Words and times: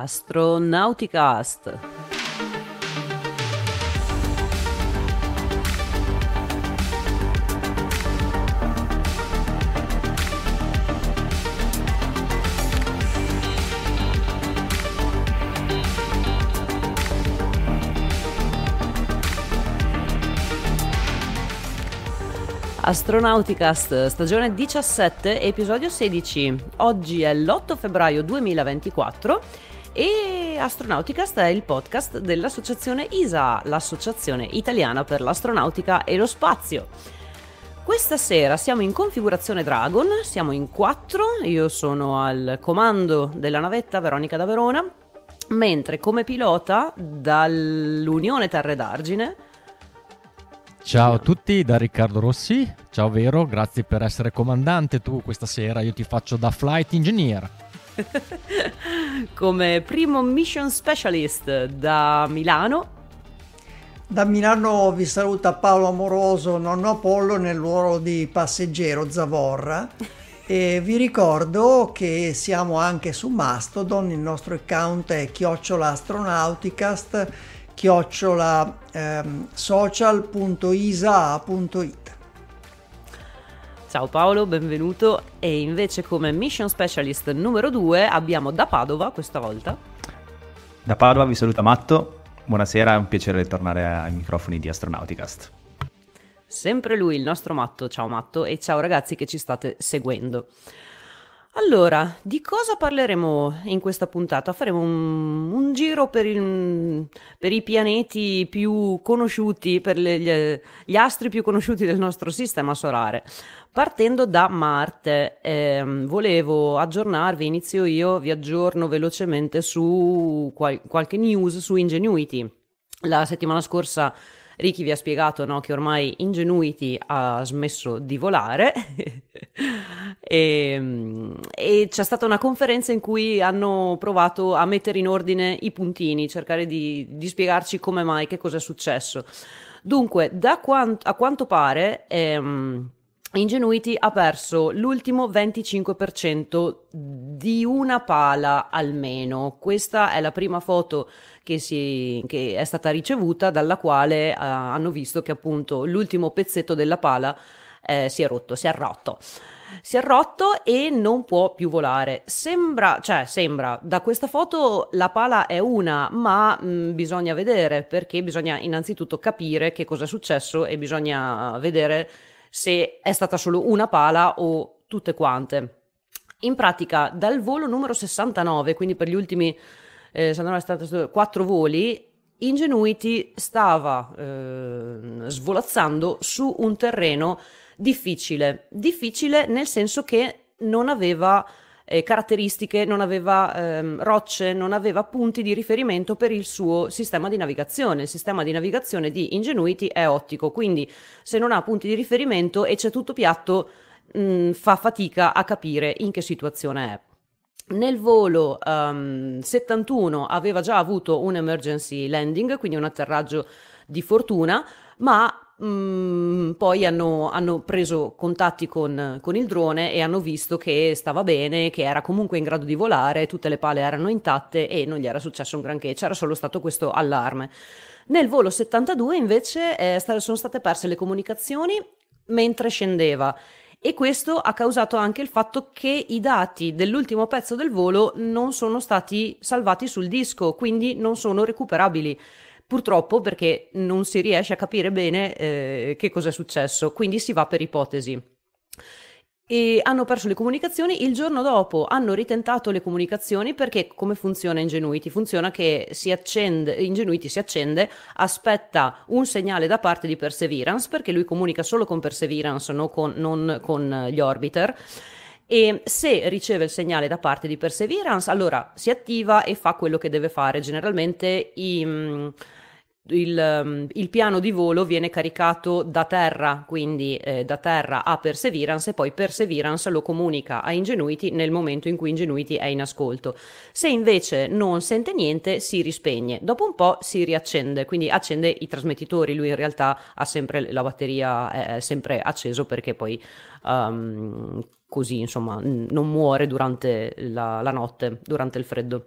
Astronauticast. 0.00 1.78
Astronauticast, 22.84 24.06
stagione 24.06 24.54
17, 24.54 25.40
episodio 25.40 25.90
16. 25.90 26.56
Oggi 26.78 27.22
è 27.22 27.34
l'8 27.34 27.76
febbraio 27.76 28.22
2024 28.22 29.70
e 29.92 30.56
Astronauticast 30.58 31.38
è 31.38 31.46
il 31.46 31.62
podcast 31.62 32.18
dell'associazione 32.18 33.06
ISA, 33.10 33.60
l'associazione 33.64 34.44
italiana 34.50 35.04
per 35.04 35.20
l'astronautica 35.20 36.04
e 36.04 36.16
lo 36.16 36.26
spazio. 36.26 36.88
Questa 37.84 38.16
sera 38.16 38.56
siamo 38.56 38.82
in 38.82 38.92
configurazione 38.92 39.62
Dragon, 39.62 40.06
siamo 40.22 40.52
in 40.52 40.70
quattro, 40.70 41.24
io 41.42 41.68
sono 41.68 42.22
al 42.22 42.58
comando 42.60 43.30
della 43.34 43.60
navetta 43.60 44.00
Veronica 44.00 44.36
da 44.36 44.44
Verona, 44.44 44.84
mentre 45.48 45.98
come 45.98 46.24
pilota 46.24 46.92
dall'Unione 46.96 48.48
Terre 48.48 48.76
d'Argine 48.76 49.36
Ciao 50.84 51.14
a 51.14 51.18
tutti 51.18 51.62
da 51.62 51.78
Riccardo 51.78 52.18
Rossi, 52.18 52.70
ciao 52.90 53.08
Vero, 53.08 53.46
grazie 53.46 53.84
per 53.84 54.02
essere 54.02 54.32
comandante 54.32 55.00
tu 55.00 55.22
questa 55.22 55.46
sera, 55.46 55.80
io 55.80 55.92
ti 55.92 56.02
faccio 56.02 56.36
da 56.36 56.50
flight 56.50 56.92
engineer. 56.92 57.48
Come 59.34 59.82
primo 59.84 60.22
mission 60.22 60.70
specialist 60.70 61.64
da 61.66 62.26
Milano. 62.28 63.00
Da 64.06 64.24
Milano 64.24 64.92
vi 64.92 65.04
saluta 65.04 65.52
Paolo 65.54 65.88
Amoroso, 65.88 66.58
nonno 66.58 66.90
Apollo 66.90 67.36
nel 67.38 67.56
ruolo 67.56 67.98
di 67.98 68.28
passeggero 68.30 69.10
Zavorra. 69.10 69.88
E 70.44 70.80
vi 70.82 70.96
ricordo 70.96 71.92
che 71.94 72.32
siamo 72.34 72.78
anche 72.78 73.12
su 73.12 73.28
Mastodon, 73.28 74.10
il 74.10 74.18
nostro 74.18 74.54
account 74.54 75.12
è 75.12 75.30
chiocciola 75.30 75.88
astronauticast 75.88 77.28
chiocciola 77.74 78.78
ehm, 78.92 79.48
social.isa.it. 79.52 80.42
Ciao 83.92 84.06
Paolo, 84.06 84.46
benvenuto. 84.46 85.22
E 85.38 85.60
invece 85.60 86.02
come 86.02 86.32
mission 86.32 86.66
specialist 86.70 87.30
numero 87.32 87.68
2 87.68 88.06
abbiamo 88.06 88.50
da 88.50 88.64
Padova 88.64 89.10
questa 89.10 89.38
volta. 89.38 89.76
Da 90.82 90.96
Padova 90.96 91.26
vi 91.26 91.34
saluta 91.34 91.60
Matto. 91.60 92.20
Buonasera, 92.46 92.94
è 92.94 92.96
un 92.96 93.06
piacere 93.06 93.44
tornare 93.44 93.84
ai 93.84 94.12
microfoni 94.12 94.58
di 94.58 94.70
Astronauticast. 94.70 95.52
Sempre 96.46 96.96
lui, 96.96 97.16
il 97.16 97.22
nostro 97.22 97.52
Matto. 97.52 97.88
Ciao 97.88 98.08
Matto 98.08 98.46
e 98.46 98.58
ciao 98.58 98.80
ragazzi 98.80 99.14
che 99.14 99.26
ci 99.26 99.36
state 99.36 99.76
seguendo. 99.78 100.46
Allora, 101.54 102.16
di 102.22 102.40
cosa 102.40 102.76
parleremo 102.76 103.60
in 103.64 103.78
questa 103.78 104.06
puntata? 104.06 104.54
Faremo 104.54 104.80
un, 104.80 105.52
un 105.52 105.74
giro 105.74 106.08
per, 106.08 106.24
il, 106.24 107.06
per, 107.36 107.52
i 107.52 107.62
pianeti 107.62 108.46
più 108.48 109.00
conosciuti, 109.02 109.82
per 109.82 109.98
le, 109.98 110.18
gli, 110.18 110.60
gli, 110.86 110.96
astri 110.96 111.28
più 111.28 111.42
conosciuti 111.42 111.84
del 111.84 111.98
nostro 111.98 112.30
sistema 112.30 112.72
solare. 112.72 113.22
Partendo 113.70 114.24
da 114.24 114.48
Marte, 114.48 115.40
eh, 115.42 115.84
volevo 115.84 116.78
aggiornarvi, 116.78 117.44
inizio 117.44 117.84
io, 117.84 118.18
vi 118.18 118.30
aggiorno 118.30 118.88
velocemente 118.88 119.60
su 119.60 120.50
qual, 120.54 120.80
qualche 120.88 121.18
news 121.18 121.58
su 121.58 121.76
Ingenuity. 121.76 122.50
La 123.02 123.26
settimana 123.26 123.60
scorsa 123.60 124.14
Ricky 124.56 124.84
vi 124.84 124.90
ha 124.90 124.96
spiegato 124.96 125.44
no, 125.44 125.60
che 125.60 125.72
ormai 125.72 126.14
Ingenuity 126.18 126.98
ha 127.06 127.42
smesso 127.44 127.98
di 127.98 128.16
volare 128.16 128.72
e, 130.32 130.80
e, 131.54 131.88
c'è 131.90 132.04
stata 132.04 132.24
una 132.24 132.38
conferenza 132.38 132.90
in 132.90 133.00
cui 133.00 133.42
hanno 133.42 133.96
provato 133.98 134.54
a 134.54 134.64
mettere 134.64 134.98
in 134.98 135.06
ordine 135.06 135.58
i 135.60 135.72
puntini, 135.72 136.26
cercare 136.26 136.64
di, 136.64 137.06
di 137.10 137.28
spiegarci 137.28 137.78
come 137.78 138.02
mai, 138.02 138.26
che 138.26 138.38
cosa 138.38 138.56
è 138.56 138.60
successo. 138.60 139.26
Dunque, 139.82 140.30
da 140.32 140.58
quant- 140.58 141.06
a 141.06 141.12
quanto 141.14 141.44
pare... 141.44 142.06
Ehm, 142.08 142.90
Ingenuity 143.34 143.96
ha 143.98 144.10
perso 144.10 144.70
l'ultimo 144.72 145.26
25% 145.26 146.80
di 146.90 147.64
una 147.64 148.00
pala 148.00 148.68
almeno. 148.68 149.56
Questa 149.58 150.12
è 150.12 150.20
la 150.20 150.32
prima 150.32 150.60
foto 150.60 151.08
che, 151.42 151.58
si, 151.58 152.22
che 152.26 152.56
è 152.58 152.64
stata 152.64 152.90
ricevuta 152.90 153.48
dalla 153.48 153.78
quale 153.78 154.32
uh, 154.32 154.36
hanno 154.38 154.90
visto 154.90 155.22
che 155.22 155.32
appunto 155.32 155.86
l'ultimo 155.86 156.30
pezzetto 156.32 156.74
della 156.74 156.98
pala 156.98 157.34
eh, 157.82 158.10
si 158.10 158.22
è 158.22 158.26
rotto, 158.26 158.54
si 158.54 158.66
è 158.66 158.74
rotto. 158.74 159.16
Si 159.80 159.96
è 159.96 160.02
rotto 160.02 160.64
e 160.64 160.90
non 160.90 161.24
può 161.24 161.54
più 161.54 161.68
volare. 161.68 162.22
Sembra, 162.26 162.98
cioè, 163.00 163.24
sembra, 163.24 163.78
da 163.82 164.00
questa 164.00 164.26
foto 164.26 164.88
la 164.92 165.10
pala 165.10 165.46
è 165.46 165.58
una, 165.58 166.08
ma 166.12 166.58
mh, 166.60 166.66
mm, 166.66 166.94
bisogna 166.94 167.34
vedere 167.34 167.82
perché 167.82 168.22
bisogna 168.22 168.58
innanzitutto 168.58 169.18
capire 169.18 169.72
che 169.72 169.84
cosa 169.84 170.04
è 170.04 170.06
successo 170.06 170.66
e 170.66 170.76
bisogna 170.78 171.58
vedere 171.58 172.08
se 172.50 173.00
è 173.00 173.12
stata 173.12 173.36
solo 173.36 173.68
una 173.68 173.88
pala 173.88 174.34
o 174.38 174.82
tutte 174.86 175.14
quante. 175.14 175.78
In 176.40 176.54
pratica, 176.54 177.10
dal 177.14 177.40
volo 177.40 177.66
numero 177.66 177.92
69, 177.92 178.74
quindi 178.74 178.94
per 178.96 179.08
gli 179.08 179.14
ultimi 179.14 179.56
eh, 180.12 181.08
quattro 181.10 181.44
voli, 181.44 182.10
Ingenuity 182.42 183.32
stava 183.36 184.12
eh, 184.16 184.98
svolazzando 185.26 186.18
su 186.20 186.54
un 186.58 186.76
terreno 186.76 187.38
difficile. 187.82 188.66
Difficile 188.70 189.46
nel 189.46 189.66
senso 189.66 190.04
che 190.04 190.44
non 190.58 190.88
aveva 190.88 191.44
eh, 191.84 192.04
caratteristiche, 192.04 192.84
non 192.84 193.00
aveva 193.00 193.54
ehm, 193.54 194.02
rocce, 194.02 194.52
non 194.52 194.72
aveva 194.72 195.02
punti 195.02 195.42
di 195.42 195.52
riferimento 195.52 196.14
per 196.14 196.30
il 196.30 196.44
suo 196.44 196.88
sistema 196.88 197.28
di 197.28 197.36
navigazione. 197.36 198.02
Il 198.02 198.08
sistema 198.08 198.44
di 198.44 198.52
navigazione 198.52 199.10
di 199.10 199.34
Ingenuity 199.34 199.88
è 199.88 200.08
ottico, 200.08 200.52
quindi 200.52 200.90
se 201.22 201.38
non 201.38 201.50
ha 201.50 201.60
punti 201.62 201.88
di 201.88 201.94
riferimento 201.94 202.64
e 202.64 202.76
c'è 202.76 202.90
tutto 202.90 203.12
piatto, 203.12 203.68
mh, 204.14 204.20
mm, 204.20 204.50
fa 204.52 204.76
fatica 204.76 205.34
a 205.34 205.42
capire 205.42 205.92
in 205.98 206.12
che 206.12 206.20
situazione 206.20 206.92
è. 206.92 207.00
Nel 207.74 207.98
volo 207.98 208.58
um, 208.64 209.40
71 209.40 210.26
aveva 210.26 210.60
già 210.60 210.76
avuto 210.76 211.20
un 211.20 211.36
emergency 211.36 212.06
landing, 212.06 212.58
quindi 212.58 212.76
un 212.76 212.84
atterraggio 212.84 213.46
di 213.86 214.02
fortuna, 214.02 214.64
ma 214.98 215.51
Mm, 215.64 216.52
poi 216.52 216.84
hanno, 216.84 217.30
hanno, 217.30 217.60
preso 217.60 218.14
contatti 218.16 218.66
con, 218.66 219.18
con, 219.20 219.36
il 219.36 219.46
drone 219.46 219.92
e 219.92 220.00
hanno 220.00 220.18
visto 220.18 220.56
che 220.56 220.92
stava 220.96 221.22
bene, 221.22 221.70
che 221.70 221.84
era 221.84 222.02
comunque 222.02 222.36
in 222.36 222.42
grado 222.42 222.64
di 222.64 222.74
volare, 222.74 223.26
tutte 223.26 223.48
le 223.48 223.58
pale 223.58 223.80
erano 223.80 224.08
intatte 224.08 224.68
e 224.68 224.84
non 224.86 224.98
gli 224.98 225.06
era 225.06 225.20
successo 225.20 225.54
un 225.54 225.62
granché, 225.62 225.94
c'era 225.94 226.14
solo 226.14 226.34
stato 226.34 226.60
questo 226.60 226.90
allarme. 226.90 227.48
Nel 228.06 228.28
volo 228.28 228.50
72 228.50 229.16
invece 229.16 229.76
eh, 229.78 230.00
sono 230.18 230.36
state 230.36 230.58
perse 230.58 230.88
le 230.88 230.96
comunicazioni 230.96 231.74
mentre 232.26 232.68
scendeva 232.68 233.36
e 233.78 233.94
questo 233.94 234.38
ha 234.38 234.52
causato 234.54 234.96
anche 234.96 235.22
il 235.22 235.28
fatto 235.28 235.70
che 235.72 236.06
i 236.08 236.18
dati 236.18 236.74
dell'ultimo 236.74 237.26
pezzo 237.26 237.54
del 237.54 237.70
volo 237.70 238.12
non 238.16 238.52
sono 238.52 238.80
stati 238.80 239.36
salvati 239.40 239.86
sul 239.86 240.08
disco, 240.08 240.54
quindi 240.54 240.94
non 240.94 241.16
sono 241.16 241.44
recuperabili 241.44 242.18
purtroppo 242.72 243.20
perché 243.20 243.68
non 243.72 244.06
si 244.06 244.22
riesce 244.22 244.54
a 244.54 244.56
capire 244.56 244.90
bene 244.90 245.34
eh, 245.34 245.96
che 245.98 246.08
cosa 246.08 246.30
è 246.30 246.32
successo, 246.32 246.90
quindi 246.92 247.18
si 247.18 247.34
va 247.34 247.44
per 247.44 247.60
ipotesi. 247.60 248.18
E 249.46 249.80
hanno 249.82 250.06
perso 250.06 250.26
le 250.26 250.32
comunicazioni, 250.32 251.02
il 251.02 251.12
giorno 251.12 251.42
dopo 251.42 251.84
hanno 251.86 252.14
ritentato 252.14 252.70
le 252.70 252.80
comunicazioni 252.80 253.52
perché 253.52 253.88
come 253.88 254.14
funziona 254.14 254.60
Ingenuity? 254.60 255.10
Funziona 255.10 255.50
che 255.50 255.88
si 255.90 256.10
accende, 256.10 256.72
Ingenuity 256.72 257.28
si 257.28 257.38
accende, 257.38 257.90
aspetta 258.14 259.04
un 259.08 259.26
segnale 259.26 259.66
da 259.66 259.78
parte 259.78 260.06
di 260.06 260.16
Perseverance 260.16 260.88
perché 260.88 261.12
lui 261.12 261.24
comunica 261.24 261.62
solo 261.62 261.84
con 261.84 262.00
Perseverance, 262.00 262.72
no 262.72 262.88
con, 262.88 263.12
non 263.16 263.58
con 263.60 264.06
gli 264.10 264.20
orbiter 264.20 264.74
e 265.44 265.82
se 265.84 266.30
riceve 266.30 266.64
il 266.64 266.70
segnale 266.70 267.06
da 267.08 267.18
parte 267.18 267.46
di 267.46 267.58
Perseverance 267.58 268.30
allora 268.30 268.72
si 268.74 268.88
attiva 268.88 269.44
e 269.44 269.54
fa 269.54 269.74
quello 269.74 269.98
che 269.98 270.08
deve 270.08 270.30
fare. 270.30 270.60
Generalmente 270.60 271.52
i 271.56 272.32
il, 273.08 273.60
um, 273.64 273.86
il, 273.92 274.08
piano 274.08 274.38
di 274.38 274.52
volo 274.52 274.84
viene 274.84 275.10
caricato 275.10 275.82
da 275.82 276.04
terra, 276.04 276.64
quindi 276.66 277.16
eh, 277.16 277.44
da 277.44 277.56
terra 277.56 278.04
a 278.04 278.16
Perseverance 278.18 278.90
e 278.90 278.94
poi 278.94 279.10
Perseverance 279.12 279.90
lo 279.90 280.02
comunica 280.02 280.62
a 280.62 280.72
Ingenuity 280.72 281.30
nel 281.30 281.50
momento 281.50 281.88
in 281.88 281.96
cui 281.96 282.10
Ingenuity 282.10 282.54
è 282.54 282.66
in 282.66 282.80
ascolto. 282.80 283.36
Se 283.72 283.88
invece 283.88 284.46
non 284.46 284.80
sente 284.82 285.12
niente 285.12 285.58
si 285.58 285.82
rispegne, 285.82 286.38
dopo 286.42 286.64
un 286.64 286.74
po' 286.74 286.98
si 287.00 287.24
riaccende, 287.24 287.84
quindi 287.84 288.08
accende 288.08 288.54
i 288.56 288.68
trasmettitori, 288.68 289.34
lui 289.34 289.48
in 289.48 289.56
realtà 289.56 289.98
ha 290.14 290.24
sempre 290.24 290.70
la 290.72 290.82
batteria 290.82 291.76
è 291.76 291.80
sempre 291.80 292.20
acceso 292.20 292.66
perché 292.66 292.94
poi 292.94 293.20
um, 293.64 294.64
così 294.88 295.18
insomma 295.18 295.58
non 295.60 296.08
muore 296.08 296.46
durante 296.46 297.14
la, 297.16 297.62
la 297.62 297.70
notte, 297.72 298.20
durante 298.22 298.58
il 298.58 298.64
freddo. 298.64 299.06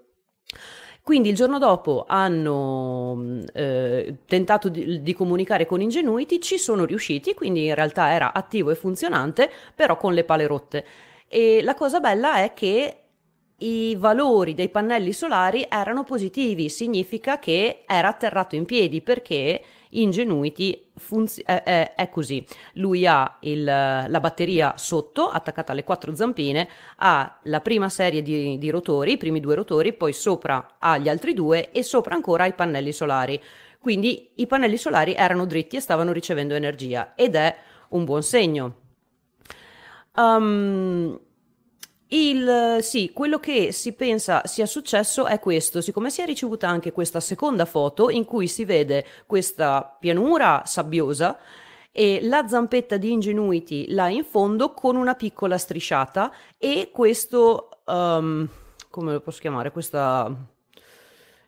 Quindi 1.06 1.30
il 1.30 1.36
giorno 1.36 1.60
dopo 1.60 2.06
hanno 2.08 3.44
eh, 3.54 4.22
tentato 4.26 4.70
di, 4.70 5.04
di, 5.04 5.14
comunicare 5.14 5.68
con 5.68 5.80
Ingenuity, 5.80 6.40
ci 6.40 6.58
sono 6.58 6.84
riusciti, 6.84 7.36
quindi 7.36 7.66
in 7.66 7.76
realtà 7.76 8.12
era 8.12 8.34
attivo 8.34 8.72
e 8.72 8.76
funzionante, 8.76 9.52
però 9.76 9.98
con 9.98 10.16
le 10.16 10.24
pale 10.24 10.48
rotte. 10.48 10.84
E 11.28 11.62
la 11.62 11.76
cosa 11.76 12.00
bella 12.00 12.38
è 12.38 12.56
che 12.56 13.02
i 13.58 13.96
valori 13.96 14.56
dei 14.56 14.70
pannelli 14.70 15.14
solari 15.14 15.64
erano 15.70 16.04
positivi, 16.04 16.70
significa 16.70 17.38
che 17.38 17.84
era 17.86 18.08
atterrato 18.08 18.56
in 18.56 18.66
piedi 18.66 19.02
perché 19.02 19.62
Ingenuity 20.02 20.92
funzi- 20.96 21.42
è, 21.44 21.64
è, 21.64 21.94
è, 21.96 22.10
così. 22.10 22.46
Lui 22.74 23.06
ha 23.06 23.38
il, 23.42 23.64
la 23.64 24.20
batteria 24.20 24.74
sotto, 24.78 25.30
attaccata 25.30 25.72
alle 25.72 25.84
quattro 25.84 26.16
zampine, 26.16 26.68
ha 26.98 27.40
la 27.44 27.62
prima 27.62 27.90
serie 27.90 28.22
di, 28.22 28.58
di 28.58 28.70
rotori, 28.70 29.14
i 29.14 29.18
primi 29.18 29.40
due 29.40 29.56
rotori, 29.56 29.94
poi 29.94 30.14
sopra 30.14 30.76
ha 30.80 30.98
gli 30.98 31.10
altri 31.10 31.34
due 31.34 31.72
e 31.72 31.84
sopra 31.84 32.16
ancora 32.16 32.46
i 32.46 32.54
pannelli 32.54 32.92
solari. 32.92 33.42
Quindi 33.80 34.32
i 34.36 34.48
pannelli 34.48 34.78
solari 34.78 35.14
erano 35.14 35.46
dritti 35.46 35.76
e 35.76 35.80
stavano 35.80 36.12
ricevendo 36.12 36.56
energia 36.56 37.14
ed 37.16 37.36
è 37.36 37.56
un 37.90 38.04
buon 38.04 38.24
segno. 38.24 38.76
Um, 40.16 41.20
il, 42.08 42.78
sì, 42.82 43.12
quello 43.14 43.40
che 43.40 43.72
si 43.72 43.94
pensa 43.94 44.46
sia 44.46 44.68
successo 44.68 45.26
è 45.26 45.40
questo, 45.40 45.82
siccome 45.82 46.12
si 46.12 46.22
è 46.22 46.26
ricevuta 46.26 46.68
anche 46.68 46.92
questa 46.92 47.20
seconda 47.20 47.66
foto 47.66 48.10
in 48.10 48.26
cui 48.26 48.48
si 48.48 48.64
vede 48.64 49.06
questa 49.26 49.98
pianura 50.00 50.62
sabbiosa 50.66 51.40
e 51.92 52.20
la 52.22 52.48
zampetta 52.48 52.98
di 52.98 53.12
Ingenuity 53.12 53.92
là 53.92 54.10
in 54.10 54.24
fondo 54.24 54.74
con 54.74 54.98
una 54.98 55.16
piccola 55.16 55.58
strisciata 55.58 56.32
e 56.58 56.92
questo, 56.94 57.70
um, 57.86 58.48
come 58.90 59.14
lo 59.14 59.22
posso 59.22 59.40
chiamare, 59.40 59.72
questa... 59.72 60.32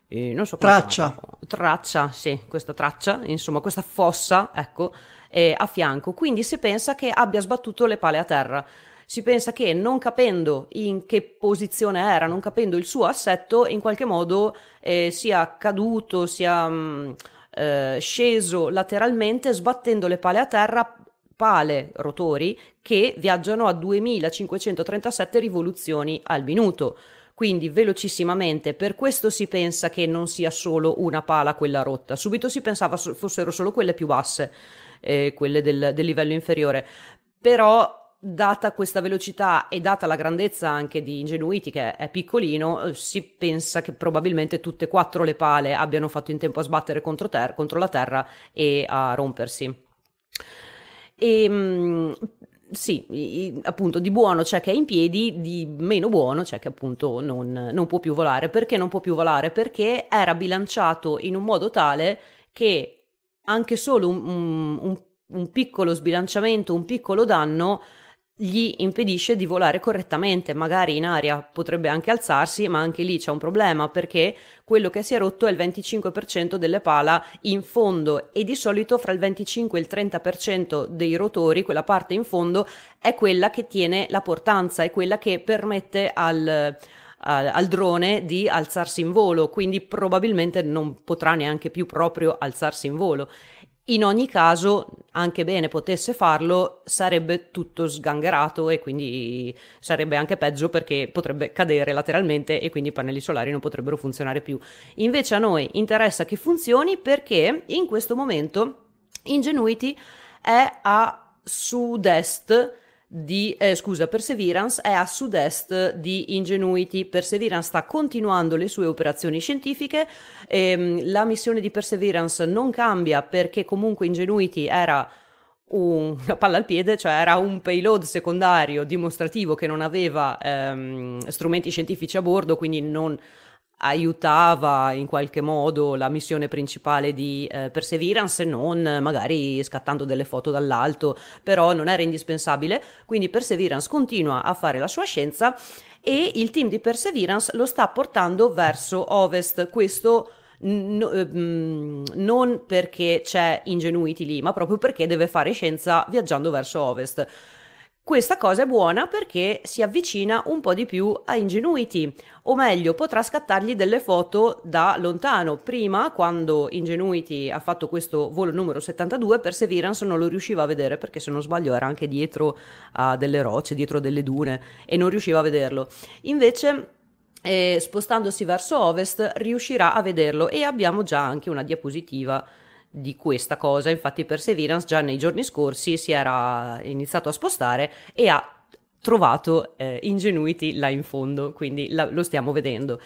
Eh, 0.09 0.33
non 0.33 0.45
so 0.45 0.57
traccia. 0.57 1.19
Traccia, 1.45 2.11
sì, 2.11 2.39
questa 2.47 2.73
traccia, 2.73 3.19
insomma 3.25 3.59
questa 3.59 3.81
fossa, 3.81 4.51
ecco, 4.55 4.93
eh, 5.29 5.53
a 5.55 5.67
fianco. 5.67 6.13
Quindi 6.13 6.43
si 6.43 6.57
pensa 6.57 6.95
che 6.95 7.09
abbia 7.09 7.41
sbattuto 7.41 7.85
le 7.85 7.97
pale 7.97 8.17
a 8.17 8.23
terra 8.23 8.65
si 9.09 9.23
pensa 9.23 9.53
che 9.53 9.73
non 9.73 9.99
capendo 9.99 10.65
in 10.71 11.05
che 11.05 11.21
posizione 11.21 12.01
era, 12.01 12.27
non 12.27 12.41
capendo 12.41 12.75
il 12.75 12.83
suo 12.83 13.05
assetto, 13.05 13.65
in 13.65 13.79
qualche 13.79 14.03
modo 14.03 14.53
eh, 14.81 15.11
sia 15.11 15.55
caduto, 15.57 16.25
sia 16.25 16.67
mh, 16.67 16.75
mm, 16.75 17.11
eh, 17.51 17.97
sceso 18.01 18.67
lateralmente, 18.67 19.53
sbattendo 19.53 20.07
le 20.07 20.17
pale 20.17 20.39
a 20.39 20.45
terra, 20.45 20.93
pale 21.37 21.91
rotori 21.95 22.59
che 22.81 23.15
viaggiano 23.17 23.67
a 23.67 23.71
2537 23.71 25.39
rivoluzioni 25.39 26.19
al 26.23 26.43
minuto 26.43 26.97
quindi 27.33 27.69
velocissimamente. 27.69 28.73
Per 28.73 28.95
questo 28.95 29.29
si 29.29 29.47
pensa 29.47 29.89
che 29.89 30.05
non 30.07 30.27
sia 30.27 30.49
solo 30.49 31.01
una 31.01 31.21
pala 31.21 31.53
quella 31.53 31.83
rotta. 31.83 32.15
Subito 32.15 32.49
si 32.49 32.61
pensava 32.61 32.97
fossero 32.97 33.51
solo 33.51 33.71
quelle 33.71 33.93
più 33.93 34.07
basse, 34.07 34.51
eh, 34.99 35.33
quelle 35.35 35.61
del, 35.61 35.91
del, 35.93 36.05
livello 36.05 36.33
inferiore. 36.33 36.83
Però 37.39 38.06
data 38.19 38.71
questa 38.71 38.99
velocità 38.99 39.67
e 39.67 39.79
data 39.79 40.07
la 40.07 40.15
grandezza 40.15 40.69
anche 40.69 41.03
di 41.03 41.19
Ingenuity, 41.19 41.69
che 41.69 41.95
è 41.95 42.09
piccolino, 42.09 42.83
eh, 42.83 42.93
si 42.93 43.21
pensa 43.23 43.81
che 43.81 43.93
probabilmente 43.93 44.59
tutte 44.59 44.85
e 44.85 44.87
quattro 44.87 45.23
le 45.23 45.35
pale 45.35 45.75
abbiano 45.75 46.07
fatto 46.07 46.31
in 46.31 46.37
tempo 46.39 46.59
a 46.59 46.63
sbattere 46.63 47.01
contro, 47.01 47.29
ter- 47.29 47.53
contro 47.53 47.79
la 47.79 47.87
terra 47.87 48.27
e 48.51 48.85
a 48.87 49.13
rompersi. 49.13 49.85
E, 51.15 51.43
ehm, 51.43 52.15
sì, 52.71 53.59
appunto 53.63 53.99
di 53.99 54.11
buono 54.11 54.43
c'è 54.43 54.59
che 54.59 54.71
è 54.71 54.73
in 54.75 54.85
piedi, 54.85 55.39
di 55.39 55.65
meno 55.65 56.09
buono 56.09 56.43
c'è 56.43 56.59
che 56.59 56.67
appunto 56.67 57.21
non, 57.21 57.69
non, 57.71 57.87
può 57.87 57.99
più 57.99 58.13
volare. 58.13 58.49
Perché 58.49 58.77
non 58.77 58.89
può 58.89 58.99
più 58.99 59.15
volare? 59.15 59.51
Perché 59.51 60.07
era 60.09 60.35
bilanciato 60.35 61.17
in 61.19 61.35
un 61.35 61.43
modo 61.43 61.69
tale 61.69 62.19
che 62.51 63.05
anche 63.45 63.77
solo 63.77 64.09
un, 64.09 64.77
un, 64.81 65.01
un 65.27 65.51
piccolo 65.51 65.93
sbilanciamento, 65.93 66.73
un 66.73 66.85
piccolo 66.85 67.23
danno 67.25 67.81
gli 68.39 68.75
impedisce 68.77 69.35
di 69.35 69.47
volare 69.47 69.79
correttamente, 69.79 70.53
magari 70.53 70.95
in 70.95 71.05
aria 71.05 71.41
potrebbe 71.41 71.89
anche 71.89 72.11
alzarsi, 72.11 72.67
ma 72.67 72.79
anche 72.79 73.01
lì 73.01 73.17
c'è 73.17 73.31
un 73.31 73.39
problema 73.39 73.89
perché 73.89 74.35
quello 74.63 74.91
che 74.91 75.01
si 75.01 75.15
è 75.15 75.17
rotto 75.17 75.47
è 75.47 75.51
il 75.51 75.57
25% 75.57 76.55
delle 76.55 76.79
pala 76.79 77.25
in 77.41 77.63
fondo 77.63 78.31
e 78.33 78.43
di 78.43 78.55
solito 78.55 78.99
fra 78.99 79.11
il 79.11 79.17
25 79.17 79.79
e 79.79 79.81
il 79.81 79.87
30% 79.89 80.85
dei 80.85 81.15
rotori, 81.15 81.63
quella 81.63 81.81
parte 81.81 82.13
in 82.13 82.23
fondo, 82.23 82.67
è 82.99 83.15
quella 83.15 83.49
che 83.49 83.65
tiene 83.65 84.05
la 84.11 84.21
portanza, 84.21 84.83
è 84.83 84.91
quella 84.91 85.17
che 85.17 85.39
permette 85.39 86.11
al, 86.13 86.77
al, 87.19 87.51
al 87.51 87.65
drone 87.65 88.23
di 88.23 88.47
alzarsi 88.47 89.01
in 89.01 89.13
volo, 89.13 89.49
quindi 89.49 89.81
probabilmente 89.81 90.61
non 90.61 91.03
potrà 91.03 91.33
neanche 91.33 91.71
più 91.71 91.87
proprio 91.87 92.37
alzarsi 92.39 92.85
in 92.85 92.97
volo 92.97 93.29
in 93.89 94.03
ogni 94.03 94.27
caso, 94.27 94.87
anche 95.11 95.43
bene 95.43 95.67
potesse 95.69 96.13
farlo, 96.13 96.81
sarebbe 96.85 97.51
tutto 97.51 97.87
sgangherato 97.87 98.69
e 98.69 98.79
quindi 98.79 99.55
sarebbe 99.79 100.15
anche 100.15 100.35
peggio 100.35 100.69
perché 100.69 101.09
potrebbe 101.11 101.51
cadere 101.53 101.93
lateralmente 101.93 102.59
e 102.59 102.69
quindi 102.69 102.89
i 102.89 102.93
pannelli 102.93 103.21
solari 103.21 103.51
non 103.51 103.59
potrebbero 103.59 103.95
funzionare 103.95 104.41
più. 104.41 104.59
Invece 104.95 105.35
a 105.35 105.39
noi 105.39 105.69
interessa 105.73 106.25
che 106.25 106.35
funzioni 106.35 106.97
perché 106.97 107.63
in 107.67 107.85
questo 107.85 108.15
momento 108.15 108.85
Ingenuity 109.23 109.95
è 110.41 110.79
a 110.81 111.33
sud-est 111.43 112.75
di, 113.09 113.55
eh, 113.57 113.75
scusa, 113.75 114.07
Perseverance 114.07 114.81
è 114.81 114.91
a 114.91 115.05
sud-est 115.05 115.93
di 115.95 116.35
Ingenuity. 116.35 117.05
Perseverance 117.05 117.69
sta 117.69 117.83
continuando 117.83 118.57
le 118.57 118.67
sue 118.67 118.85
operazioni 118.85 119.39
scientifiche. 119.39 120.07
Ehm, 120.47 121.09
la 121.09 121.23
missione 121.23 121.61
di 121.61 121.71
Perseverance 121.71 122.45
non 122.45 122.69
cambia 122.69 123.21
perché 123.23 123.63
comunque 123.63 124.05
Ingenuity 124.07 124.65
era 124.65 125.09
una 125.69 126.35
palla 126.37 126.57
al 126.57 126.65
piede, 126.65 126.97
cioè 126.97 127.13
era 127.13 127.35
un 127.37 127.61
payload 127.61 128.03
secondario 128.03 128.83
dimostrativo 128.83 129.55
che 129.55 129.67
non 129.67 129.81
aveva 129.81 130.37
ehm, 130.37 131.27
strumenti 131.27 131.69
scientifici 131.69 132.17
a 132.17 132.21
bordo, 132.21 132.57
quindi 132.57 132.81
non 132.81 133.17
aiutava 133.77 134.91
in 134.93 135.05
qualche 135.05 135.41
modo 135.41 135.95
la 135.95 136.09
missione 136.09 136.47
principale 136.47 137.13
di 137.13 137.47
eh, 137.51 137.69
Perseverance, 137.69 138.43
non 138.43 138.99
magari 139.01 139.63
scattando 139.63 140.05
delle 140.05 140.25
foto 140.25 140.51
dall'alto, 140.51 141.17
però 141.43 141.73
non 141.73 141.87
era 141.87 142.01
indispensabile, 142.01 142.81
quindi 143.05 143.29
Perseverance 143.29 143.87
continua 143.89 144.43
a 144.43 144.53
fare 144.53 144.79
la 144.79 144.87
sua 144.87 145.03
scienza 145.03 145.55
e 146.01 146.31
il 146.35 146.49
team 146.51 146.69
di 146.69 146.79
Perseverance 146.79 147.55
lo 147.55 147.65
sta 147.65 147.87
portando 147.89 148.51
verso 148.53 149.13
ovest, 149.13 149.69
questo 149.69 150.31
No, 150.59 151.11
ehm, 151.11 152.03
non 152.15 152.63
perché 152.65 153.21
c'è 153.23 153.61
Ingenuity 153.65 154.25
lì, 154.25 154.41
ma 154.41 154.53
proprio 154.53 154.79
perché 154.79 155.05
deve 155.05 155.27
fare 155.27 155.51
scienza 155.51 156.03
viaggiando 156.09 156.49
verso 156.49 156.81
ovest. 156.81 157.27
Questa 158.07 158.37
cosa 158.37 158.63
è 158.63 158.65
buona 158.65 159.05
perché 159.07 159.59
si 159.65 159.81
avvicina 159.81 160.41
un 160.45 160.61
po' 160.61 160.73
di 160.73 160.85
più 160.85 161.13
a 161.25 161.35
Ingenuity, 161.35 162.15
o 162.43 162.55
meglio, 162.55 162.93
potrà 162.93 163.21
scattargli 163.21 163.75
delle 163.75 163.99
foto 163.99 164.61
da 164.63 164.95
lontano. 164.97 165.57
Prima, 165.57 166.11
quando 166.11 166.69
Ingenuity 166.71 167.51
ha 167.51 167.59
fatto 167.59 167.89
questo 167.89 168.29
volo 168.29 168.53
numero 168.53 168.79
72, 168.79 169.39
Perseverance 169.39 170.05
non 170.05 170.19
lo 170.19 170.29
riusciva 170.29 170.63
a 170.63 170.67
vedere 170.67 170.97
perché, 170.97 171.19
se 171.19 171.31
non 171.31 171.41
sbaglio, 171.41 171.73
era 171.73 171.85
anche 171.85 172.07
dietro 172.07 172.57
a 172.93 173.17
delle 173.17 173.41
rocce, 173.41 173.75
dietro 173.75 173.99
delle 173.99 174.23
dune 174.23 174.61
e 174.85 174.95
non 174.95 175.09
riusciva 175.09 175.39
a 175.39 175.41
vederlo. 175.41 175.89
Invece, 176.21 176.91
eh, 177.41 177.77
spostandosi 177.77 178.45
verso 178.45 178.79
ovest, 178.79 179.33
riuscirà 179.35 179.93
a 179.93 180.01
vederlo 180.01 180.47
e 180.47 180.63
abbiamo 180.63 181.03
già 181.03 181.25
anche 181.25 181.49
una 181.49 181.63
diapositiva 181.63 182.41
di 182.89 183.15
questa 183.15 183.57
cosa. 183.57 183.89
Infatti, 183.89 184.25
Perseverance 184.25 184.87
già 184.87 185.01
nei 185.01 185.17
giorni 185.17 185.43
scorsi 185.43 185.97
si 185.97 186.11
era 186.11 186.79
iniziato 186.83 187.29
a 187.29 187.33
spostare 187.33 187.91
e 188.13 188.27
ha 188.27 188.51
trovato 189.01 189.77
eh, 189.77 189.99
Ingenuity 190.03 190.73
là 190.73 190.89
in 190.89 191.03
fondo, 191.03 191.53
quindi 191.53 191.89
la, 191.89 192.09
lo 192.09 192.23
stiamo 192.23 192.51
vedendo. 192.51 192.99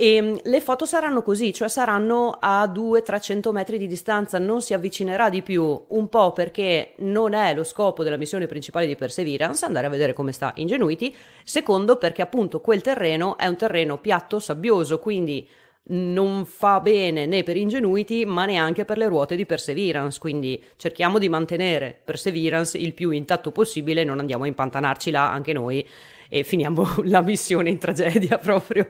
E 0.00 0.14
ehm, 0.14 0.40
le 0.44 0.60
foto 0.62 0.86
saranno 0.86 1.20
così, 1.20 1.52
cioè 1.52 1.68
saranno 1.68 2.38
a 2.40 2.64
200-300 2.66 3.52
metri 3.52 3.76
di 3.76 3.86
distanza, 3.86 4.38
non 4.38 4.62
si 4.62 4.72
avvicinerà 4.72 5.28
di 5.28 5.42
più, 5.42 5.84
un 5.88 6.08
po' 6.08 6.32
perché 6.32 6.94
non 7.00 7.34
è 7.34 7.54
lo 7.54 7.64
scopo 7.64 8.02
della 8.02 8.16
missione 8.16 8.46
principale 8.46 8.86
di 8.86 8.96
Perseverance 8.96 9.66
andare 9.66 9.88
a 9.88 9.90
vedere 9.90 10.14
come 10.14 10.32
sta 10.32 10.52
Ingenuity, 10.56 11.14
secondo 11.44 11.96
perché 11.96 12.22
appunto 12.22 12.62
quel 12.62 12.80
terreno 12.80 13.36
è 13.36 13.46
un 13.46 13.56
terreno 13.56 13.98
piatto, 13.98 14.38
sabbioso, 14.38 14.98
quindi 14.98 15.46
non 15.90 16.44
fa 16.44 16.80
bene 16.80 17.26
né 17.26 17.42
per 17.42 17.56
Ingenuity 17.56 18.24
ma 18.24 18.44
neanche 18.44 18.84
per 18.84 18.98
le 18.98 19.08
ruote 19.08 19.36
di 19.36 19.46
Perseverance, 19.46 20.18
quindi 20.18 20.62
cerchiamo 20.76 21.18
di 21.18 21.28
mantenere 21.28 21.98
Perseverance 22.04 22.78
il 22.78 22.94
più 22.94 23.10
intatto 23.10 23.50
possibile, 23.50 24.04
non 24.04 24.20
andiamo 24.20 24.44
a 24.44 24.46
impantanarci 24.46 25.10
là 25.10 25.32
anche 25.32 25.52
noi 25.52 25.86
e 26.28 26.44
finiamo 26.44 26.86
la 27.04 27.20
missione 27.20 27.68
in 27.68 27.78
tragedia 27.78 28.38
proprio. 28.38 28.88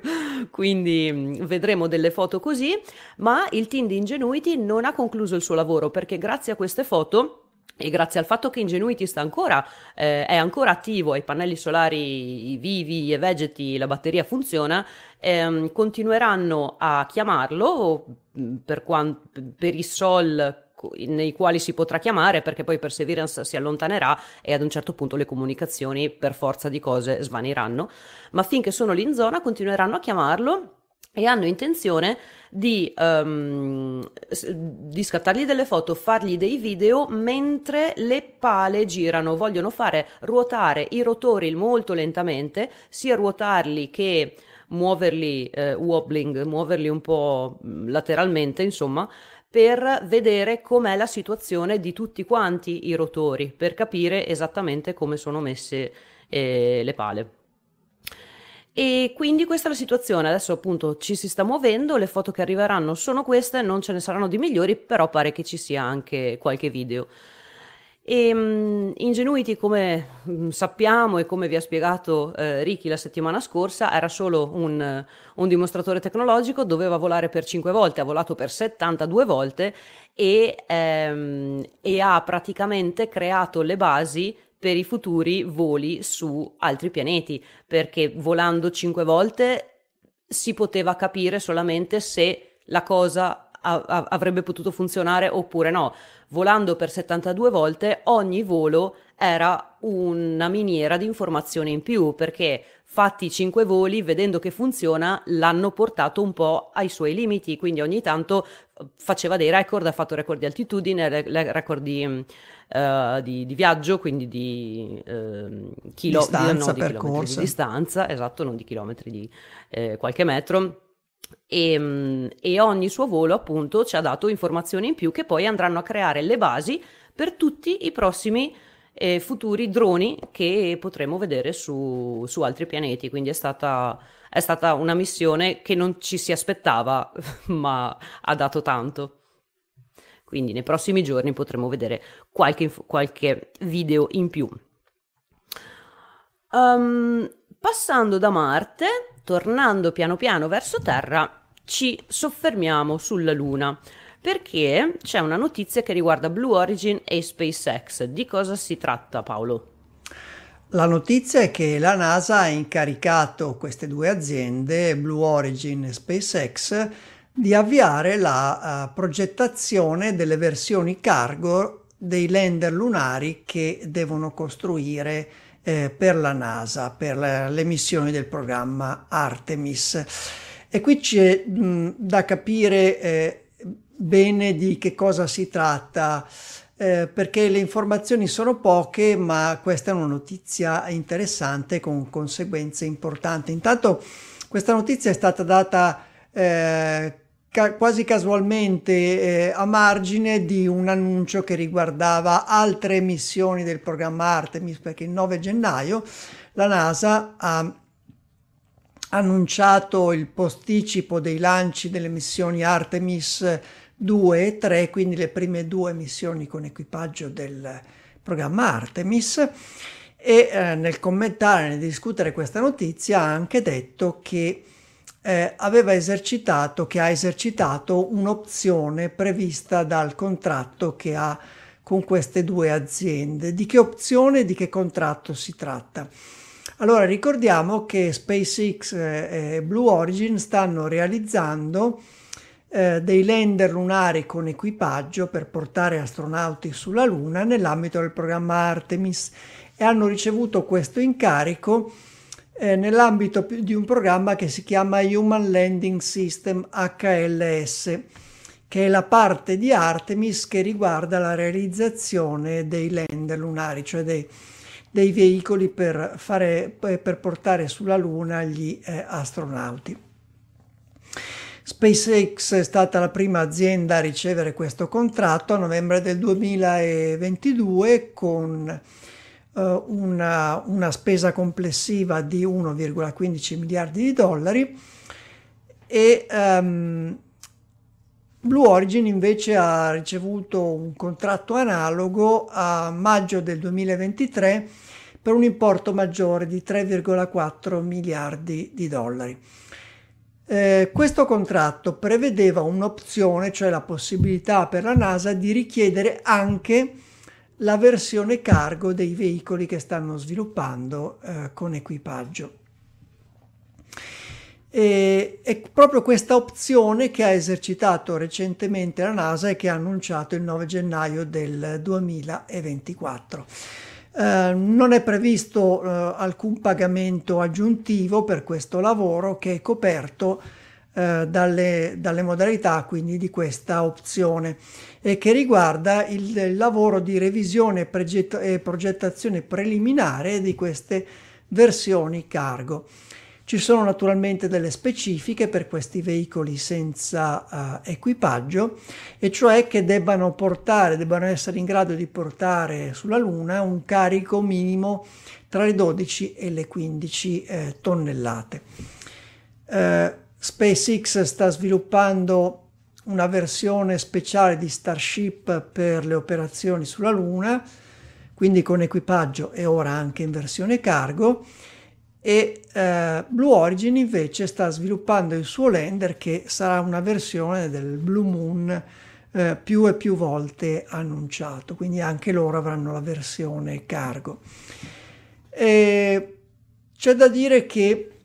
Quindi 0.51 1.11
mm, 1.11 1.33
vedremo 1.45 1.89
delle 1.89 2.11
foto 2.11 2.39
così, 2.39 2.79
ma 3.17 3.47
il 3.51 3.67
team 3.67 3.87
di 3.87 3.97
Ingenuity 3.97 4.57
non 4.57 4.85
ha 4.85 4.93
concluso 4.93 5.35
il 5.35 5.43
suo 5.43 5.55
lavoro 5.55 5.91
perché 5.91 6.19
grazie 6.19 6.53
a 6.53 6.57
queste 6.57 6.85
foto 6.85 7.50
e 7.77 7.91
grazie 7.91 8.21
al 8.21 8.27
fatto 8.27 8.51
che 8.51 8.61
Ingenuity 8.61 9.07
sta 9.07 9.21
ancora, 9.21 9.67
eh, 9.95 10.27
è 10.27 10.37
ancora 10.37 10.71
attivo, 10.71 11.15
i 11.15 11.23
pannelli 11.23 11.57
solari 11.57 12.57
vivi 12.59 13.13
e 13.13 13.19
vegeti, 13.19 13.79
la 13.79 13.87
batteria 13.87 14.25
funziona, 14.25 14.87
ehm, 15.19 15.73
continueranno 15.73 16.77
a 16.79 17.07
chiamarlo 17.09 18.05
mm, 18.39 18.57
per, 18.65 18.83
quant- 18.83 19.41
per 19.57 19.75
i 19.75 19.83
sol 19.83 20.69
nei 21.07 21.33
quali 21.33 21.59
si 21.59 21.75
potrà 21.75 21.99
chiamare 21.99 22.41
perché 22.41 22.65
poi 22.65 22.79
Perseverance 22.79 23.45
si 23.45 23.57
allontanerà 23.57 24.19
e 24.41 24.55
ad 24.55 24.63
un 24.63 24.71
certo 24.71 24.95
punto 24.95 25.17
le 25.17 25.27
comunicazioni 25.27 26.09
per 26.09 26.35
forza 26.35 26.69
di 26.69 26.79
cose 26.79 27.23
svaniranno, 27.23 27.91
ma 28.33 28.43
finché 28.43 28.71
sono 28.71 28.93
lì 28.93 29.03
in 29.03 29.15
zona 29.15 29.43
continueranno 29.43 29.97
a 29.97 30.01
chiamarlo 30.01 30.75
e 31.13 31.27
hanno 31.27 31.45
intenzione 31.47 32.17
di, 32.51 32.93
um, 32.97 34.09
di, 34.29 35.03
scattargli 35.03 35.45
delle 35.45 35.65
foto, 35.65 35.95
fargli 35.95 36.37
dei 36.37 36.57
video 36.57 37.09
mentre 37.09 37.93
le 37.97 38.23
pale 38.39 38.85
girano. 38.85 39.37
Vogliono 39.37 39.71
fare 39.71 40.09
ruotare 40.21 40.87
i 40.91 41.03
rotori 41.03 41.55
molto 41.55 41.95
lentamente, 41.95 42.71
sia 42.89 43.17
ruotarli 43.17 43.91
che 43.91 44.35
muoverli, 44.69 45.47
eh, 45.47 45.75
wobbling, 45.75 46.45
muoverli 46.45 46.89
un 46.89 47.01
po' 47.01 47.59
lateralmente, 47.63 48.63
insomma, 48.63 49.09
per 49.49 50.03
vedere 50.05 50.61
com'è 50.61 50.97
la 50.97 51.07
situazione 51.07 51.81
di 51.81 51.93
tutti 51.93 52.25
quanti 52.25 52.89
i 52.89 52.95
rotori, 52.95 53.53
per 53.57 53.75
capire 53.75 54.27
esattamente 54.27 54.95
come 54.95 55.17
sono 55.17 55.41
messe 55.41 55.93
eh, 56.29 56.83
le 56.85 56.95
pale. 56.95 57.40
E 58.81 59.13
quindi 59.15 59.45
questa 59.45 59.69
è 59.69 59.71
la 59.71 59.77
situazione, 59.77 60.29
adesso 60.29 60.55
appunto 60.55 60.97
ci 60.97 61.15
si 61.15 61.29
sta 61.29 61.45
muovendo, 61.45 61.99
le 61.99 62.07
foto 62.07 62.33
che 62.33 62.41
arriveranno 62.41 62.95
sono 62.95 63.25
queste, 63.25 63.61
non 63.61 63.83
ce 63.83 63.93
ne 63.93 64.01
saranno 64.01 64.27
di 64.27 64.39
migliori, 64.39 64.75
però 64.75 65.11
pare 65.11 65.33
che 65.33 65.45
ci 65.45 65.59
sia 65.59 65.83
anche 65.83 66.39
qualche 66.41 66.71
video. 66.71 67.09
E 68.03 68.33
um, 68.33 68.91
Ingenuity, 68.97 69.57
come 69.57 70.23
um, 70.25 70.49
sappiamo 70.49 71.19
e 71.19 71.27
come 71.27 71.47
vi 71.47 71.57
ha 71.57 71.61
spiegato 71.61 72.35
eh, 72.35 72.63
Ricky 72.63 72.89
la 72.89 72.97
settimana 72.97 73.39
scorsa, 73.41 73.93
era 73.93 74.09
solo 74.09 74.49
un, 74.55 75.05
un, 75.35 75.49
dimostratore 75.49 76.01
tecnologico, 76.01 76.65
doveva 76.65 76.97
volare 76.97 77.29
per 77.29 77.45
5 77.45 77.73
volte, 77.73 78.01
ha 78.01 78.05
volato 78.05 78.35
per 78.35 78.51
72 78.51 79.27
volte 79.27 79.75
e, 80.15 80.57
ehm, 80.67 81.63
e 81.83 82.01
ha 82.01 82.19
praticamente 82.23 83.11
creato 83.11 83.61
le 83.61 83.77
basi 83.77 84.35
per 84.61 84.77
i 84.77 84.85
futuri 84.85 85.43
voli 85.43 86.03
su 86.03 86.55
altri 86.59 86.91
pianeti, 86.91 87.43
perché 87.67 88.13
volando 88.15 88.71
cinque 88.71 89.05
volte 89.05 89.87
si 90.29 90.53
poteva 90.53 90.95
capire 90.95 91.41
solamente 91.41 91.99
se 91.99 92.59
la 92.67 92.83
cosa 92.83 93.50
avrebbe 93.63 94.43
potuto 94.43 94.71
funzionare 94.71 95.29
oppure 95.29 95.71
no. 95.71 95.95
Volando 96.29 96.77
per 96.77 96.91
72 96.91 97.51
volte 97.51 98.01
ogni 98.05 98.43
volo 98.43 98.97
era 99.17 99.77
una 99.81 100.49
miniera 100.49 100.97
di 100.97 101.05
informazioni 101.05 101.73
in 101.73 101.83
più 101.83 102.15
perché 102.15 102.65
fatti 102.93 103.31
cinque 103.31 103.65
voli, 103.65 104.03
vedendo 104.03 104.41
che 104.41 104.51
funziona, 104.51 105.23
l'hanno 105.27 105.71
portato 105.71 106.23
un 106.23 106.33
po' 106.33 106.71
ai 106.75 106.89
suoi 106.89 107.15
limiti, 107.15 107.57
quindi 107.57 107.81
ogni 107.81 108.01
tanto 108.01 108.45
faceva 108.97 109.37
dei 109.37 109.49
record, 109.49 109.87
ha 109.87 109.93
fatto 109.93 110.17
record 110.17 110.41
di 110.41 110.47
altitudine, 110.47 111.23
record 111.53 111.83
di, 111.83 112.05
uh, 112.05 113.21
di, 113.21 113.47
di 113.47 113.55
viaggio, 113.55 114.01
quindi 114.01 114.27
di, 114.27 115.01
uh, 115.07 115.73
chilo- 115.95 116.19
distanza, 116.19 116.73
di, 116.73 116.81
no, 116.81 116.87
di 116.87 116.93
chilometri 116.95 117.35
di 117.35 117.41
distanza, 117.41 118.09
esatto, 118.09 118.43
non 118.43 118.57
di 118.57 118.65
chilometri 118.65 119.11
di 119.11 119.31
eh, 119.69 119.97
qualche 119.97 120.25
metro. 120.25 120.90
E, 121.47 121.79
mm, 121.79 122.27
e, 122.41 122.61
ogni 122.61 122.89
suo 122.89 123.07
volo 123.07 123.35
appunto 123.35 123.85
ci 123.85 123.97
ha 123.97 124.01
dato 124.01 124.29
informazioni 124.29 124.89
in 124.89 124.95
più 124.95 125.11
che 125.11 125.25
poi 125.25 125.47
andranno 125.47 125.81
a 125.81 125.83
creare 125.83 126.23
le 126.23 126.39
basi 126.39 126.83
per 127.15 127.33
tutti 127.33 127.87
i 127.87 127.93
prossimi 127.93 128.55
eh, 128.93 129.21
futuri 129.21 129.69
droni 129.69 130.19
che 130.31 130.77
potremo 130.81 131.19
vedere 131.19 131.53
su, 131.53 132.25
su 132.27 132.43
altri 132.43 132.67
pianeti. 132.67 133.11
Quindi 133.11 133.31
è 133.31 133.33
stata, 133.33 133.99
è 134.29 134.41
stata 134.41 134.75
una 134.75 134.95
missione 134.95 135.63
che 135.63 135.75
non 135.75 135.97
ci 136.01 136.19
si 136.19 136.33
aspettava, 136.33 137.11
ma 137.47 137.97
ha 138.21 138.35
dato 138.35 138.63
tanto. 138.63 139.17
Quindi 140.25 140.53
nei 140.53 140.63
prossimi 140.63 141.03
giorni 141.03 141.33
potremo 141.33 141.69
vedere 141.69 142.01
qualche, 142.31 142.71
qualche 142.87 143.51
video 143.61 144.07
in 144.11 144.31
più. 144.31 144.49
Um, 146.53 147.29
passando 147.59 148.19
da 148.19 148.31
Marte, 148.31 148.87
tornando 149.31 149.93
piano 149.93 150.17
piano 150.17 150.49
verso 150.49 150.81
Terra, 150.81 151.43
ci 151.63 151.97
soffermiamo 152.05 152.99
sulla 152.99 153.33
Luna 153.33 153.79
perché 154.21 154.97
c'è 155.01 155.21
una 155.21 155.37
notizia 155.37 155.85
che 155.85 155.93
riguarda 155.93 156.29
Blue 156.29 156.57
Origin 156.57 157.01
e 157.05 157.23
SpaceX. 157.23 158.07
Di 158.07 158.27
cosa 158.27 158.57
si 158.57 158.77
tratta, 158.77 159.23
Paolo? 159.23 159.67
La 160.71 160.87
notizia 160.87 161.43
è 161.43 161.53
che 161.53 161.79
la 161.79 161.95
NASA 161.95 162.41
ha 162.41 162.49
incaricato 162.49 163.55
queste 163.55 163.87
due 163.87 164.09
aziende, 164.09 164.97
Blue 164.97 165.25
Origin 165.25 165.85
e 165.85 165.93
SpaceX, 165.93 166.89
di 167.33 167.55
avviare 167.55 168.17
la 168.17 168.89
uh, 168.91 168.93
progettazione 168.93 170.17
delle 170.17 170.39
versioni 170.39 170.99
cargo 170.99 171.85
dei 171.97 172.29
lander 172.29 172.73
lunari 172.73 173.43
che 173.45 173.83
devono 173.87 174.33
costruire 174.33 175.29
eh, 175.71 175.91
per 175.91 176.17
la 176.17 176.33
NASA, 176.33 176.91
per 176.91 177.17
le 177.17 177.65
missioni 177.65 178.11
del 178.11 178.27
programma 178.27 179.07
Artemis. 179.09 180.05
E 180.69 180.81
qui 180.81 180.99
c'è 180.99 181.45
mh, 181.47 181.95
da 181.97 182.25
capire 182.25 183.01
eh, 183.01 183.45
bene 183.97 184.55
di 184.55 184.79
che 184.79 184.95
cosa 184.95 185.27
si 185.27 185.49
tratta. 185.49 186.27
Eh, 186.77 187.09
perché 187.13 187.51
le 187.51 187.59
informazioni 187.59 188.27
sono 188.27 188.59
poche, 188.59 189.15
ma 189.15 189.61
questa 189.63 189.91
è 189.91 189.95
una 189.95 190.07
notizia 190.07 190.89
interessante 190.89 191.79
con 191.79 192.09
conseguenze 192.09 192.87
importanti. 192.87 193.53
Intanto 193.53 194.03
questa 194.49 194.73
notizia 194.73 195.11
è 195.11 195.15
stata 195.15 195.43
data 195.43 196.07
eh, 196.33 197.15
ca- 197.51 197.75
quasi 197.75 198.05
casualmente 198.05 198.93
eh, 198.93 199.53
a 199.55 199.65
margine 199.67 200.45
di 200.45 200.67
un 200.67 200.89
annuncio 200.89 201.43
che 201.43 201.55
riguardava 201.55 202.47
altre 202.47 203.01
missioni 203.01 203.65
del 203.65 203.81
programma 203.81 204.27
Artemis, 204.27 204.79
perché 204.79 205.05
il 205.05 205.11
9 205.11 205.41
gennaio 205.41 206.03
la 206.53 206.67
NASA 206.67 207.35
ha 207.37 207.75
annunciato 209.13 210.13
il 210.13 210.27
posticipo 210.27 211.19
dei 211.19 211.39
lanci 211.39 211.91
delle 211.91 212.09
missioni 212.09 212.63
Artemis 212.63 213.61
2 213.97 214.47
e 214.47 214.59
3, 214.59 214.91
quindi 214.91 215.17
le 215.17 215.29
prime 215.29 215.67
due 215.67 215.93
missioni 215.93 216.47
con 216.47 216.65
equipaggio 216.65 217.29
del 217.29 217.81
programma 218.23 218.75
Artemis. 218.75 219.49
E 220.23 220.51
eh, 220.53 220.75
nel 220.75 221.01
commentare, 221.01 221.71
nel 221.71 221.79
discutere 221.79 222.33
questa 222.33 222.61
notizia 222.61 223.21
ha 223.21 223.33
anche 223.33 223.63
detto 223.63 224.21
che 224.23 224.65
eh, 225.23 225.55
aveva 225.57 225.95
esercitato, 225.95 226.87
che 226.87 227.01
ha 227.01 227.11
esercitato 227.11 228.13
un'opzione 228.13 229.09
prevista 229.09 229.85
dal 229.85 230.15
contratto 230.15 230.97
che 230.97 231.15
ha 231.15 231.39
con 231.83 232.05
queste 232.05 232.45
due 232.45 232.71
aziende. 232.71 233.53
Di 233.53 233.67
che 233.67 233.79
opzione, 233.79 234.45
di 234.45 234.55
che 234.55 234.69
contratto 234.69 235.35
si 235.35 235.55
tratta? 235.57 236.09
Allora 236.79 237.05
ricordiamo 237.05 237.85
che 237.85 238.13
SpaceX 238.13 238.93
e 238.95 239.63
Blue 239.63 239.91
Origin 239.91 240.39
stanno 240.39 240.87
realizzando 240.89 242.01
eh, 242.69 243.03
dei 243.03 243.25
lander 243.25 243.71
lunari 243.73 244.25
con 244.25 244.47
equipaggio 244.47 245.27
per 245.27 245.49
portare 245.49 245.99
astronauti 245.99 246.73
sulla 246.73 247.05
Luna 247.05 247.45
nell'ambito 247.45 248.01
del 248.01 248.13
programma 248.13 248.55
Artemis 248.55 249.33
e 249.77 249.85
hanno 249.85 250.07
ricevuto 250.07 250.65
questo 250.65 251.01
incarico 251.01 251.93
eh, 252.63 252.77
nell'ambito 252.77 253.47
di 253.49 253.73
un 253.73 253.87
programma 253.87 254.37
che 254.37 254.49
si 254.49 254.63
chiama 254.63 255.01
Human 255.01 255.51
Landing 255.51 255.99
System 256.03 256.69
HLS, 256.71 258.01
che 258.69 258.85
è 258.85 258.89
la 258.89 259.03
parte 259.03 259.57
di 259.57 259.73
Artemis 259.73 260.47
che 260.47 260.61
riguarda 260.61 261.19
la 261.19 261.35
realizzazione 261.35 262.69
dei 262.69 262.91
lander 262.91 263.39
lunari, 263.39 263.83
cioè 263.83 264.03
dei, 264.03 264.29
dei 264.91 265.11
veicoli 265.11 265.71
per, 265.71 266.17
fare, 266.19 266.69
per, 266.79 267.19
portare 267.19 267.67
sulla 267.67 267.97
Luna 267.97 268.45
gli 268.45 268.79
eh, 268.85 269.07
astronauti. 269.09 269.97
SpaceX 271.63 272.55
è 272.57 272.63
stata 272.63 273.01
la 273.01 273.09
prima 273.09 273.41
azienda 273.41 273.97
a 273.97 274.01
ricevere 274.01 274.53
questo 274.53 274.87
contratto 274.87 275.55
a 275.55 275.59
novembre 275.59 276.03
del 276.03 276.19
2022 276.19 278.11
con 278.13 278.81
uh, 279.53 279.85
una, 279.87 280.63
una 280.67 280.91
spesa 280.91 281.33
complessiva 281.33 282.21
di 282.21 282.45
1,15 282.45 283.59
miliardi 283.59 284.03
di 284.03 284.13
dollari 284.13 284.79
e 285.87 286.27
um, 286.31 287.19
Blue 288.43 288.67
Origin 288.67 289.07
invece 289.07 289.55
ha 289.55 289.93
ricevuto 289.93 290.73
un 290.73 290.95
contratto 290.97 291.55
analogo 291.55 292.47
a 292.51 292.91
maggio 292.91 293.41
del 293.41 293.59
2023 293.59 294.69
per 295.21 295.35
un 295.35 295.43
importo 295.43 295.93
maggiore 295.93 296.47
di 296.47 296.63
3,4 296.67 297.83
miliardi 297.83 298.71
di 298.73 298.89
dollari. 298.89 299.39
Eh, 300.47 300.91
questo 300.93 301.27
contratto 301.27 301.95
prevedeva 301.95 302.63
un'opzione, 302.63 303.53
cioè 303.53 303.69
la 303.69 303.83
possibilità 303.83 304.67
per 304.69 304.85
la 304.85 304.95
NASA 304.95 305.35
di 305.35 305.53
richiedere 305.53 306.21
anche 306.23 306.95
la 307.63 307.77
versione 307.77 308.43
cargo 308.43 308.93
dei 308.93 309.15
veicoli 309.15 309.67
che 309.67 309.79
stanno 309.79 310.17
sviluppando 310.17 311.19
eh, 311.23 311.51
con 311.53 311.75
equipaggio. 311.75 312.59
E, 314.73 315.41
è 315.43 315.61
proprio 315.73 316.03
questa 316.03 316.37
opzione 316.37 317.11
che 317.11 317.25
ha 317.25 317.31
esercitato 317.31 318.17
recentemente 318.17 319.03
la 319.03 319.13
NASA 319.13 319.49
e 319.49 319.57
che 319.57 319.69
ha 319.69 319.75
annunciato 319.75 320.37
il 320.37 320.43
9 320.43 320.67
gennaio 320.67 321.25
del 321.25 321.81
2024. 321.83 323.47
Eh, 324.13 324.53
non 324.55 324.93
è 324.93 325.03
previsto 325.03 325.83
eh, 325.83 326.15
alcun 326.17 326.61
pagamento 326.61 327.41
aggiuntivo 327.41 328.25
per 328.25 328.43
questo 328.43 328.81
lavoro 328.81 329.39
che 329.39 329.55
è 329.55 329.63
coperto 329.63 330.41
eh, 330.93 331.27
dalle, 331.29 331.95
dalle, 331.99 332.23
modalità 332.23 332.83
quindi 332.83 333.17
di 333.17 333.31
questa 333.31 333.85
opzione 333.85 334.57
e 335.01 335.19
che 335.19 335.33
riguarda 335.33 336.05
il, 336.07 336.37
il 336.37 336.57
lavoro 336.57 336.99
di 336.99 337.17
revisione 337.17 337.89
e 337.89 338.59
progettazione 338.59 339.43
preliminare 339.43 340.41
di 340.41 340.55
queste 340.55 341.07
versioni 341.49 342.27
cargo. 342.27 342.87
Ci 343.45 343.59
sono 343.59 343.83
naturalmente 343.83 344.47
delle 344.47 344.71
specifiche 344.71 345.49
per 345.49 345.67
questi 345.67 346.03
veicoli 346.03 346.57
senza 346.57 347.81
uh, 347.83 347.89
equipaggio, 347.89 348.79
e 349.19 349.31
cioè 349.33 349.67
che 349.67 349.85
debbano 349.85 350.35
portare, 350.35 350.97
debbano 350.97 351.27
essere 351.27 351.59
in 351.59 351.65
grado 351.65 351.95
di 351.95 352.07
portare 352.07 352.95
sulla 352.95 353.19
Luna 353.19 353.61
un 353.61 353.85
carico 353.85 354.41
minimo 354.41 355.05
tra 355.49 355.65
le 355.65 355.75
12 355.75 356.35
e 356.35 356.51
le 356.51 356.69
15 356.69 357.43
eh, 357.43 357.77
tonnellate. 357.81 358.63
Uh, 359.67 360.29
SpaceX 360.43 361.21
sta 361.21 361.51
sviluppando 361.51 362.69
una 363.05 363.27
versione 363.27 363.99
speciale 363.99 364.57
di 364.57 364.71
Starship 364.71 365.61
per 365.61 366.07
le 366.07 366.15
operazioni 366.15 366.87
sulla 366.87 367.11
Luna, 367.11 367.63
quindi 368.33 368.63
con 368.63 368.81
equipaggio 368.81 369.53
e 369.53 369.67
ora 369.67 369.91
anche 369.91 370.23
in 370.23 370.31
versione 370.31 370.81
cargo 370.81 371.45
e 372.23 372.63
eh, 372.73 373.25
Blue 373.29 373.53
Origin 373.53 373.97
invece 373.97 374.47
sta 374.47 374.71
sviluppando 374.71 375.35
il 375.35 375.45
suo 375.45 375.69
lander 375.69 376.17
che 376.17 376.45
sarà 376.47 376.81
una 376.81 377.01
versione 377.01 377.69
del 377.69 377.99
Blue 377.99 378.25
Moon 378.25 378.83
eh, 379.33 379.57
più 379.63 379.87
e 379.87 379.95
più 379.95 380.17
volte 380.17 380.87
annunciato, 380.89 381.75
quindi 381.75 382.01
anche 382.01 382.33
loro 382.33 382.57
avranno 382.57 382.93
la 382.93 383.01
versione 383.01 383.85
cargo. 383.85 384.41
E 385.51 386.37
c'è 386.97 387.15
da 387.15 387.29
dire 387.29 387.67
che 387.67 388.20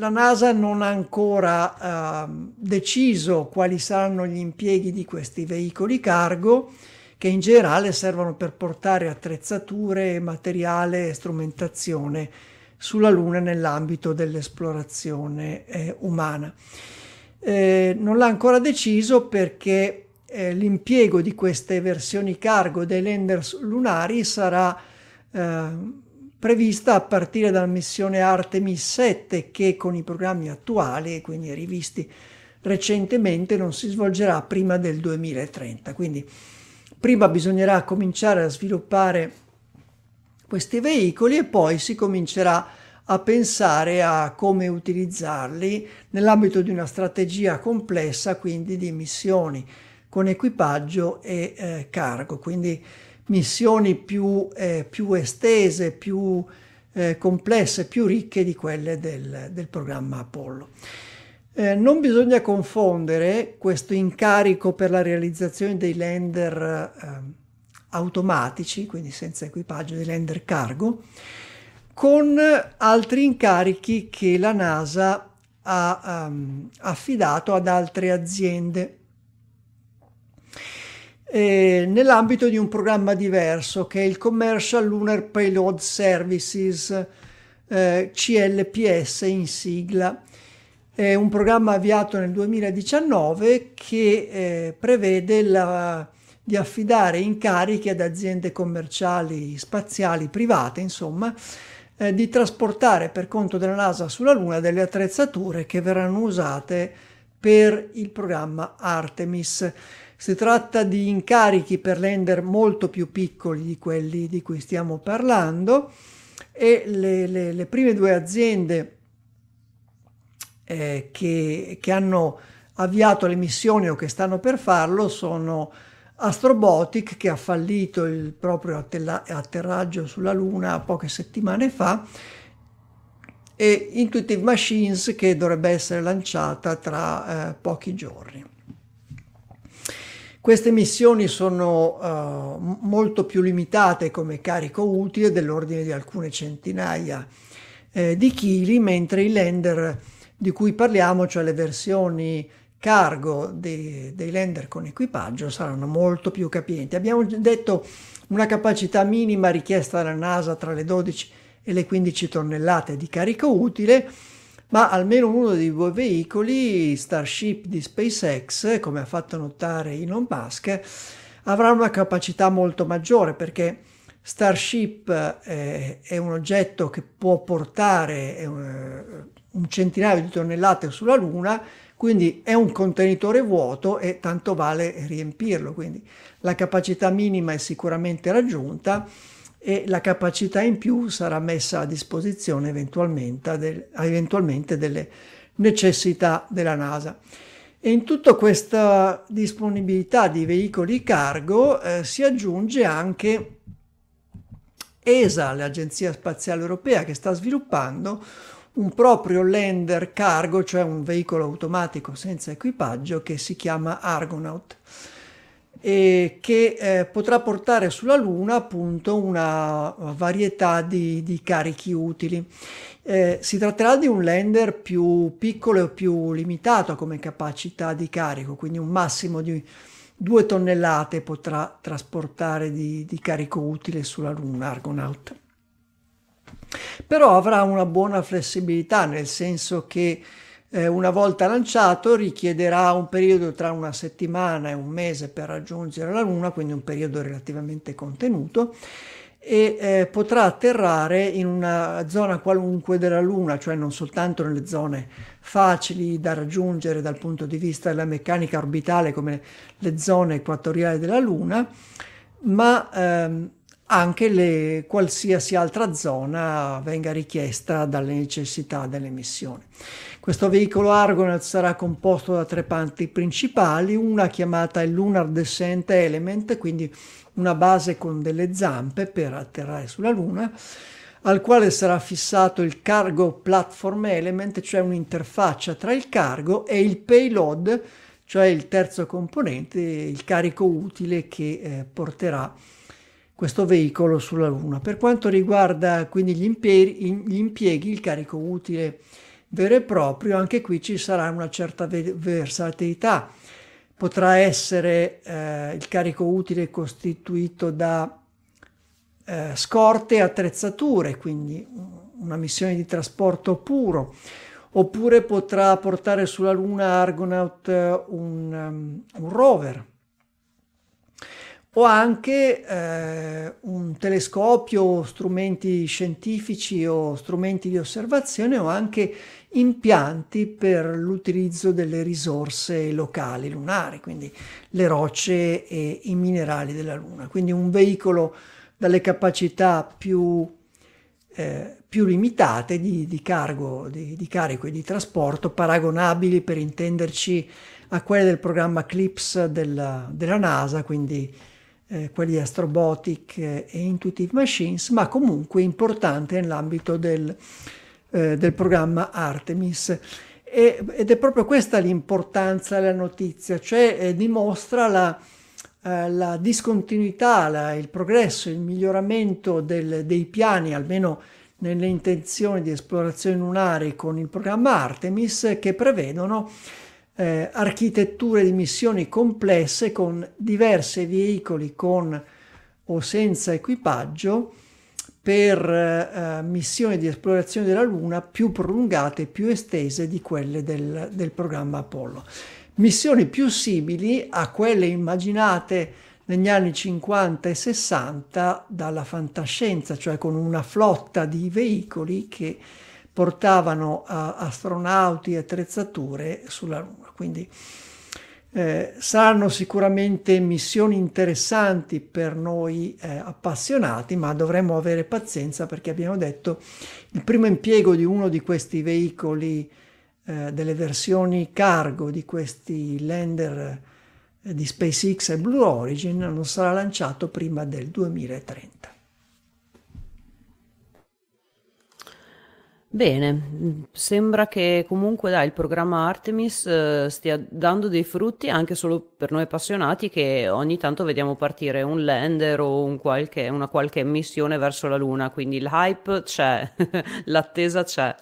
la 0.00 0.08
NASA 0.08 0.50
non 0.52 0.80
ha 0.80 0.88
ancora 0.88 2.24
eh, 2.24 2.26
deciso 2.56 3.44
quali 3.52 3.78
saranno 3.78 4.26
gli 4.26 4.38
impieghi 4.38 4.92
di 4.92 5.04
questi 5.04 5.44
veicoli 5.44 6.00
cargo, 6.00 6.72
che 7.18 7.28
in 7.28 7.40
generale 7.40 7.92
servono 7.92 8.34
per 8.34 8.54
portare 8.54 9.10
attrezzature, 9.10 10.18
materiale 10.18 11.08
e 11.08 11.12
strumentazione 11.12 12.30
sulla 12.78 13.10
Luna 13.10 13.40
nell'ambito 13.40 14.14
dell'esplorazione 14.14 15.66
eh, 15.66 15.94
umana. 15.98 16.52
Eh, 17.38 17.94
non 17.98 18.16
l'ha 18.16 18.26
ancora 18.26 18.58
deciso 18.58 19.26
perché 19.26 20.06
eh, 20.24 20.54
l'impiego 20.54 21.20
di 21.20 21.34
queste 21.34 21.82
versioni 21.82 22.38
cargo 22.38 22.86
dei 22.86 23.02
lander 23.02 23.46
lunari 23.60 24.24
sarà 24.24 24.74
eh, 25.30 25.68
prevista 26.40 26.94
a 26.94 27.02
partire 27.02 27.50
dalla 27.50 27.66
missione 27.66 28.20
Artemis 28.20 28.82
7 28.92 29.50
che 29.50 29.76
con 29.76 29.94
i 29.94 30.02
programmi 30.02 30.48
attuali, 30.48 31.20
quindi 31.20 31.52
rivisti 31.52 32.10
recentemente, 32.62 33.58
non 33.58 33.74
si 33.74 33.88
svolgerà 33.88 34.40
prima 34.40 34.78
del 34.78 35.00
2030. 35.00 35.92
Quindi 35.92 36.26
prima 36.98 37.28
bisognerà 37.28 37.84
cominciare 37.84 38.42
a 38.42 38.48
sviluppare 38.48 39.32
questi 40.48 40.80
veicoli 40.80 41.36
e 41.36 41.44
poi 41.44 41.78
si 41.78 41.94
comincerà 41.94 42.66
a 43.04 43.18
pensare 43.18 44.02
a 44.02 44.32
come 44.32 44.66
utilizzarli 44.66 45.86
nell'ambito 46.10 46.62
di 46.62 46.70
una 46.70 46.86
strategia 46.86 47.58
complessa, 47.58 48.36
quindi 48.36 48.78
di 48.78 48.92
missioni 48.92 49.66
con 50.08 50.26
equipaggio 50.26 51.20
e 51.20 51.54
eh, 51.56 51.86
cargo, 51.90 52.38
quindi 52.38 52.82
missioni 53.26 53.94
più, 53.94 54.48
eh, 54.54 54.86
più 54.88 55.12
estese, 55.14 55.92
più 55.92 56.44
eh, 56.92 57.18
complesse, 57.18 57.86
più 57.86 58.06
ricche 58.06 58.44
di 58.44 58.54
quelle 58.54 58.98
del, 58.98 59.50
del 59.52 59.68
programma 59.68 60.18
Apollo. 60.18 60.68
Eh, 61.52 61.74
non 61.74 62.00
bisogna 62.00 62.40
confondere 62.40 63.56
questo 63.58 63.92
incarico 63.92 64.72
per 64.72 64.90
la 64.90 65.02
realizzazione 65.02 65.76
dei 65.76 65.94
lander 65.94 66.62
eh, 66.62 67.38
automatici, 67.90 68.86
quindi 68.86 69.10
senza 69.10 69.44
equipaggio 69.44 69.94
di 69.94 70.04
lander 70.04 70.44
cargo, 70.44 71.02
con 71.92 72.38
altri 72.76 73.24
incarichi 73.24 74.08
che 74.08 74.38
la 74.38 74.52
NASA 74.52 75.28
ha 75.62 76.26
um, 76.28 76.68
affidato 76.78 77.52
ad 77.52 77.66
altre 77.66 78.10
aziende 78.10 78.99
eh, 81.30 81.84
nell'ambito 81.86 82.48
di 82.48 82.56
un 82.56 82.68
programma 82.68 83.14
diverso 83.14 83.86
che 83.86 84.00
è 84.00 84.04
il 84.04 84.18
Commercial 84.18 84.84
Lunar 84.84 85.24
Payload 85.24 85.78
Services, 85.78 87.06
eh, 87.68 88.10
CLPS 88.12 89.20
in 89.22 89.46
sigla. 89.46 90.22
È 90.92 91.14
un 91.14 91.28
programma 91.28 91.72
avviato 91.72 92.18
nel 92.18 92.32
2019 92.32 93.70
che 93.74 94.28
eh, 94.30 94.76
prevede 94.78 95.42
la 95.42 96.08
di 96.50 96.56
affidare 96.56 97.18
incarichi 97.18 97.88
ad 97.90 98.00
aziende 98.00 98.50
commerciali 98.50 99.56
spaziali 99.56 100.26
private, 100.26 100.80
insomma, 100.80 101.32
eh, 101.96 102.12
di 102.12 102.28
trasportare 102.28 103.08
per 103.08 103.28
conto 103.28 103.56
della 103.56 103.76
NASA 103.76 104.08
sulla 104.08 104.32
Luna 104.32 104.58
delle 104.58 104.80
attrezzature 104.80 105.64
che 105.64 105.80
verranno 105.80 106.18
usate 106.18 106.92
per 107.38 107.90
il 107.92 108.10
programma 108.10 108.74
Artemis. 108.76 109.72
Si 110.20 110.34
tratta 110.34 110.82
di 110.84 111.08
incarichi 111.08 111.78
per 111.78 111.98
lander 111.98 112.42
molto 112.42 112.90
più 112.90 113.10
piccoli 113.10 113.62
di 113.62 113.78
quelli 113.78 114.26
di 114.28 114.42
cui 114.42 114.60
stiamo 114.60 114.98
parlando 114.98 115.90
e 116.52 116.82
le, 116.84 117.26
le, 117.26 117.52
le 117.54 117.64
prime 117.64 117.94
due 117.94 118.12
aziende 118.12 118.98
eh, 120.64 121.08
che, 121.10 121.78
che 121.80 121.90
hanno 121.90 122.38
avviato 122.74 123.26
le 123.26 123.34
missioni 123.34 123.88
o 123.88 123.96
che 123.96 124.08
stanno 124.08 124.38
per 124.38 124.58
farlo 124.58 125.08
sono 125.08 125.72
Astrobotic 126.16 127.16
che 127.16 127.30
ha 127.30 127.36
fallito 127.36 128.04
il 128.04 128.34
proprio 128.34 128.76
atterraggio 128.76 130.06
sulla 130.06 130.34
Luna 130.34 130.80
poche 130.80 131.08
settimane 131.08 131.70
fa 131.70 132.04
e 133.56 133.88
Intuitive 133.92 134.42
Machines 134.42 135.14
che 135.16 135.34
dovrebbe 135.34 135.70
essere 135.70 136.02
lanciata 136.02 136.76
tra 136.76 137.48
eh, 137.48 137.54
pochi 137.54 137.94
giorni. 137.94 138.58
Queste 140.50 140.72
missioni 140.72 141.28
sono 141.28 142.00
uh, 142.00 142.78
molto 142.80 143.24
più 143.24 143.40
limitate 143.40 144.10
come 144.10 144.40
carico 144.40 144.82
utile 144.82 145.30
dell'ordine 145.30 145.84
di 145.84 145.92
alcune 145.92 146.28
centinaia 146.28 147.24
eh, 147.92 148.16
di 148.16 148.32
chili, 148.32 148.80
mentre 148.80 149.22
i 149.22 149.32
lander 149.32 149.96
di 150.36 150.50
cui 150.50 150.72
parliamo, 150.72 151.28
cioè 151.28 151.44
le 151.44 151.52
versioni 151.52 152.50
cargo 152.80 153.46
dei, 153.54 154.12
dei 154.12 154.32
lander 154.32 154.66
con 154.66 154.86
equipaggio 154.86 155.50
saranno 155.50 155.86
molto 155.86 156.32
più 156.32 156.48
capienti. 156.48 156.96
Abbiamo 156.96 157.22
detto 157.22 157.86
una 158.30 158.46
capacità 158.46 159.04
minima 159.04 159.50
richiesta 159.50 160.02
dalla 160.02 160.16
NASA 160.16 160.56
tra 160.56 160.72
le 160.72 160.82
12 160.82 161.30
e 161.62 161.72
le 161.72 161.86
15 161.86 162.28
tonnellate 162.28 162.96
di 162.96 163.06
carico 163.08 163.52
utile, 163.52 164.10
ma 164.70 164.90
almeno 164.90 165.28
uno 165.28 165.54
dei 165.54 165.70
due 165.70 165.92
veicoli, 165.92 166.96
Starship 166.96 167.66
di 167.66 167.80
SpaceX, 167.80 168.80
come 168.80 169.00
ha 169.00 169.04
fatto 169.04 169.36
notare 169.36 169.92
Elon 169.92 170.26
Musk, 170.28 170.80
avrà 171.44 171.70
una 171.70 171.90
capacità 171.90 172.48
molto 172.48 172.86
maggiore 172.86 173.34
perché 173.34 173.80
Starship 174.22 175.08
eh, 175.44 176.00
è 176.02 176.16
un 176.16 176.32
oggetto 176.32 176.90
che 176.90 177.02
può 177.02 177.38
portare 177.42 178.38
eh, 178.38 178.46
un 178.46 179.68
centinaio 179.68 180.22
di 180.22 180.28
tonnellate 180.28 180.90
sulla 180.90 181.16
Luna 181.16 181.62
quindi 182.00 182.40
è 182.42 182.54
un 182.54 182.72
contenitore 182.72 183.42
vuoto 183.42 183.98
e 183.98 184.20
tanto 184.20 184.54
vale 184.54 185.04
riempirlo, 185.06 185.74
quindi 185.74 186.02
la 186.40 186.54
capacità 186.54 187.10
minima 187.10 187.52
è 187.52 187.58
sicuramente 187.58 188.32
raggiunta 188.32 189.06
e 189.62 189.84
la 189.86 190.00
capacità 190.00 190.62
in 190.62 190.78
più 190.78 191.08
sarà 191.08 191.38
messa 191.38 191.80
a 191.80 191.84
disposizione 191.84 192.70
eventualmente, 192.70 193.58
del, 193.58 193.88
eventualmente 193.94 194.78
delle 194.78 195.08
necessità 195.56 196.46
della 196.48 196.74
NASA. 196.74 197.18
E 197.78 197.90
in 197.90 198.04
tutta 198.04 198.34
questa 198.34 199.22
disponibilità 199.28 200.28
di 200.28 200.46
veicoli 200.46 201.02
cargo 201.02 201.80
eh, 201.80 202.04
si 202.04 202.22
aggiunge 202.22 202.84
anche 202.84 203.58
ESA, 205.02 205.52
l'Agenzia 205.52 206.12
Spaziale 206.12 206.62
Europea, 206.62 207.04
che 207.04 207.14
sta 207.14 207.32
sviluppando 207.32 208.24
un 208.72 208.94
proprio 208.94 209.42
lander 209.42 210.14
cargo, 210.14 210.64
cioè 210.64 210.82
un 210.82 211.02
veicolo 211.04 211.44
automatico 211.44 212.14
senza 212.14 212.50
equipaggio 212.50 213.22
che 213.22 213.36
si 213.36 213.56
chiama 213.56 214.00
Argonaut. 214.00 214.76
E 215.80 216.38
che 216.40 216.76
eh, 216.78 217.04
potrà 217.06 217.40
portare 217.40 217.88
sulla 217.88 218.16
Luna 218.16 218.56
appunto 218.56 219.16
una 219.16 219.94
varietà 219.96 220.82
di, 220.82 221.22
di 221.22 221.40
carichi 221.42 221.92
utili. 221.92 222.44
Eh, 223.02 223.38
si 223.40 223.58
tratterà 223.58 223.96
di 223.96 224.06
un 224.06 224.22
lander 224.22 224.74
più 224.74 225.36
piccolo 225.38 225.84
e 225.84 225.88
più 225.88 226.32
limitato 226.32 226.94
come 226.96 227.18
capacità 227.18 227.94
di 227.94 228.08
carico, 228.10 228.56
quindi 228.56 228.78
un 228.78 228.88
massimo 228.88 229.40
di 229.40 229.64
2 230.14 230.44
tonnellate 230.44 231.22
potrà 231.22 231.78
trasportare 231.80 232.70
di, 232.70 233.06
di 233.06 233.18
carico 233.18 233.60
utile 233.60 234.02
sulla 234.02 234.30
Luna 234.30 234.68
Argonaut. 234.70 235.34
Però 237.06 237.36
avrà 237.36 237.62
una 237.62 237.86
buona 237.86 238.20
flessibilità, 238.20 239.06
nel 239.06 239.26
senso 239.26 239.86
che 239.86 240.22
eh, 240.70 240.86
una 240.86 241.10
volta 241.10 241.46
lanciato 241.46 242.14
richiederà 242.14 242.92
un 242.92 243.08
periodo 243.08 243.52
tra 243.52 243.72
una 243.72 243.92
settimana 243.92 244.70
e 244.70 244.74
un 244.74 244.88
mese 244.88 245.28
per 245.28 245.48
raggiungere 245.48 246.12
la 246.12 246.20
Luna, 246.20 246.50
quindi 246.50 246.72
un 246.72 246.84
periodo 246.84 247.22
relativamente 247.22 247.94
contenuto, 247.94 248.74
e 249.42 249.76
eh, 249.80 250.06
potrà 250.06 250.44
atterrare 250.44 251.24
in 251.24 251.46
una 251.46 252.04
zona 252.08 252.38
qualunque 252.38 252.98
della 252.98 253.20
Luna, 253.20 253.58
cioè 253.58 253.74
non 253.74 253.90
soltanto 253.90 254.44
nelle 254.44 254.66
zone 254.66 255.08
facili 255.40 256.20
da 256.20 256.34
raggiungere 256.34 257.00
dal 257.00 257.18
punto 257.18 257.46
di 257.46 257.56
vista 257.56 257.88
della 257.88 258.04
meccanica 258.04 258.58
orbitale 258.58 259.12
come 259.12 259.40
le 259.78 259.98
zone 259.98 260.36
equatoriali 260.36 260.98
della 260.98 261.18
Luna, 261.18 261.66
ma 262.42 262.90
ehm, 262.92 263.50
anche 263.86 264.28
le, 264.28 264.84
qualsiasi 264.86 265.56
altra 265.56 265.94
zona 265.94 266.80
venga 266.84 267.10
richiesta 267.10 267.86
dalle 267.86 268.14
necessità 268.14 268.86
delle 268.86 269.08
missioni. 269.08 269.64
Questo 270.20 270.50
veicolo 270.50 270.90
Argonaut 270.90 271.40
sarà 271.40 271.74
composto 271.74 272.34
da 272.34 272.44
tre 272.44 272.62
parti 272.62 273.08
principali, 273.08 273.94
una 273.94 274.26
chiamata 274.26 274.82
il 274.82 274.92
Lunar 274.92 275.26
Descent 275.28 275.88
Element, 275.88 276.58
quindi 276.58 276.92
una 277.34 277.54
base 277.54 277.96
con 277.96 278.20
delle 278.20 278.52
zampe 278.52 279.06
per 279.06 279.32
atterrare 279.32 279.86
sulla 279.86 280.10
Luna, 280.10 280.52
al 281.22 281.40
quale 281.40 281.70
sarà 281.70 281.98
fissato 281.98 282.60
il 282.60 282.82
Cargo 282.82 283.32
Platform 283.32 284.04
Element, 284.04 284.60
cioè 284.60 284.80
un'interfaccia 284.80 285.74
tra 285.74 285.94
il 285.94 286.10
cargo 286.10 286.66
e 286.66 286.80
il 286.80 286.98
payload, 286.98 287.82
cioè 288.26 288.44
il 288.44 288.68
terzo 288.68 289.06
componente, 289.06 289.80
il 289.80 290.22
carico 290.24 290.66
utile 290.66 291.28
che 291.28 291.60
eh, 291.62 291.86
porterà 291.90 292.54
questo 293.34 293.64
veicolo 293.64 294.18
sulla 294.18 294.48
Luna. 294.48 294.80
Per 294.80 294.98
quanto 294.98 295.30
riguarda 295.30 296.04
quindi 296.08 296.34
gli 296.34 296.44
impieghi, 296.44 297.22
gli 297.26 297.38
impieghi, 297.38 297.90
il 297.90 298.00
carico 298.00 298.36
utile 298.36 298.98
vero 299.50 299.74
e 299.74 299.80
proprio, 299.80 300.36
anche 300.36 300.60
qui 300.60 300.80
ci 300.80 300.98
sarà 300.98 301.28
una 301.30 301.48
certa 301.48 301.86
versatilità. 301.86 303.28
Potrà 303.96 304.36
essere 304.36 305.20
eh, 305.22 305.74
il 305.74 305.86
carico 305.88 306.24
utile 306.24 306.70
costituito 306.70 307.70
da 307.70 308.18
eh, 309.26 309.50
scorte 309.54 310.16
e 310.16 310.20
attrezzature, 310.22 311.16
quindi 311.16 311.66
una 312.18 312.36
missione 312.36 312.74
di 312.74 312.86
trasporto 312.86 313.56
puro, 313.56 314.14
oppure 314.72 315.22
potrà 315.22 315.76
portare 315.76 316.26
sulla 316.26 316.52
Luna 316.52 316.86
Argonaut 316.86 317.66
un, 317.68 318.52
um, 318.52 319.04
un 319.22 319.28
rover 319.28 319.84
o 321.74 321.84
anche 321.84 322.64
eh, 322.66 323.54
un 323.60 323.96
telescopio, 323.96 325.04
strumenti 325.04 325.84
scientifici 325.84 326.84
o 326.84 327.14
strumenti 327.14 327.68
di 327.68 327.78
osservazione 327.78 328.58
o 328.58 328.66
anche 328.68 329.14
impianti 329.52 330.46
per 330.46 330.86
l'utilizzo 330.96 331.72
delle 331.72 332.02
risorse 332.02 332.92
locali 332.92 333.50
lunari, 333.50 334.00
quindi 334.00 334.32
le 334.70 334.86
rocce 334.86 335.66
e 335.66 336.00
i 336.04 336.14
minerali 336.14 336.72
della 336.72 336.94
Luna. 336.94 337.26
Quindi 337.26 337.50
un 337.50 337.70
veicolo 337.70 338.34
dalle 338.76 339.00
capacità 339.00 339.82
più, 339.96 340.48
eh, 341.34 341.76
più 341.88 342.04
limitate 342.04 342.78
di, 342.78 343.06
di, 343.06 343.22
cargo, 343.22 343.88
di, 343.88 344.14
di 344.14 344.28
carico 344.28 344.66
e 344.68 344.70
di 344.70 344.82
trasporto, 344.82 345.50
paragonabili 345.50 346.40
per 346.42 346.56
intenderci 346.56 347.48
a 347.88 348.02
quelle 348.02 348.24
del 348.24 348.38
programma 348.38 348.86
CLIPS 348.86 349.46
della, 349.46 350.08
della 350.12 350.38
NASA, 350.38 350.84
quindi 350.84 351.34
eh, 351.88 352.10
quelli 352.14 352.38
Astrobotic 352.38 353.38
e 353.38 353.66
Intuitive 353.72 354.30
Machines, 354.32 354.90
ma 354.90 355.08
comunque 355.08 355.60
importante 355.60 356.40
nell'ambito 356.40 356.96
del, 356.96 357.36
eh, 358.10 358.36
del 358.36 358.52
programma 358.52 359.10
Artemis. 359.10 359.98
E, 360.44 360.84
ed 360.96 361.10
è 361.10 361.16
proprio 361.16 361.44
questa 361.44 361.78
l'importanza 361.78 362.80
della 362.80 362.92
notizia, 362.92 363.58
cioè 363.58 363.96
eh, 363.98 364.14
dimostra 364.14 364.88
la, 364.88 365.18
eh, 365.82 366.10
la 366.10 366.36
discontinuità, 366.36 367.48
la, 367.48 367.74
il 367.74 367.88
progresso, 367.88 368.48
il 368.48 368.58
miglioramento 368.58 369.60
del, 369.60 370.04
dei 370.04 370.24
piani, 370.24 370.74
almeno 370.74 371.20
nelle 371.58 371.86
intenzioni 371.86 372.62
di 372.62 372.70
esplorazione 372.70 373.36
lunare 373.36 373.94
con 373.94 374.18
il 374.18 374.28
programma 374.28 374.82
Artemis, 374.82 375.58
che 375.60 375.74
prevedono 375.74 376.50
eh, 377.16 377.50
architetture 377.52 378.42
di 378.42 378.52
missioni 378.52 379.08
complesse 379.08 379.92
con 379.92 380.26
diversi 380.36 381.04
veicoli 381.04 381.74
con 381.74 382.20
o 382.86 383.00
senza 383.00 383.52
equipaggio 383.52 384.54
per 385.22 385.68
eh, 385.68 386.42
missioni 386.42 386.96
di 386.96 387.06
esplorazione 387.06 387.66
della 387.66 387.82
Luna 387.82 388.22
più 388.22 388.52
prolungate 388.52 389.26
più 389.26 389.48
estese 389.48 390.08
di 390.08 390.20
quelle 390.22 390.62
del, 390.62 391.10
del 391.12 391.30
programma 391.30 391.78
Apollo. 391.78 392.24
Missioni 392.76 393.26
più 393.26 393.48
simili 393.48 394.26
a 394.30 394.50
quelle 394.50 394.86
immaginate 394.86 395.92
negli 396.24 396.48
anni 396.48 396.72
50 396.72 397.48
e 397.48 397.54
60 397.54 398.64
dalla 398.68 399.04
fantascienza, 399.04 399.96
cioè 399.98 400.16
con 400.16 400.34
una 400.34 400.62
flotta 400.62 401.26
di 401.26 401.50
veicoli 401.50 402.28
che 402.28 402.56
portavano 403.12 404.02
uh, 404.02 404.04
astronauti 404.06 405.34
e 405.34 405.38
attrezzature 405.38 406.44
sulla 406.46 406.78
Luna. 406.78 407.10
Quindi 407.14 407.46
eh, 408.52 408.94
saranno 408.98 409.48
sicuramente 409.48 410.38
missioni 410.40 410.96
interessanti 410.96 412.00
per 412.00 412.34
noi 412.34 412.96
eh, 413.00 413.18
appassionati, 413.18 414.16
ma 414.16 414.32
dovremmo 414.34 414.76
avere 414.76 415.04
pazienza 415.04 415.66
perché 415.66 415.90
abbiamo 415.90 416.16
detto 416.16 416.60
il 417.10 417.22
primo 417.22 417.46
impiego 417.46 417.94
di 417.94 418.04
uno 418.04 418.28
di 418.28 418.40
questi 418.40 418.82
veicoli, 418.82 419.70
eh, 420.24 420.52
delle 420.52 420.74
versioni 420.74 421.50
cargo 421.52 422.10
di 422.10 422.24
questi 422.24 423.04
lander 423.04 423.80
eh, 424.42 424.54
di 424.54 424.66
SpaceX 424.66 425.30
e 425.30 425.38
Blue 425.38 425.64
Origin 425.64 426.18
non 426.18 426.44
sarà 426.44 426.72
lanciato 426.72 427.28
prima 427.28 427.64
del 427.64 427.88
2030. 427.88 428.99
Bene, 432.92 433.86
sembra 433.92 434.48
che 434.48 434.84
comunque 434.88 435.30
dai, 435.30 435.46
il 435.46 435.52
programma 435.52 436.08
Artemis 436.08 436.66
eh, 436.66 437.06
stia 437.08 437.40
dando 437.48 437.86
dei 437.86 438.02
frutti 438.02 438.50
anche 438.50 438.74
solo 438.74 439.00
per 439.16 439.30
noi 439.30 439.42
appassionati 439.42 440.08
che 440.08 440.48
ogni 440.48 440.76
tanto 440.76 441.04
vediamo 441.04 441.36
partire 441.36 441.82
un 441.82 442.04
lander 442.04 442.58
o 442.58 442.82
un 442.82 442.98
qualche, 442.98 443.48
una 443.48 443.68
qualche 443.68 444.02
missione 444.02 444.58
verso 444.58 444.88
la 444.88 444.96
Luna, 444.96 445.30
quindi 445.30 445.58
il 445.58 445.68
hype 445.70 446.24
c'è, 446.24 446.68
l'attesa 447.26 447.84
c'è. 447.84 448.12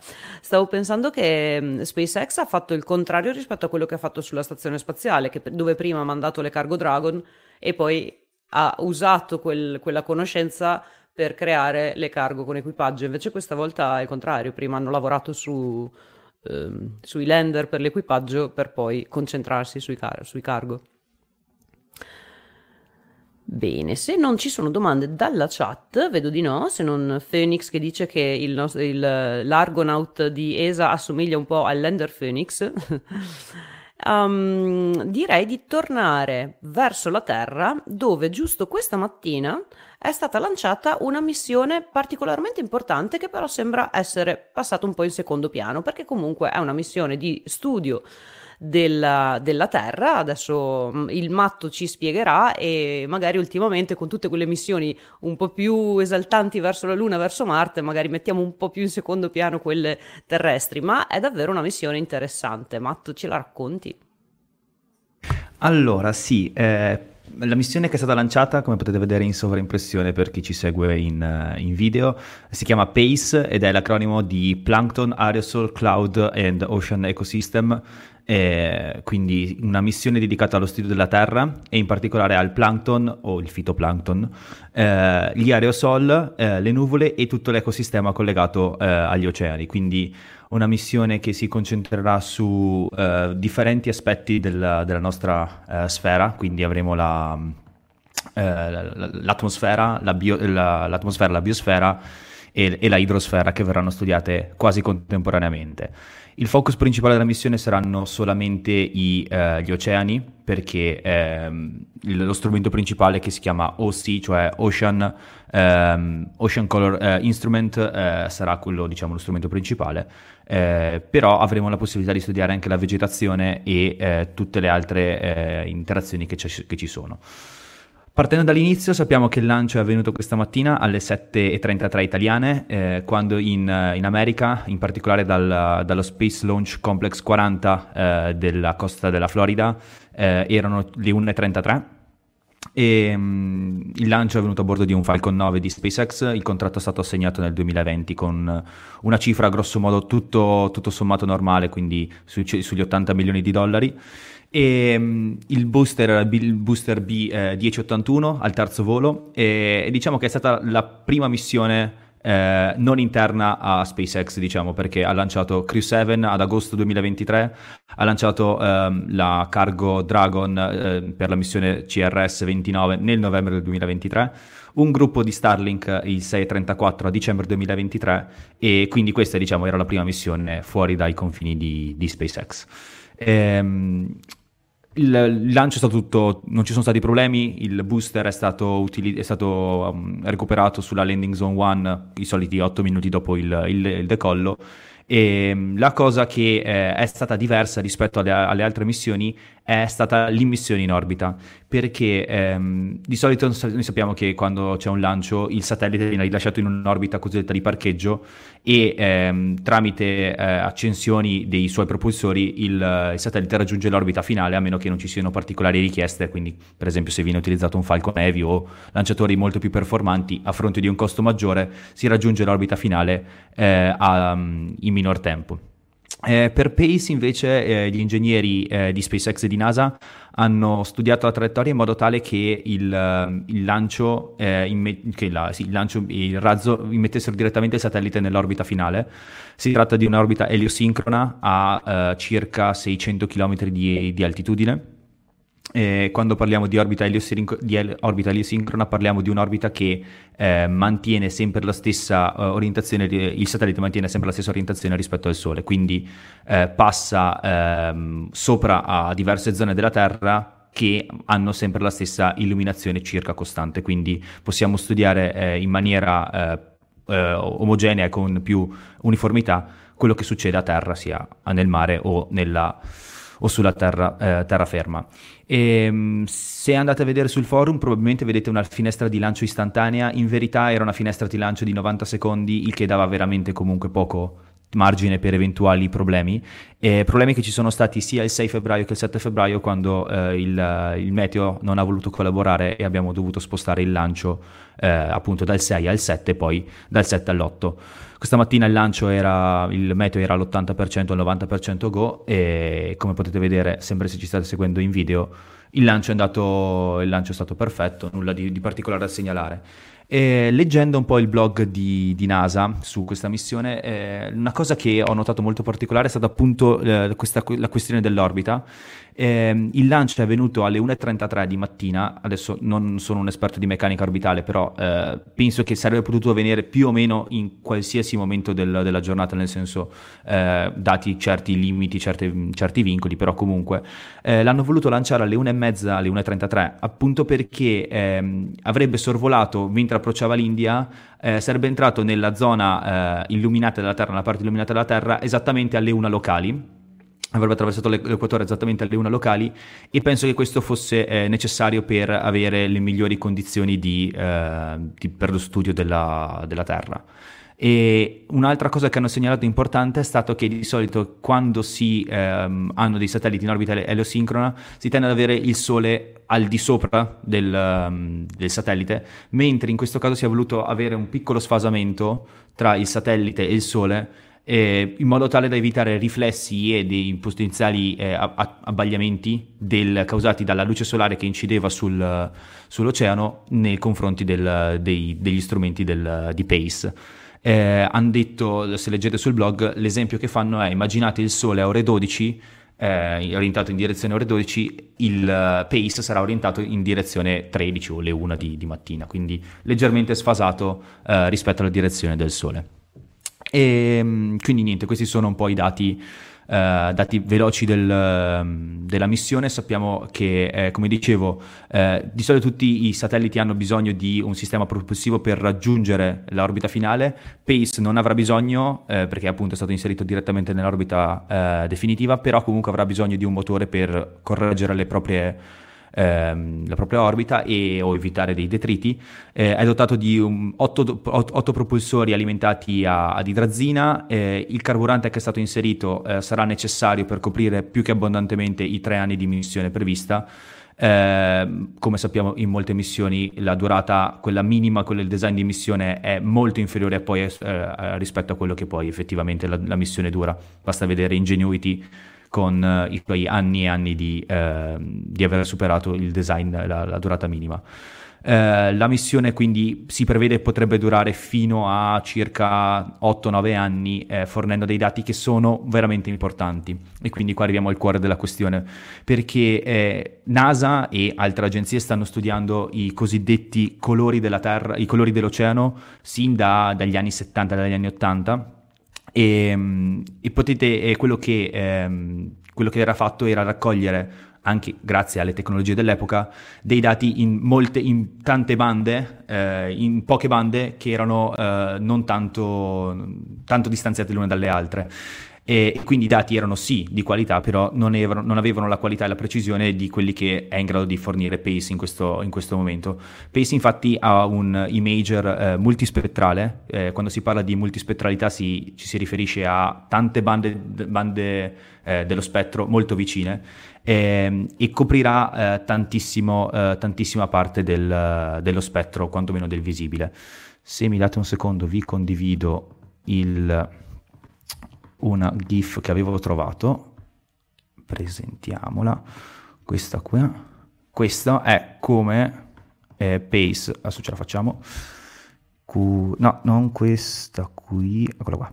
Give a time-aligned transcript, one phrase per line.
[0.42, 4.20] Stavo pensando che mm, SpaceX ha fatto il contrario rispetto a quello che ha fatto
[4.20, 7.24] sulla stazione spaziale, che, dove prima ha mandato le Cargo Dragon
[7.58, 8.14] e poi
[8.50, 10.82] ha usato quel, quella conoscenza
[11.18, 13.04] per creare le cargo con equipaggio.
[13.04, 15.90] Invece questa volta è il contrario, prima hanno lavorato su,
[16.44, 20.80] ehm, sui lander per l'equipaggio per poi concentrarsi sui, car- sui cargo.
[23.42, 27.80] Bene, se non ci sono domande dalla chat, vedo di no, se non Phoenix che
[27.80, 32.70] dice che il nostro, il, l'Argonaut di ESA assomiglia un po' al lander Phoenix,
[34.06, 39.60] um, direi di tornare verso la Terra dove giusto questa mattina
[39.98, 45.10] è stata lanciata una missione particolarmente importante che però sembra essere passata un po' in
[45.10, 48.02] secondo piano, perché comunque è una missione di studio
[48.58, 50.16] della, della, Terra.
[50.16, 55.48] Adesso mm, il matto ci spiegherà e magari ultimamente con tutte quelle missioni un po'
[55.48, 59.58] più esaltanti verso la Luna, verso Marte, magari mettiamo un po' più in secondo piano
[59.58, 62.78] quelle terrestri, ma è davvero una missione interessante.
[62.78, 63.96] Matto, ce la racconti?
[65.58, 70.30] Allora, sì, eh, la missione che è stata lanciata, come potete vedere in sovraimpressione per
[70.30, 72.16] chi ci segue in, eh, in, video,
[72.50, 77.82] si chiama PACE ed è l'acronimo di Plankton, Aerosol, Cloud and Ocean Ecosystem,
[78.24, 83.40] eh, quindi una missione dedicata allo studio della Terra e in particolare al plankton o
[83.40, 84.30] il fitoplankton,
[84.72, 89.64] eh, gli aerosol, eh, le nuvole e tutto l'ecosistema collegato eh, agli oceani.
[89.64, 90.14] Quindi
[90.50, 96.62] una missione che si concentrerà su uh, differenti aspetti del, della nostra uh, sfera, quindi
[96.62, 97.50] avremo la, uh,
[98.34, 102.00] l'atmosfera, la, bio, la, l'atmosfera, la biosfera
[102.52, 105.90] e, e la idrosfera che verranno studiate quasi contemporaneamente.
[106.40, 112.70] Il focus principale della missione saranno solamente i, eh, gli oceani, perché ehm, lo strumento
[112.70, 115.14] principale che si chiama OC, cioè Ocean,
[115.50, 120.08] ehm, Ocean Color eh, Instrument, eh, sarà quello, diciamo, lo strumento principale.
[120.50, 125.20] Eh, però avremo la possibilità di studiare anche la vegetazione e eh, tutte le altre
[125.20, 127.18] eh, interazioni che, che ci sono.
[128.18, 133.36] Partendo dall'inizio sappiamo che il lancio è avvenuto questa mattina alle 7.33 italiane, eh, quando
[133.36, 137.92] in, in, America, in particolare dal, dallo Space Launch Complex 40
[138.28, 139.76] eh, della costa della Florida,
[140.12, 141.82] eh, erano le 1.33.
[142.72, 146.42] E, um, il lancio è avvenuto a bordo di un Falcon 9 di SpaceX, il
[146.42, 148.64] contratto è stato assegnato nel 2020 con
[149.02, 153.96] una cifra grosso modo tutto, tutto sommato normale, quindi su, sugli 80 milioni di dollari.
[154.50, 160.28] E, um, il booster, il booster B1081 eh, al terzo volo e, diciamo che è
[160.28, 166.12] stata la prima missione eh, non interna a SpaceX, diciamo, perché ha lanciato Crew 7
[166.22, 167.56] ad agosto 2023,
[167.96, 173.62] ha lanciato ehm, la Cargo Dragon eh, per la missione CRS 29 nel novembre del
[173.62, 174.32] 2023,
[174.74, 178.28] un gruppo di Starlink il 634 a dicembre 2023
[178.58, 182.66] e quindi questa diciamo era la prima missione fuori dai confini di, di SpaceX.
[183.16, 184.16] Ehm,
[184.98, 189.14] il, lancio è stato tutto, non ci sono stati problemi, il booster è stato, utili-
[189.14, 193.86] è stato um, recuperato sulla landing zone 1 i soliti 8 minuti dopo il, il,
[193.86, 194.58] il decollo.
[195.06, 199.36] E um, la cosa che eh, è stata diversa rispetto alle, alle altre missioni
[199.68, 201.36] è stata l'immissione in orbita,
[201.68, 206.58] perché ehm, di solito noi sappiamo che quando c'è un lancio il satellite viene rilasciato
[206.58, 208.24] in un'orbita cosiddetta di parcheggio
[208.62, 214.60] e ehm, tramite eh, accensioni dei suoi propulsori il, il, satellite raggiunge l'orbita finale a
[214.60, 218.16] meno che non ci siano particolari richieste, quindi per esempio se viene utilizzato un Falcon
[218.16, 222.74] Heavy o lanciatori molto più performanti a fronte di un costo maggiore si raggiunge l'orbita
[222.74, 225.67] finale eh, a, in minor tempo.
[226.26, 229.96] Eh, per Pace invece eh, gli ingegneri eh, di SpaceX e di NASA
[230.32, 235.30] hanno studiato la traiettoria in modo tale che il, eh, il lancio, eh, imme- che
[235.30, 239.08] la, sì, il, lancio il razzo immettessero direttamente il satellite nell'orbita finale.
[239.54, 244.96] Si tratta di un'orbita eliosincrona a eh, circa 600 km di, di altitudine
[245.72, 250.02] eh, quando parliamo di orbita, eliosincro- di el- orbita eliosincrona parliamo di un'orbita che
[250.36, 255.28] eh, mantiene sempre la stessa uh, orientazione, il satellite mantiene sempre la stessa orientazione rispetto
[255.28, 256.08] al Sole, quindi
[256.46, 263.02] eh, passa ehm, sopra a diverse zone della Terra che hanno sempre la stessa illuminazione
[263.02, 266.58] circa costante, quindi possiamo studiare eh, in maniera eh,
[267.08, 268.68] eh, omogenea e con più
[269.02, 272.78] uniformità quello che succede a terra, sia nel mare o, nella,
[273.40, 275.06] o sulla terra, terraferma.
[275.46, 280.12] E, ehm, se andate a vedere sul forum probabilmente vedete una finestra di lancio istantanea,
[280.12, 283.88] in verità era una finestra di lancio di 90 secondi, il che dava veramente comunque
[283.88, 284.40] poco
[284.74, 286.42] margine per eventuali problemi.
[286.78, 290.08] E problemi che ci sono stati sia il 6 febbraio che il 7 febbraio quando
[290.08, 294.42] eh, il, il, meteo non ha voluto collaborare e abbiamo dovuto spostare il lancio
[294.78, 297.76] eh, appunto dal 6 al 7 e poi dal 7 all'8.
[298.18, 303.38] Questa mattina il lancio era, il meteo era all'80% al 90% go e come potete
[303.38, 305.30] vedere, sempre se ci state seguendo in video,
[305.70, 309.62] il lancio è, andato, il lancio è stato perfetto, nulla di, di particolare da segnalare.
[310.10, 314.74] E leggendo un po' il blog di, di NASA su questa missione, eh, una cosa
[314.74, 318.64] che ho notato molto particolare è stata appunto eh, questa, la questione dell'orbita
[319.20, 323.66] eh, il lancio è avvenuto alle 1.33 di mattina, adesso non sono un esperto di
[323.66, 328.52] meccanica orbitale, però eh, penso che sarebbe potuto avvenire più o meno in qualsiasi momento
[328.52, 329.90] del, della giornata, nel senso
[330.24, 333.82] eh, dati certi limiti, certi, certi vincoli, però comunque
[334.22, 340.34] eh, l'hanno voluto lanciare alle 1.30, alle 1.33, appunto perché ehm, avrebbe sorvolato mentre approcciava
[340.34, 340.88] l'India,
[341.20, 345.76] eh, sarebbe entrato nella zona eh, illuminata della Terra, nella parte illuminata della Terra, esattamente
[345.76, 346.76] alle 1 locali
[347.30, 349.52] avrebbe attraversato l'equatore esattamente alle 1 locali
[349.90, 355.08] e penso che questo fosse eh, necessario per avere le migliori condizioni di, eh, di,
[355.08, 357.04] per lo studio della, della Terra.
[357.60, 362.70] E un'altra cosa che hanno segnalato importante è stato che di solito quando si ehm,
[362.74, 367.18] hanno dei satelliti in orbita eliosincrona si tende ad avere il Sole al di sopra
[367.20, 372.26] del, um, del, satellite, mentre in questo caso si è voluto avere un piccolo sfasamento
[372.54, 374.08] tra il satellite e il Sole
[374.50, 380.64] eh, in modo tale da evitare riflessi e dei potenziali eh, abbagliamenti del, causati dalla
[380.64, 382.30] luce solare che incideva sul,
[382.66, 386.94] sull'oceano nei confronti del, dei, degli strumenti del, di PACE.
[387.42, 391.66] Eh, hanno detto, se leggete sul blog, l'esempio che fanno è immaginate il Sole a
[391.66, 392.40] ore 12
[392.80, 398.00] eh, orientato in direzione ore 12, il uh, pace sarà orientato in direzione 13 o
[398.00, 402.77] le 1 di, di mattina, quindi leggermente sfasato eh, rispetto alla direzione del Sole.
[403.50, 406.02] E ehm, quindi niente, questi sono un po' i dati
[406.48, 412.48] Uh, dati veloci del, uh, della missione, sappiamo che, eh, come dicevo, eh, di solito
[412.48, 417.14] tutti i satelliti hanno bisogno di un sistema propulsivo per raggiungere l'orbita finale.
[417.44, 421.26] PACE non avrà bisogno, eh, perché appunto è stato inserito direttamente nell'orbita
[421.64, 425.36] eh, definitiva, però comunque avrà bisogno di un motore per correggere le proprie
[425.92, 429.00] ehm, la propria orbita e, o evitare dei detriti.
[429.32, 434.06] Eh, è dotato di 8 propulsori alimentati a, ad idrazina.
[434.06, 438.62] Eh, il carburante che è stato inserito eh, sarà necessario per coprire più che abbondantemente
[438.62, 440.26] i tre anni di missione prevista.
[440.80, 445.98] Eh, come sappiamo in molte missioni la durata, quella minima, quella del design di missione
[445.98, 450.38] è molto inferiore poi eh, rispetto a quello che poi effettivamente la, la missione dura.
[450.62, 451.84] Basta vedere Ingenuity
[452.28, 456.84] con uh, i suoi anni e anni di, uh, di, aver superato il design, la,
[456.84, 457.60] la durata minima.
[458.20, 464.64] Uh, la missione quindi si prevede potrebbe durare fino a circa 8-9 anni, eh, fornendo
[464.64, 466.76] dei dati che sono veramente importanti.
[467.00, 468.64] E quindi qua arriviamo al cuore della questione,
[469.04, 475.12] perché eh, NASA e altre agenzie stanno studiando i cosiddetti colori della Terra, i colori
[475.12, 478.56] dell'oceano, sin da, dagli anni 70, dagli anni 80
[479.18, 484.76] e, ehm, e potete, e quello, che, ehm, quello che era fatto era raccogliere anche
[484.80, 486.30] grazie alle tecnologie dell'epoca,
[486.62, 492.06] dei dati in, molte, in tante bande, eh, in poche bande che erano eh, non
[492.06, 492.96] tanto,
[493.44, 494.88] tanto distanziate l'une dalle altre
[495.50, 499.06] e quindi i dati erano sì di qualità, però non, erano, non, avevano la qualità
[499.06, 502.28] e la precisione di quelli che è in grado di fornire Pace in questo, in
[502.28, 503.00] questo momento.
[503.30, 508.86] Pace infatti ha un imager eh, multispettrale, eh, quando si parla di multispettralità si, ci
[508.86, 513.40] si riferisce a tante bande, bande eh, dello spettro molto vicine
[513.84, 520.12] ehm, e coprirà eh, eh, tantissima parte del, dello spettro, quantomeno del visibile.
[520.60, 523.86] Se mi date un secondo vi condivido il
[524.98, 526.94] una GIF che avevo trovato,
[527.84, 529.02] presentiamola,
[529.64, 530.20] questa qui,
[530.90, 532.46] questa è come
[532.96, 534.60] eh, Pace, adesso ce la facciamo,
[535.64, 535.76] Q,
[536.18, 538.52] no, non questa qui, eccola qua,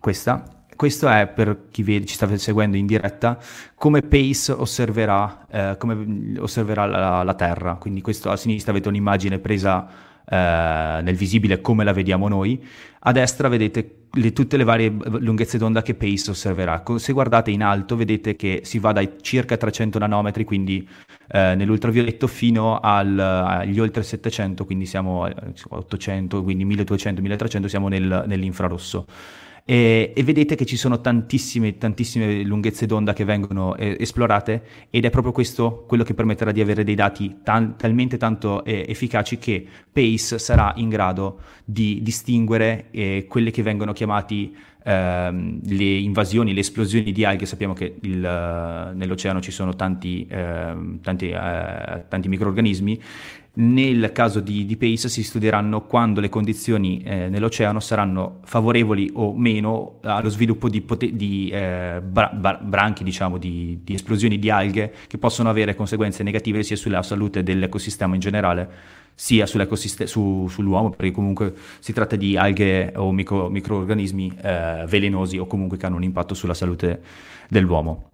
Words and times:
questa, 0.00 0.56
questo 0.76 1.08
è 1.08 1.26
per 1.26 1.68
chi 1.70 1.82
vede, 1.82 2.06
ci 2.06 2.14
sta 2.14 2.36
seguendo 2.36 2.76
in 2.76 2.86
diretta, 2.86 3.38
come 3.74 4.02
Pace 4.02 4.52
osserverà, 4.52 5.46
eh, 5.48 5.76
come 5.78 6.38
osserverà 6.38 6.86
la, 6.86 7.22
la, 7.22 7.34
Terra. 7.34 7.74
Quindi 7.76 8.02
questo 8.02 8.30
a 8.30 8.36
sinistra 8.36 8.72
avete 8.72 8.88
un'immagine 8.88 9.38
presa 9.38 9.88
eh, 10.28 11.00
nel 11.02 11.16
visibile 11.16 11.60
come 11.60 11.82
la 11.82 11.92
vediamo 11.92 12.28
noi. 12.28 12.62
A 13.00 13.12
destra 13.12 13.48
vedete 13.48 13.95
le, 14.16 14.32
tutte 14.32 14.56
le 14.56 14.64
varie 14.64 14.92
lunghezze 15.18 15.58
d'onda 15.58 15.82
che 15.82 15.94
Pace 15.94 16.30
osserverà. 16.30 16.82
Se 16.96 17.12
guardate 17.12 17.50
in 17.50 17.62
alto 17.62 17.96
vedete 17.96 18.36
che 18.36 18.60
si 18.64 18.78
va 18.78 18.92
dai 18.92 19.16
circa 19.20 19.56
300 19.56 19.98
nanometri, 19.98 20.44
quindi 20.44 20.86
eh, 21.28 21.54
nell'ultravioletto, 21.54 22.26
fino 22.26 22.78
al, 22.80 23.18
agli 23.18 23.78
oltre 23.78 24.02
700, 24.02 24.64
quindi 24.64 24.86
siamo 24.86 25.24
a 25.24 25.32
800, 25.68 26.42
quindi 26.42 26.64
1200-1300, 26.66 27.66
siamo 27.66 27.88
nel, 27.88 28.24
nell'infrarosso 28.26 29.06
e, 29.68 30.12
e, 30.14 30.22
vedete 30.22 30.54
che 30.54 30.64
ci 30.64 30.76
sono 30.76 31.00
tantissime, 31.00 31.76
tantissime 31.76 32.44
lunghezze 32.44 32.86
d'onda 32.86 33.12
che 33.12 33.24
vengono 33.24 33.74
eh, 33.74 33.96
esplorate 33.98 34.62
ed 34.90 35.04
è 35.04 35.10
proprio 35.10 35.32
questo 35.32 35.84
quello 35.88 36.04
che 36.04 36.14
permetterà 36.14 36.52
di 36.52 36.60
avere 36.60 36.84
dei 36.84 36.94
dati 36.94 37.38
tan- 37.42 37.76
talmente 37.76 38.16
tanto 38.16 38.64
eh, 38.64 38.84
efficaci 38.86 39.38
che 39.38 39.66
Pace 39.92 40.38
sarà 40.38 40.72
in 40.76 40.88
grado 40.88 41.40
di 41.64 42.00
distinguere 42.00 42.86
eh, 42.92 43.26
quelle 43.28 43.50
che 43.50 43.64
vengono 43.64 43.92
chiamati 43.92 44.54
ehm, 44.84 45.60
le 45.64 45.96
invasioni, 45.96 46.54
le 46.54 46.60
esplosioni 46.60 47.10
di 47.10 47.24
alghe, 47.24 47.44
sappiamo 47.44 47.74
che 47.74 47.96
il, 48.02 48.20
nell'oceano 48.20 49.40
ci 49.40 49.50
sono 49.50 49.74
tanti, 49.74 50.26
ehm, 50.30 51.00
tanti, 51.00 51.30
eh, 51.30 52.04
tanti 52.08 52.28
microorganismi 52.28 53.02
nel 53.58 54.12
caso 54.12 54.40
di, 54.40 54.66
di, 54.66 54.76
PACE 54.76 55.08
si 55.08 55.22
studieranno 55.22 55.86
quando 55.86 56.20
le 56.20 56.28
condizioni 56.28 57.02
eh, 57.02 57.28
nell'oceano 57.28 57.80
saranno 57.80 58.40
favorevoli 58.44 59.10
o 59.14 59.34
meno 59.34 59.98
allo 60.02 60.28
sviluppo 60.28 60.68
di, 60.68 60.82
pote- 60.82 61.14
di 61.16 61.48
eh, 61.50 62.02
bra- 62.04 62.30
bra- 62.34 62.58
branchi, 62.60 63.02
diciamo, 63.02 63.38
di, 63.38 63.80
di, 63.82 63.94
esplosioni 63.94 64.38
di 64.38 64.50
alghe 64.50 64.92
che 65.06 65.16
possono 65.16 65.48
avere 65.48 65.74
conseguenze 65.74 66.22
negative 66.22 66.62
sia 66.62 66.76
sulla 66.76 67.02
salute 67.02 67.42
dell'ecosistema 67.42 68.14
in 68.14 68.20
generale, 68.20 68.68
sia 69.14 69.46
su, 69.46 70.46
sull'uomo, 70.48 70.90
perché 70.90 71.12
comunque 71.12 71.54
si 71.78 71.94
tratta 71.94 72.16
di 72.16 72.36
alghe 72.36 72.92
o 72.96 73.10
micro- 73.10 73.48
microorganismi 73.48 74.36
eh, 74.42 74.84
velenosi 74.86 75.38
o 75.38 75.46
comunque 75.46 75.78
che 75.78 75.86
hanno 75.86 75.96
un 75.96 76.02
impatto 76.02 76.34
sulla 76.34 76.54
salute 76.54 77.00
dell'uomo. 77.48 78.10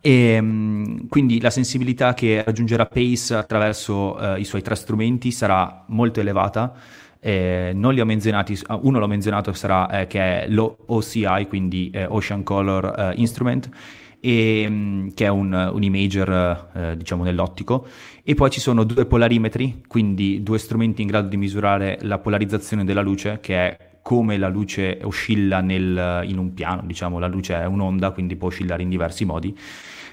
E, 0.00 0.10
ehm, 0.10 1.08
quindi 1.08 1.40
la 1.40 1.50
sensibilità 1.50 2.14
che 2.14 2.42
raggiungerà 2.44 2.86
Pace 2.86 3.34
attraverso 3.34 4.18
eh, 4.18 4.40
i 4.40 4.44
suoi 4.44 4.62
tre 4.62 4.74
strumenti 4.74 5.30
sarà 5.30 5.84
molto 5.88 6.20
elevata. 6.20 6.72
Eh, 7.20 7.72
non 7.74 7.92
li 7.92 8.00
ho 8.00 8.06
menzionati, 8.06 8.58
uno 8.80 8.98
l'ho 8.98 9.06
menzionato 9.06 9.52
sarà 9.52 10.00
eh, 10.00 10.06
che 10.06 10.44
è 10.44 10.48
l'OCI, 10.48 11.46
quindi 11.48 11.90
eh, 11.92 12.06
Ocean 12.06 12.42
Color 12.42 12.94
eh, 12.96 13.12
Instrument, 13.16 13.68
e, 14.20 14.66
mm, 14.68 15.08
che 15.14 15.24
è 15.24 15.28
un, 15.28 15.70
un 15.72 15.82
imager 15.82 16.68
eh, 16.74 16.96
diciamo 16.96 17.24
nell'ottico 17.24 17.86
e 18.22 18.34
poi 18.34 18.50
ci 18.50 18.60
sono 18.60 18.84
due 18.84 19.06
polarimetri 19.06 19.82
quindi 19.88 20.42
due 20.42 20.58
strumenti 20.58 21.00
in 21.00 21.08
grado 21.08 21.28
di 21.28 21.38
misurare 21.38 21.98
la 22.02 22.18
polarizzazione 22.18 22.84
della 22.84 23.00
luce 23.00 23.38
che 23.40 23.56
è 23.56 23.89
come 24.02 24.38
la 24.38 24.48
luce 24.48 24.98
oscilla 25.02 25.60
nel, 25.60 26.22
in 26.24 26.38
un 26.38 26.54
piano, 26.54 26.82
diciamo 26.84 27.18
la 27.18 27.26
luce 27.26 27.54
è 27.54 27.64
un'onda, 27.64 28.10
quindi 28.10 28.36
può 28.36 28.48
oscillare 28.48 28.82
in 28.82 28.88
diversi 28.88 29.24
modi. 29.24 29.56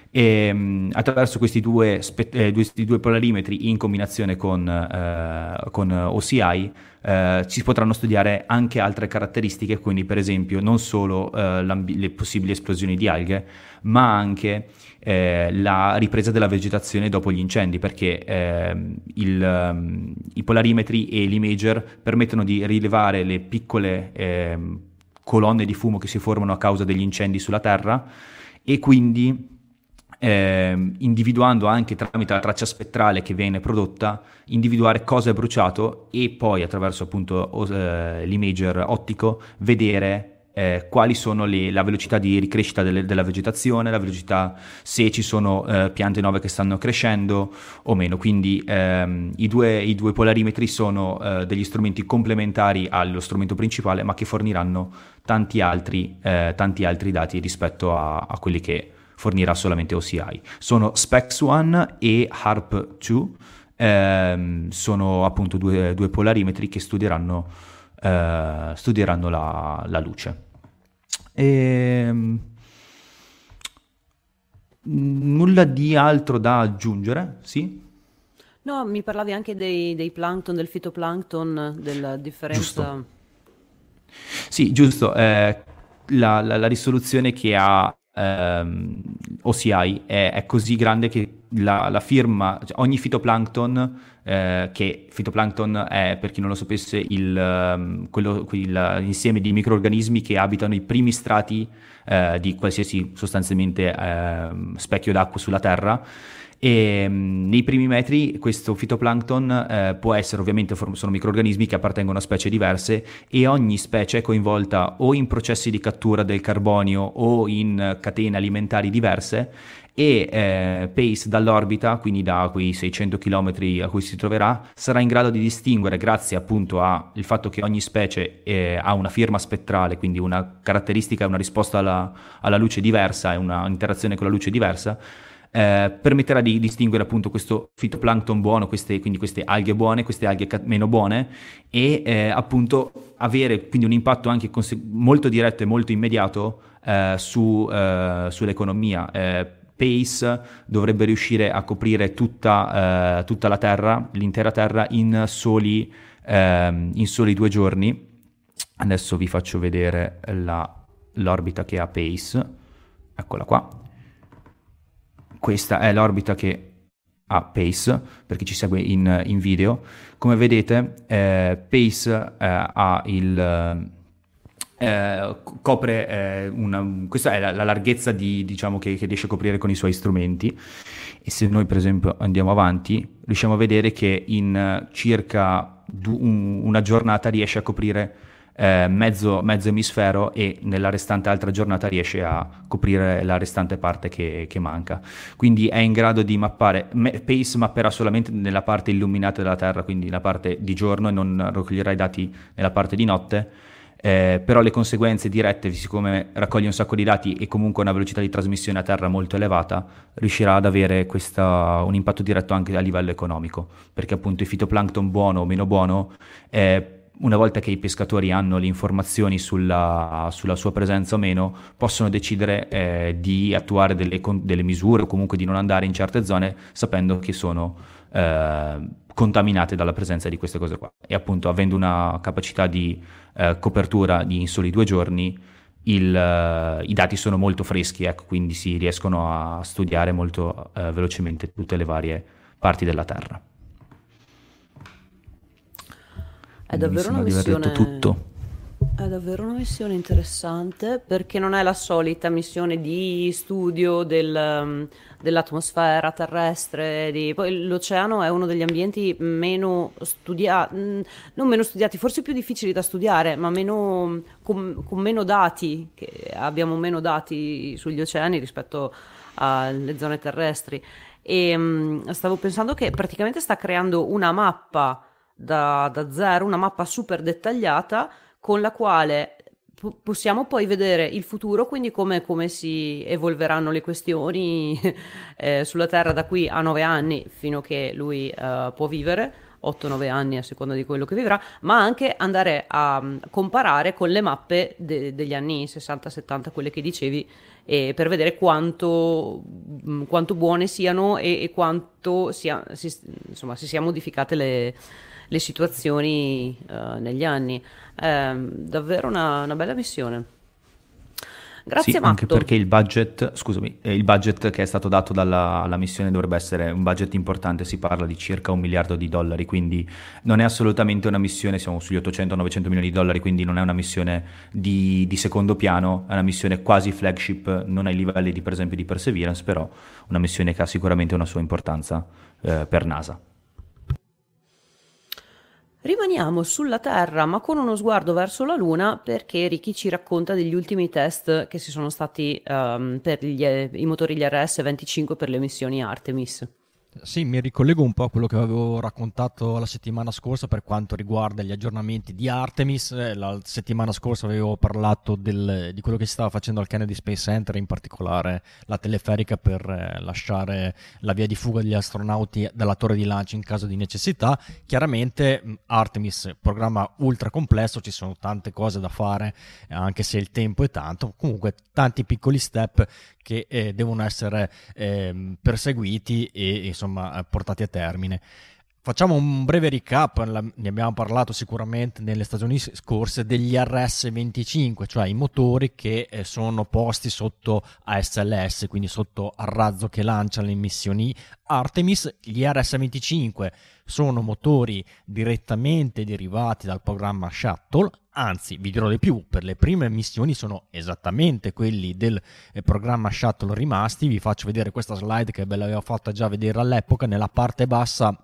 E, 0.10 0.50
um, 0.52 0.90
attraverso 0.94 1.38
questi 1.38 1.60
due, 1.60 2.02
spe- 2.02 2.30
eh, 2.32 2.52
questi 2.52 2.86
due, 2.86 3.00
polarimetri 3.00 3.70
in 3.70 3.78
combinazione 3.78 4.36
con, 4.36 4.68
eh, 4.68 5.70
con 5.72 5.92
OCI 5.92 6.72
eh, 7.02 7.44
si 7.48 7.64
potranno 7.64 7.94
studiare 7.94 8.44
anche 8.48 8.80
altre 8.80 9.08
caratteristiche, 9.08 9.80
quindi 9.80 10.04
per 10.06 10.18
esempio 10.18 10.60
non 10.60 10.80
solo 10.80 11.32
eh, 11.32 11.64
le 11.64 12.10
possibili 12.10 12.52
esplosioni 12.52 12.96
di 12.96 13.08
alghe, 13.08 13.46
ma 13.84 14.18
anche 14.18 14.68
eh, 15.00 15.50
la 15.54 15.96
ripresa 15.96 16.32
della 16.32 16.48
vegetazione 16.48 17.08
dopo 17.08 17.32
gli 17.32 17.40
incendi, 17.40 17.80
perché 17.80 18.24
ehm, 18.24 18.96
il, 19.16 19.70
um, 19.72 20.14
i 20.34 20.44
polarimetri 20.44 21.08
e 21.08 21.26
l'imager 21.26 22.00
permettono 22.04 22.44
di 22.44 22.66
rilevare 22.66 23.24
le 23.24 23.40
piccole 23.40 24.12
ehm, 24.14 24.80
colonne 25.24 25.66
di 25.66 25.74
fumo 25.74 25.98
che 25.98 26.08
si 26.08 26.20
formano 26.20 26.52
a 26.54 26.58
causa 26.58 26.84
degli 26.84 27.02
incendi 27.02 27.40
sulla 27.40 27.60
Terra 27.60 28.06
e 28.64 28.80
quindi 28.80 29.57
eh, 30.20 30.92
individuando 31.00 31.68
anche 31.68 31.96
tramite 31.96 32.34
la 32.34 32.40
traccia 32.40 32.66
spettrale 32.66 33.22
che 33.22 33.34
viene 33.34 33.60
prodotta, 33.60 34.22
individuare 34.46 35.04
cosa 35.04 35.30
è 35.30 35.34
bruciato 35.34 36.08
e 36.12 36.30
poi 36.30 36.64
attraverso 36.64 37.04
appunto 37.04 37.66
eh, 37.68 38.26
l'imager 38.26 38.84
ottico 38.88 39.42
vedere 39.58 40.38
eh, 40.58 40.88
quali 40.90 41.14
sono 41.14 41.46
le, 41.46 41.70
la 41.70 41.84
velocità 41.84 42.18
di 42.18 42.40
ricrescita 42.40 42.82
delle, 42.82 43.06
della 43.06 43.22
vegetazione, 43.22 43.92
la 43.92 44.00
velocità 44.00 44.56
se 44.82 45.12
ci 45.12 45.22
sono 45.22 45.68
eh, 45.68 45.92
piante 45.92 46.20
nuove 46.20 46.40
che 46.40 46.48
stanno 46.48 46.80
crescendo 46.80 47.54
o 47.84 47.94
meno. 47.94 48.18
Quindi 48.18 48.64
ehm, 48.66 49.34
i, 49.36 49.48
due, 49.48 49.84
i, 49.84 49.94
due, 49.94 50.14
polarimetri 50.14 50.66
sono 50.66 51.22
eh, 51.22 51.46
degli 51.46 51.64
strumenti 51.64 52.08
complementari 52.08 52.88
allo 52.90 53.20
strumento 53.20 53.54
principale, 53.54 54.02
ma 54.02 54.16
che 54.16 54.26
forniranno 54.26 54.92
tanti 55.24 55.62
altri, 55.62 56.18
eh, 56.24 56.54
tanti 56.56 56.86
altri 56.86 57.12
dati 57.12 57.38
rispetto 57.38 57.96
a, 57.96 58.26
a 58.28 58.40
quelli 58.40 58.60
che 58.60 58.94
fornirà 59.18 59.56
solamente 59.56 59.96
OCI. 59.96 60.42
Sono 60.60 60.92
SPEX1 60.96 61.96
e 61.98 62.30
HARP2, 62.32 63.28
ehm, 63.76 64.70
sono 64.70 65.26
appunto 65.26 65.58
due, 65.58 65.96
due, 65.96 66.10
polarimetri 66.10 66.70
che 66.70 66.80
studieranno, 66.80 67.48
eh, 68.00 68.74
studieranno 68.76 69.30
la, 69.30 69.84
la, 69.88 70.00
luce. 70.00 70.44
E, 71.34 71.46
ehm, 72.08 72.40
nulla 74.84 75.64
di 75.64 75.96
altro 75.96 76.38
da 76.38 76.60
aggiungere, 76.60 77.40
sì? 77.42 77.82
No, 78.62 78.86
mi 78.86 79.02
parlavi 79.02 79.34
anche 79.34 79.56
dei, 79.56 79.96
dei 79.96 80.12
plankton, 80.12 80.56
del 80.56 80.68
fitoplankton, 80.68 81.78
della 81.80 82.18
differenza... 82.18 82.62
Giusto. 82.62 83.06
Sì, 84.50 84.72
giusto. 84.72 85.14
Eh, 85.16 85.64
la, 86.10 86.42
la, 86.42 86.58
la, 86.58 86.68
risoluzione 86.68 87.34
che 87.34 87.56
ha 87.56 87.97
ehm, 88.18 89.02
OCI 89.44 90.02
è, 90.06 90.32
è, 90.34 90.46
così 90.46 90.76
grande 90.76 91.08
che 91.10 91.42
la, 91.50 91.90
la 91.90 92.00
firma, 92.00 92.60
cioè 92.66 92.80
ogni 92.80 92.98
fitoplankton, 92.98 94.00
eh, 94.24 94.70
che 94.74 95.08
fitoplankton 95.10 95.86
è, 95.90 96.18
per 96.20 96.32
chi 96.32 96.40
non 96.40 96.50
lo 96.50 96.56
sapesse, 96.56 96.98
il, 96.98 97.36
um, 97.38 98.10
quello, 98.10 98.44
quel, 98.44 98.98
l'insieme 99.00 99.40
di 99.40 99.54
microorganismi 99.54 100.22
che 100.22 100.38
abitano 100.38 100.74
i 100.74 100.82
primi 100.82 101.12
strati 101.12 101.68
eh, 102.06 102.40
di 102.40 102.56
qualsiasi 102.56 103.12
sostanzialmente 103.16 103.94
eh, 103.94 104.50
specchio 104.76 105.14
d'acqua 105.14 105.40
sulla 105.40 105.60
Terra, 105.60 106.02
e 106.60 107.08
mh, 107.08 107.50
nei 107.50 107.64
primi 107.64 107.88
metri 107.88 108.38
questo 108.40 108.74
fitoplankton 108.74 109.68
eh, 109.70 109.98
può 110.00 110.14
essere 110.14 110.42
ovviamente 110.42 110.76
sono 110.76 111.12
microrganismi 111.12 111.66
che 111.66 111.76
appartengono 111.76 112.18
a 112.18 112.22
specie 112.22 112.50
diverse 112.50 113.06
e 113.30 113.48
ogni 113.48 113.78
specie 113.78 114.20
è 114.20 114.22
coinvolta 114.22 114.96
o 115.00 115.14
in 115.14 115.28
processi 115.28 115.70
di 115.70 115.80
cattura 115.80 116.24
del 116.24 116.42
carbonio 116.42 117.02
o 117.02 117.48
in 117.48 117.98
catene 118.00 118.38
alimentari 118.38 118.90
diverse 118.90 119.52
e 120.00 120.30
eh, 120.32 120.92
Pace 120.94 121.28
dall'orbita, 121.28 121.98
quindi 121.98 122.22
da 122.22 122.50
quei 122.52 122.72
600 122.72 123.18
km 123.18 123.48
a 123.82 123.88
cui 123.88 124.02
si 124.02 124.16
troverà, 124.16 124.62
sarà 124.76 125.00
in 125.00 125.08
grado 125.08 125.32
di 125.32 125.40
distinguere, 125.40 125.98
grazie 125.98 126.38
appunto 126.38 126.84
al 126.84 127.12
fatto 127.22 127.50
che 127.50 127.64
ogni 127.64 127.82
specie 127.82 128.44
eh, 128.44 128.80
ha 128.80 128.94
una 128.94 129.10
firma 129.10 129.40
spettrale, 129.40 129.98
quindi 129.98 130.20
una 130.20 130.60
caratteristica, 130.62 131.26
una 131.26 131.38
risposta 131.38 131.80
alla, 131.80 132.14
alla 132.42 132.58
luce 132.58 132.80
diversa 132.80 133.34
e 133.34 133.38
un'interazione 133.38 134.16
con 134.16 134.28
la 134.28 134.32
luce 134.32 134.52
diversa, 134.52 135.00
eh, 135.52 135.98
permetterà 136.02 136.42
di 136.42 136.60
distinguere 136.60 137.04
appunto 137.04 137.30
questo 137.30 137.72
fitoplankton 137.76 138.42
buono, 138.42 138.68
queste, 138.68 139.00
quindi 139.00 139.18
queste 139.18 139.44
alghe 139.44 139.74
buone, 139.74 140.04
queste 140.04 140.26
alghe 140.26 140.48
ca- 140.48 140.62
meno 140.64 140.88
buone 140.88 141.28
e 141.70 142.04
eh, 142.06 142.30
appunto 142.30 143.14
avere 143.18 143.68
quindi 143.68 143.86
un 143.86 143.94
impatto 143.94 144.30
anche 144.30 144.50
conse- 144.50 144.80
molto 144.84 145.30
diretto 145.30 145.64
e 145.64 145.66
molto 145.66 145.92
immediato 145.92 146.62
eh, 146.84 147.16
su, 147.18 147.68
eh, 147.72 148.28
sull'economia. 148.30 149.12
Eh, 149.12 149.52
Pace 149.78 150.42
dovrebbe 150.66 151.06
riuscire 151.06 151.52
a 151.52 151.62
coprire 151.62 152.16
tutta, 152.16 153.24
tutta 153.28 153.48
la 153.48 153.60
Terra, 153.60 154.10
l'intera 154.14 154.50
Terra, 154.50 154.88
in 154.90 155.26
soli, 155.28 155.94
ehm, 156.26 156.94
in 156.96 157.06
soli 157.06 157.36
due 157.36 157.48
giorni. 157.48 158.08
Adesso 158.78 159.18
vi 159.18 159.28
faccio 159.28 159.60
vedere 159.60 160.20
la, 160.34 160.68
l'orbita 161.14 161.64
che 161.64 161.78
ha 161.80 161.86
Pace. 161.86 162.44
Eccola 163.14 163.44
qua 163.44 163.87
questa 165.40 165.80
è 165.80 165.94
l'orbita 165.94 166.36
che 166.36 166.72
ha 167.28 167.42
Pace, 167.42 168.02
per 168.26 168.38
chi 168.38 168.46
ci 168.46 168.54
segue 168.54 168.80
in, 168.80 169.24
in 169.26 169.40
video. 169.40 169.82
Come 170.18 170.36
vedete, 170.36 170.94
eh, 171.08 171.58
Pace 171.70 172.34
eh, 172.38 173.02
il... 173.06 173.96
Eh, 174.80 175.36
copre 175.64 176.08
eh, 176.08 176.48
una, 176.50 176.86
questa 177.10 177.34
è 177.34 177.40
la, 177.40 177.52
la 177.52 177.64
larghezza 177.64 178.12
di, 178.12 178.46
diciamo, 178.46 178.78
che, 178.78 178.94
che, 178.94 179.08
riesce 179.08 179.26
a 179.26 179.30
coprire 179.30 179.58
con 179.58 179.72
i 179.72 179.76
suoi 179.76 179.92
strumenti 179.92 180.56
e 181.20 181.32
se 181.32 181.48
noi 181.48 181.66
per 181.66 181.78
esempio 181.78 182.16
andiamo 182.20 182.52
avanti 182.52 183.16
riusciamo 183.26 183.56
a 183.56 183.58
vedere 183.58 183.92
che 183.92 184.26
in 184.28 184.88
circa 184.92 185.82
du- 185.84 186.20
un, 186.22 186.62
una 186.64 186.84
giornata 186.84 187.30
riesce 187.30 187.58
a 187.58 187.64
coprire 187.64 188.16
eh, 188.60 188.88
mezzo, 188.90 189.42
mezzo, 189.44 189.70
emisfero 189.70 190.34
e 190.34 190.58
nella 190.64 190.90
restante 190.90 191.30
altra 191.30 191.52
giornata 191.52 191.88
riesce 191.88 192.24
a 192.24 192.48
coprire 192.68 193.24
la 193.24 193.38
restante 193.38 193.78
parte 193.78 194.10
che, 194.10 194.48
che 194.50 194.60
manca. 194.60 195.00
Quindi 195.36 195.68
è 195.68 195.78
in 195.78 195.94
grado 195.94 196.24
di 196.24 196.38
mappare, 196.38 196.88
Pace 197.24 197.58
mapperà 197.58 197.92
solamente 197.92 198.32
nella 198.32 198.64
parte 198.64 198.90
illuminata 198.90 199.44
della 199.44 199.56
Terra, 199.56 199.84
quindi 199.84 200.10
la 200.10 200.22
parte 200.22 200.58
di 200.60 200.74
giorno 200.74 201.08
e 201.08 201.12
non 201.12 201.52
raccoglierà 201.54 201.92
i 201.92 201.96
dati 201.96 202.34
nella 202.56 202.72
parte 202.72 202.96
di 202.96 203.06
notte. 203.06 203.50
Eh, 204.00 204.42
però 204.46 204.62
le 204.62 204.70
conseguenze 204.70 205.28
dirette, 205.28 205.72
siccome 205.72 206.28
raccoglie 206.34 206.68
un 206.68 206.72
sacco 206.72 206.96
di 206.96 207.04
dati 207.04 207.34
e 207.34 207.48
comunque 207.48 207.82
una 207.82 207.92
velocità 207.92 208.22
di 208.22 208.30
trasmissione 208.30 208.78
a 208.78 208.84
terra 208.84 209.08
molto 209.08 209.36
elevata, 209.36 209.86
riuscirà 210.14 210.56
ad 210.56 210.66
avere 210.66 211.08
questa, 211.08 211.82
un 211.84 211.96
impatto 211.96 212.22
diretto 212.22 212.54
anche 212.54 212.76
a 212.78 212.80
livello 212.80 213.10
economico, 213.10 213.68
perché 213.94 214.14
appunto 214.14 214.44
il 214.44 214.50
fitoplankton 214.50 215.10
buono 215.10 215.42
o 215.42 215.46
meno 215.46 215.66
buono 215.66 216.14
eh, 216.50 216.97
una 217.20 217.38
volta 217.38 217.60
che 217.60 217.72
i 217.72 217.78
pescatori 217.78 218.32
hanno 218.32 218.58
le 218.58 218.66
informazioni 218.66 219.40
sulla, 219.40 220.30
sulla 220.32 220.56
sua 220.56 220.72
presenza 220.72 221.16
o 221.16 221.18
meno, 221.18 221.56
possono 221.76 222.10
decidere 222.10 222.68
eh, 222.70 223.18
di 223.20 223.56
attuare 223.56 223.96
delle, 223.96 224.22
delle, 224.42 224.64
misure 224.64 225.04
o 225.04 225.08
comunque 225.08 225.38
di 225.38 225.46
non 225.46 225.56
andare 225.56 225.86
in 225.86 225.94
certe 225.94 226.24
zone 226.24 226.56
sapendo 226.74 227.20
che 227.20 227.34
sono 227.34 227.76
eh, 228.12 228.88
contaminate 229.14 229.76
dalla 229.76 229.94
presenza 229.94 230.30
di 230.30 230.38
queste 230.38 230.60
cose 230.60 230.78
qua. 230.78 230.92
E 231.08 231.16
appunto 231.16 231.50
avendo 231.50 231.76
una 231.76 232.20
capacità 232.22 232.68
di 232.68 233.02
eh, 233.36 233.58
copertura 233.60 234.24
di 234.24 234.40
in 234.42 234.48
soli 234.48 234.70
due 234.70 234.86
giorni, 234.86 235.38
il, 235.84 236.84
i 236.86 236.94
dati 236.94 237.16
sono 237.16 237.38
molto 237.38 237.64
freschi, 237.64 238.04
ecco, 238.04 238.26
quindi 238.28 238.54
si 238.54 238.78
riescono 238.78 239.58
a 239.58 239.64
studiare 239.64 240.12
molto 240.12 240.72
eh, 240.76 240.92
velocemente 240.92 241.54
tutte 241.54 241.78
le 241.78 241.86
varie 241.86 242.24
parti 242.60 242.86
della 242.86 243.06
Terra. 243.06 243.42
È 246.70 246.76
davvero 246.76 247.12
una 247.12 247.22
missione... 247.22 247.72
tutto. 247.72 248.36
È 248.98 249.08
davvero 249.08 249.44
una 249.44 249.54
missione 249.54 249.94
interessante 249.94 251.00
perché 251.00 251.40
non 251.40 251.54
è 251.54 251.64
la 251.64 251.74
solita 251.74 252.30
missione 252.30 252.82
di 252.82 253.32
studio 253.32 254.04
del, 254.04 254.36
um, 254.36 254.88
dell'atmosfera 255.22 256.12
terrestre. 256.12 257.10
Di... 257.14 257.34
Poi 257.34 257.64
l'oceano 257.64 258.22
è 258.22 258.28
uno 258.28 258.46
degli 258.46 258.62
ambienti 258.62 259.16
meno 259.20 259.94
studiati, 260.02 260.76
mm, 260.76 261.00
non 261.36 261.48
meno 261.48 261.64
studiati, 261.64 261.98
forse 261.98 262.22
più 262.22 262.34
difficili 262.34 262.74
da 262.74 262.82
studiare, 262.82 263.38
ma 263.38 263.50
meno, 263.50 264.24
con, 264.44 264.84
con 264.86 265.00
meno 265.00 265.24
dati, 265.24 265.88
abbiamo 266.34 266.76
meno 266.76 267.00
dati 267.00 267.78
sugli 267.78 268.02
oceani 268.02 268.40
rispetto 268.40 268.94
alle 269.36 269.98
zone 269.98 270.20
terrestri. 270.20 270.84
E 271.22 271.56
um, 271.56 272.12
stavo 272.12 272.36
pensando 272.36 272.74
che 272.74 272.90
praticamente 272.90 273.40
sta 273.40 273.56
creando 273.56 274.12
una 274.12 274.34
mappa 274.34 275.07
da, 275.38 275.90
da 275.94 276.12
zero, 276.12 276.46
una 276.46 276.58
mappa 276.58 276.84
super 276.84 277.22
dettagliata 277.22 278.10
con 278.40 278.60
la 278.60 278.72
quale 278.72 279.36
possiamo 280.02 280.46
poi 280.46 280.66
vedere 280.66 281.06
il 281.06 281.24
futuro, 281.24 281.68
quindi 281.68 281.92
come, 281.92 282.22
come 282.22 282.48
si 282.48 283.04
evolveranno 283.06 283.70
le 283.70 283.82
questioni 283.82 284.80
eh, 285.38 285.64
sulla 285.64 285.86
Terra 285.86 286.12
da 286.12 286.26
qui 286.26 286.48
a 286.50 286.62
nove 286.62 286.82
anni, 286.82 287.26
fino 287.30 287.60
a 287.60 287.62
che 287.62 287.92
lui 287.94 288.34
uh, 288.36 288.74
può 288.74 288.88
vivere, 288.88 289.46
8-9 289.64 290.10
anni 290.10 290.38
a 290.38 290.44
seconda 290.44 290.74
di 290.74 290.86
quello 290.86 291.06
che 291.06 291.16
vivrà, 291.16 291.40
ma 291.62 291.80
anche 291.80 292.14
andare 292.18 292.66
a 292.68 293.00
mm, 293.02 293.18
comparare 293.30 293.94
con 293.94 294.10
le 294.10 294.22
mappe 294.22 294.76
de- 294.78 295.14
degli 295.14 295.34
anni 295.34 295.66
60-70, 295.66 296.52
quelle 296.52 296.70
che 296.72 296.82
dicevi, 296.82 297.30
e 297.64 297.94
per 297.96 298.08
vedere 298.08 298.36
quanto, 298.36 299.44
mm, 299.88 300.04
quanto 300.04 300.34
buone 300.34 300.68
siano 300.68 301.18
e, 301.18 301.44
e 301.44 301.52
quanto 301.52 302.32
sia, 302.32 302.64
si, 302.74 302.92
insomma, 303.28 303.56
si 303.56 303.68
siano 303.68 303.86
modificate 303.86 304.36
le, 304.36 304.76
le 305.28 305.40
situazioni 305.40 306.58
uh, 306.70 307.00
negli 307.00 307.26
anni. 307.26 307.64
È 307.94 308.34
davvero 308.36 309.08
una, 309.08 309.44
una 309.44 309.56
bella 309.56 309.74
missione. 309.74 310.36
Grazie 311.68 311.92
sì, 311.92 312.00
Matto. 312.00 312.10
anche 312.10 312.26
perché 312.28 312.56
il 312.56 312.66
budget, 312.66 313.36
scusami, 313.36 313.80
eh, 313.82 313.94
il 313.94 314.06
budget 314.06 314.50
che 314.52 314.62
è 314.62 314.66
stato 314.66 314.88
dato 314.88 315.12
dalla, 315.12 315.64
alla 315.64 315.76
missione 315.76 316.10
dovrebbe 316.12 316.38
essere 316.38 316.72
un 316.72 316.82
budget 316.82 317.14
importante, 317.14 317.66
si 317.66 317.78
parla 317.78 318.06
di 318.06 318.18
circa 318.18 318.54
un 318.54 318.62
miliardo 318.62 318.96
di 318.96 319.10
dollari, 319.10 319.44
quindi 319.44 319.88
non 320.24 320.40
è 320.40 320.46
assolutamente 320.46 321.10
una 321.10 321.18
missione, 321.18 321.60
siamo 321.60 321.82
sugli 321.82 321.98
800-900 321.98 322.62
milioni 322.62 322.88
di 322.88 322.92
dollari, 322.92 323.20
quindi 323.20 323.44
non 323.44 323.58
è 323.58 323.62
una 323.62 323.74
missione 323.74 324.24
di, 324.50 325.06
di, 325.08 325.18
secondo 325.18 325.58
piano, 325.58 326.06
è 326.08 326.14
una 326.14 326.22
missione 326.22 326.62
quasi 326.62 326.94
flagship, 326.94 327.66
non 327.66 327.86
ai 327.86 327.98
livelli 327.98 328.32
di 328.32 328.42
per 328.42 328.54
esempio 328.54 328.78
di 328.78 328.86
Perseverance, 328.86 329.44
però 329.44 329.70
una 330.08 330.20
missione 330.20 330.54
che 330.54 330.62
ha 330.62 330.66
sicuramente 330.66 331.16
una 331.16 331.26
sua 331.26 331.42
importanza 331.42 332.06
eh, 332.40 332.66
per 332.66 332.86
NASA. 332.86 333.20
Rimaniamo 335.88 336.44
sulla 336.44 336.80
Terra, 336.80 337.26
ma 337.26 337.40
con 337.40 337.58
uno 337.58 337.78
sguardo 337.78 338.12
verso 338.12 338.44
la 338.44 338.58
Luna, 338.58 339.00
perché 339.02 339.48
Ricky 339.48 339.72
ci 339.72 339.88
racconta 339.88 340.34
degli 340.34 340.54
ultimi 340.54 340.90
test 340.90 341.48
che 341.48 341.60
si 341.60 341.72
sono 341.72 341.90
stati 341.90 342.44
um, 342.46 343.00
per 343.02 343.24
gli, 343.24 343.46
i 343.46 343.86
motori 343.86 344.18
gli 344.18 344.24
RS-25 344.24 345.16
per 345.16 345.30
le 345.30 345.40
missioni 345.40 345.82
Artemis. 345.82 346.46
Sì, 347.02 347.26
mi 347.26 347.40
ricollego 347.42 347.84
un 347.84 347.94
po' 347.94 348.04
a 348.04 348.10
quello 348.10 348.28
che 348.28 348.36
avevo 348.36 348.80
raccontato 348.80 349.58
la 349.58 349.66
settimana 349.66 350.12
scorsa 350.12 350.48
per 350.48 350.64
quanto 350.64 350.96
riguarda 350.96 351.44
gli 351.44 351.52
aggiornamenti 351.52 352.14
di 352.14 352.30
Artemis. 352.30 352.92
Eh, 352.92 353.14
la 353.14 353.38
settimana 353.44 353.92
scorsa 353.92 354.26
avevo 354.26 354.58
parlato 354.58 355.16
del, 355.16 355.72
di 355.74 355.82
quello 355.82 355.98
che 355.98 356.06
si 356.06 356.14
stava 356.14 356.30
facendo 356.30 356.60
al 356.60 356.68
Kennedy 356.68 356.94
Space 356.94 357.24
Center, 357.24 357.56
in 357.56 357.66
particolare 357.66 358.42
la 358.66 358.78
teleferica 358.78 359.38
per 359.38 359.68
eh, 359.70 360.00
lasciare 360.02 360.76
la 361.02 361.14
via 361.14 361.28
di 361.28 361.36
fuga 361.36 361.62
degli 361.62 361.74
astronauti 361.74 362.50
dalla 362.54 362.76
torre 362.76 362.96
di 362.96 363.06
lancio 363.06 363.36
in 363.36 363.44
caso 363.44 363.66
di 363.66 363.76
necessità. 363.76 364.40
Chiaramente 364.66 365.60
Artemis, 365.66 366.36
programma 366.40 366.90
ultra 366.98 367.30
complesso, 367.30 367.82
ci 367.82 367.92
sono 367.92 368.16
tante 368.18 368.52
cose 368.52 368.80
da 368.80 368.90
fare, 368.90 369.34
anche 369.70 370.04
se 370.04 370.18
il 370.18 370.32
tempo 370.32 370.64
è 370.64 370.70
tanto. 370.70 371.14
Comunque 371.18 371.54
tanti 371.74 372.06
piccoli 372.06 372.38
step 372.40 372.88
che 373.28 373.46
eh, 373.50 373.74
devono 373.74 374.04
essere 374.04 374.50
eh, 374.74 375.36
perseguiti 375.42 376.28
e 376.28 376.68
insomma 376.68 376.87
portati 377.30 377.64
a 377.64 377.68
termine. 377.68 378.22
Facciamo 378.88 379.16
un 379.16 379.44
breve 379.44 379.68
recap, 379.68 380.24
ne 380.24 380.70
abbiamo 380.70 380.94
parlato 380.94 381.34
sicuramente 381.34 382.02
nelle 382.02 382.24
stagioni 382.24 382.58
scorse, 382.58 383.26
degli 383.26 383.54
RS-25, 383.54 384.86
cioè 384.86 385.08
i 385.08 385.14
motori 385.14 385.76
che 385.76 386.08
eh, 386.10 386.24
sono 386.24 386.64
posti 386.64 387.10
sotto 387.10 387.64
ASLS, 387.84 388.68
quindi 388.70 388.88
sotto 388.88 389.34
al 389.36 389.48
razzo 389.48 389.90
che 389.90 390.04
lancia 390.04 390.42
le 390.42 390.54
missioni 390.54 391.14
Artemis. 391.48 392.16
Gli 392.22 392.44
RS-25 392.44 393.52
sono 393.84 394.22
motori 394.22 394.82
direttamente 395.04 396.06
derivati 396.06 396.66
dal 396.66 396.82
programma 396.82 397.30
Shuttle, 397.30 397.90
anzi 398.12 398.56
vi 398.56 398.72
dirò 398.72 398.88
di 398.88 399.00
più, 399.00 399.26
per 399.30 399.44
le 399.44 399.58
prime 399.58 399.90
missioni 399.90 400.34
sono 400.34 400.68
esattamente 400.70 401.52
quelli 401.52 401.98
del 401.98 402.22
eh, 402.54 402.62
programma 402.62 403.12
Shuttle 403.12 403.54
rimasti, 403.54 404.08
vi 404.08 404.20
faccio 404.20 404.46
vedere 404.46 404.72
questa 404.72 404.96
slide 404.96 405.34
che 405.34 405.46
ve 405.46 405.58
l'avevo 405.58 405.82
fatta 405.82 406.14
già 406.14 406.30
vedere 406.30 406.62
all'epoca, 406.62 407.06
nella 407.06 407.28
parte 407.28 407.68
bassa 407.68 408.22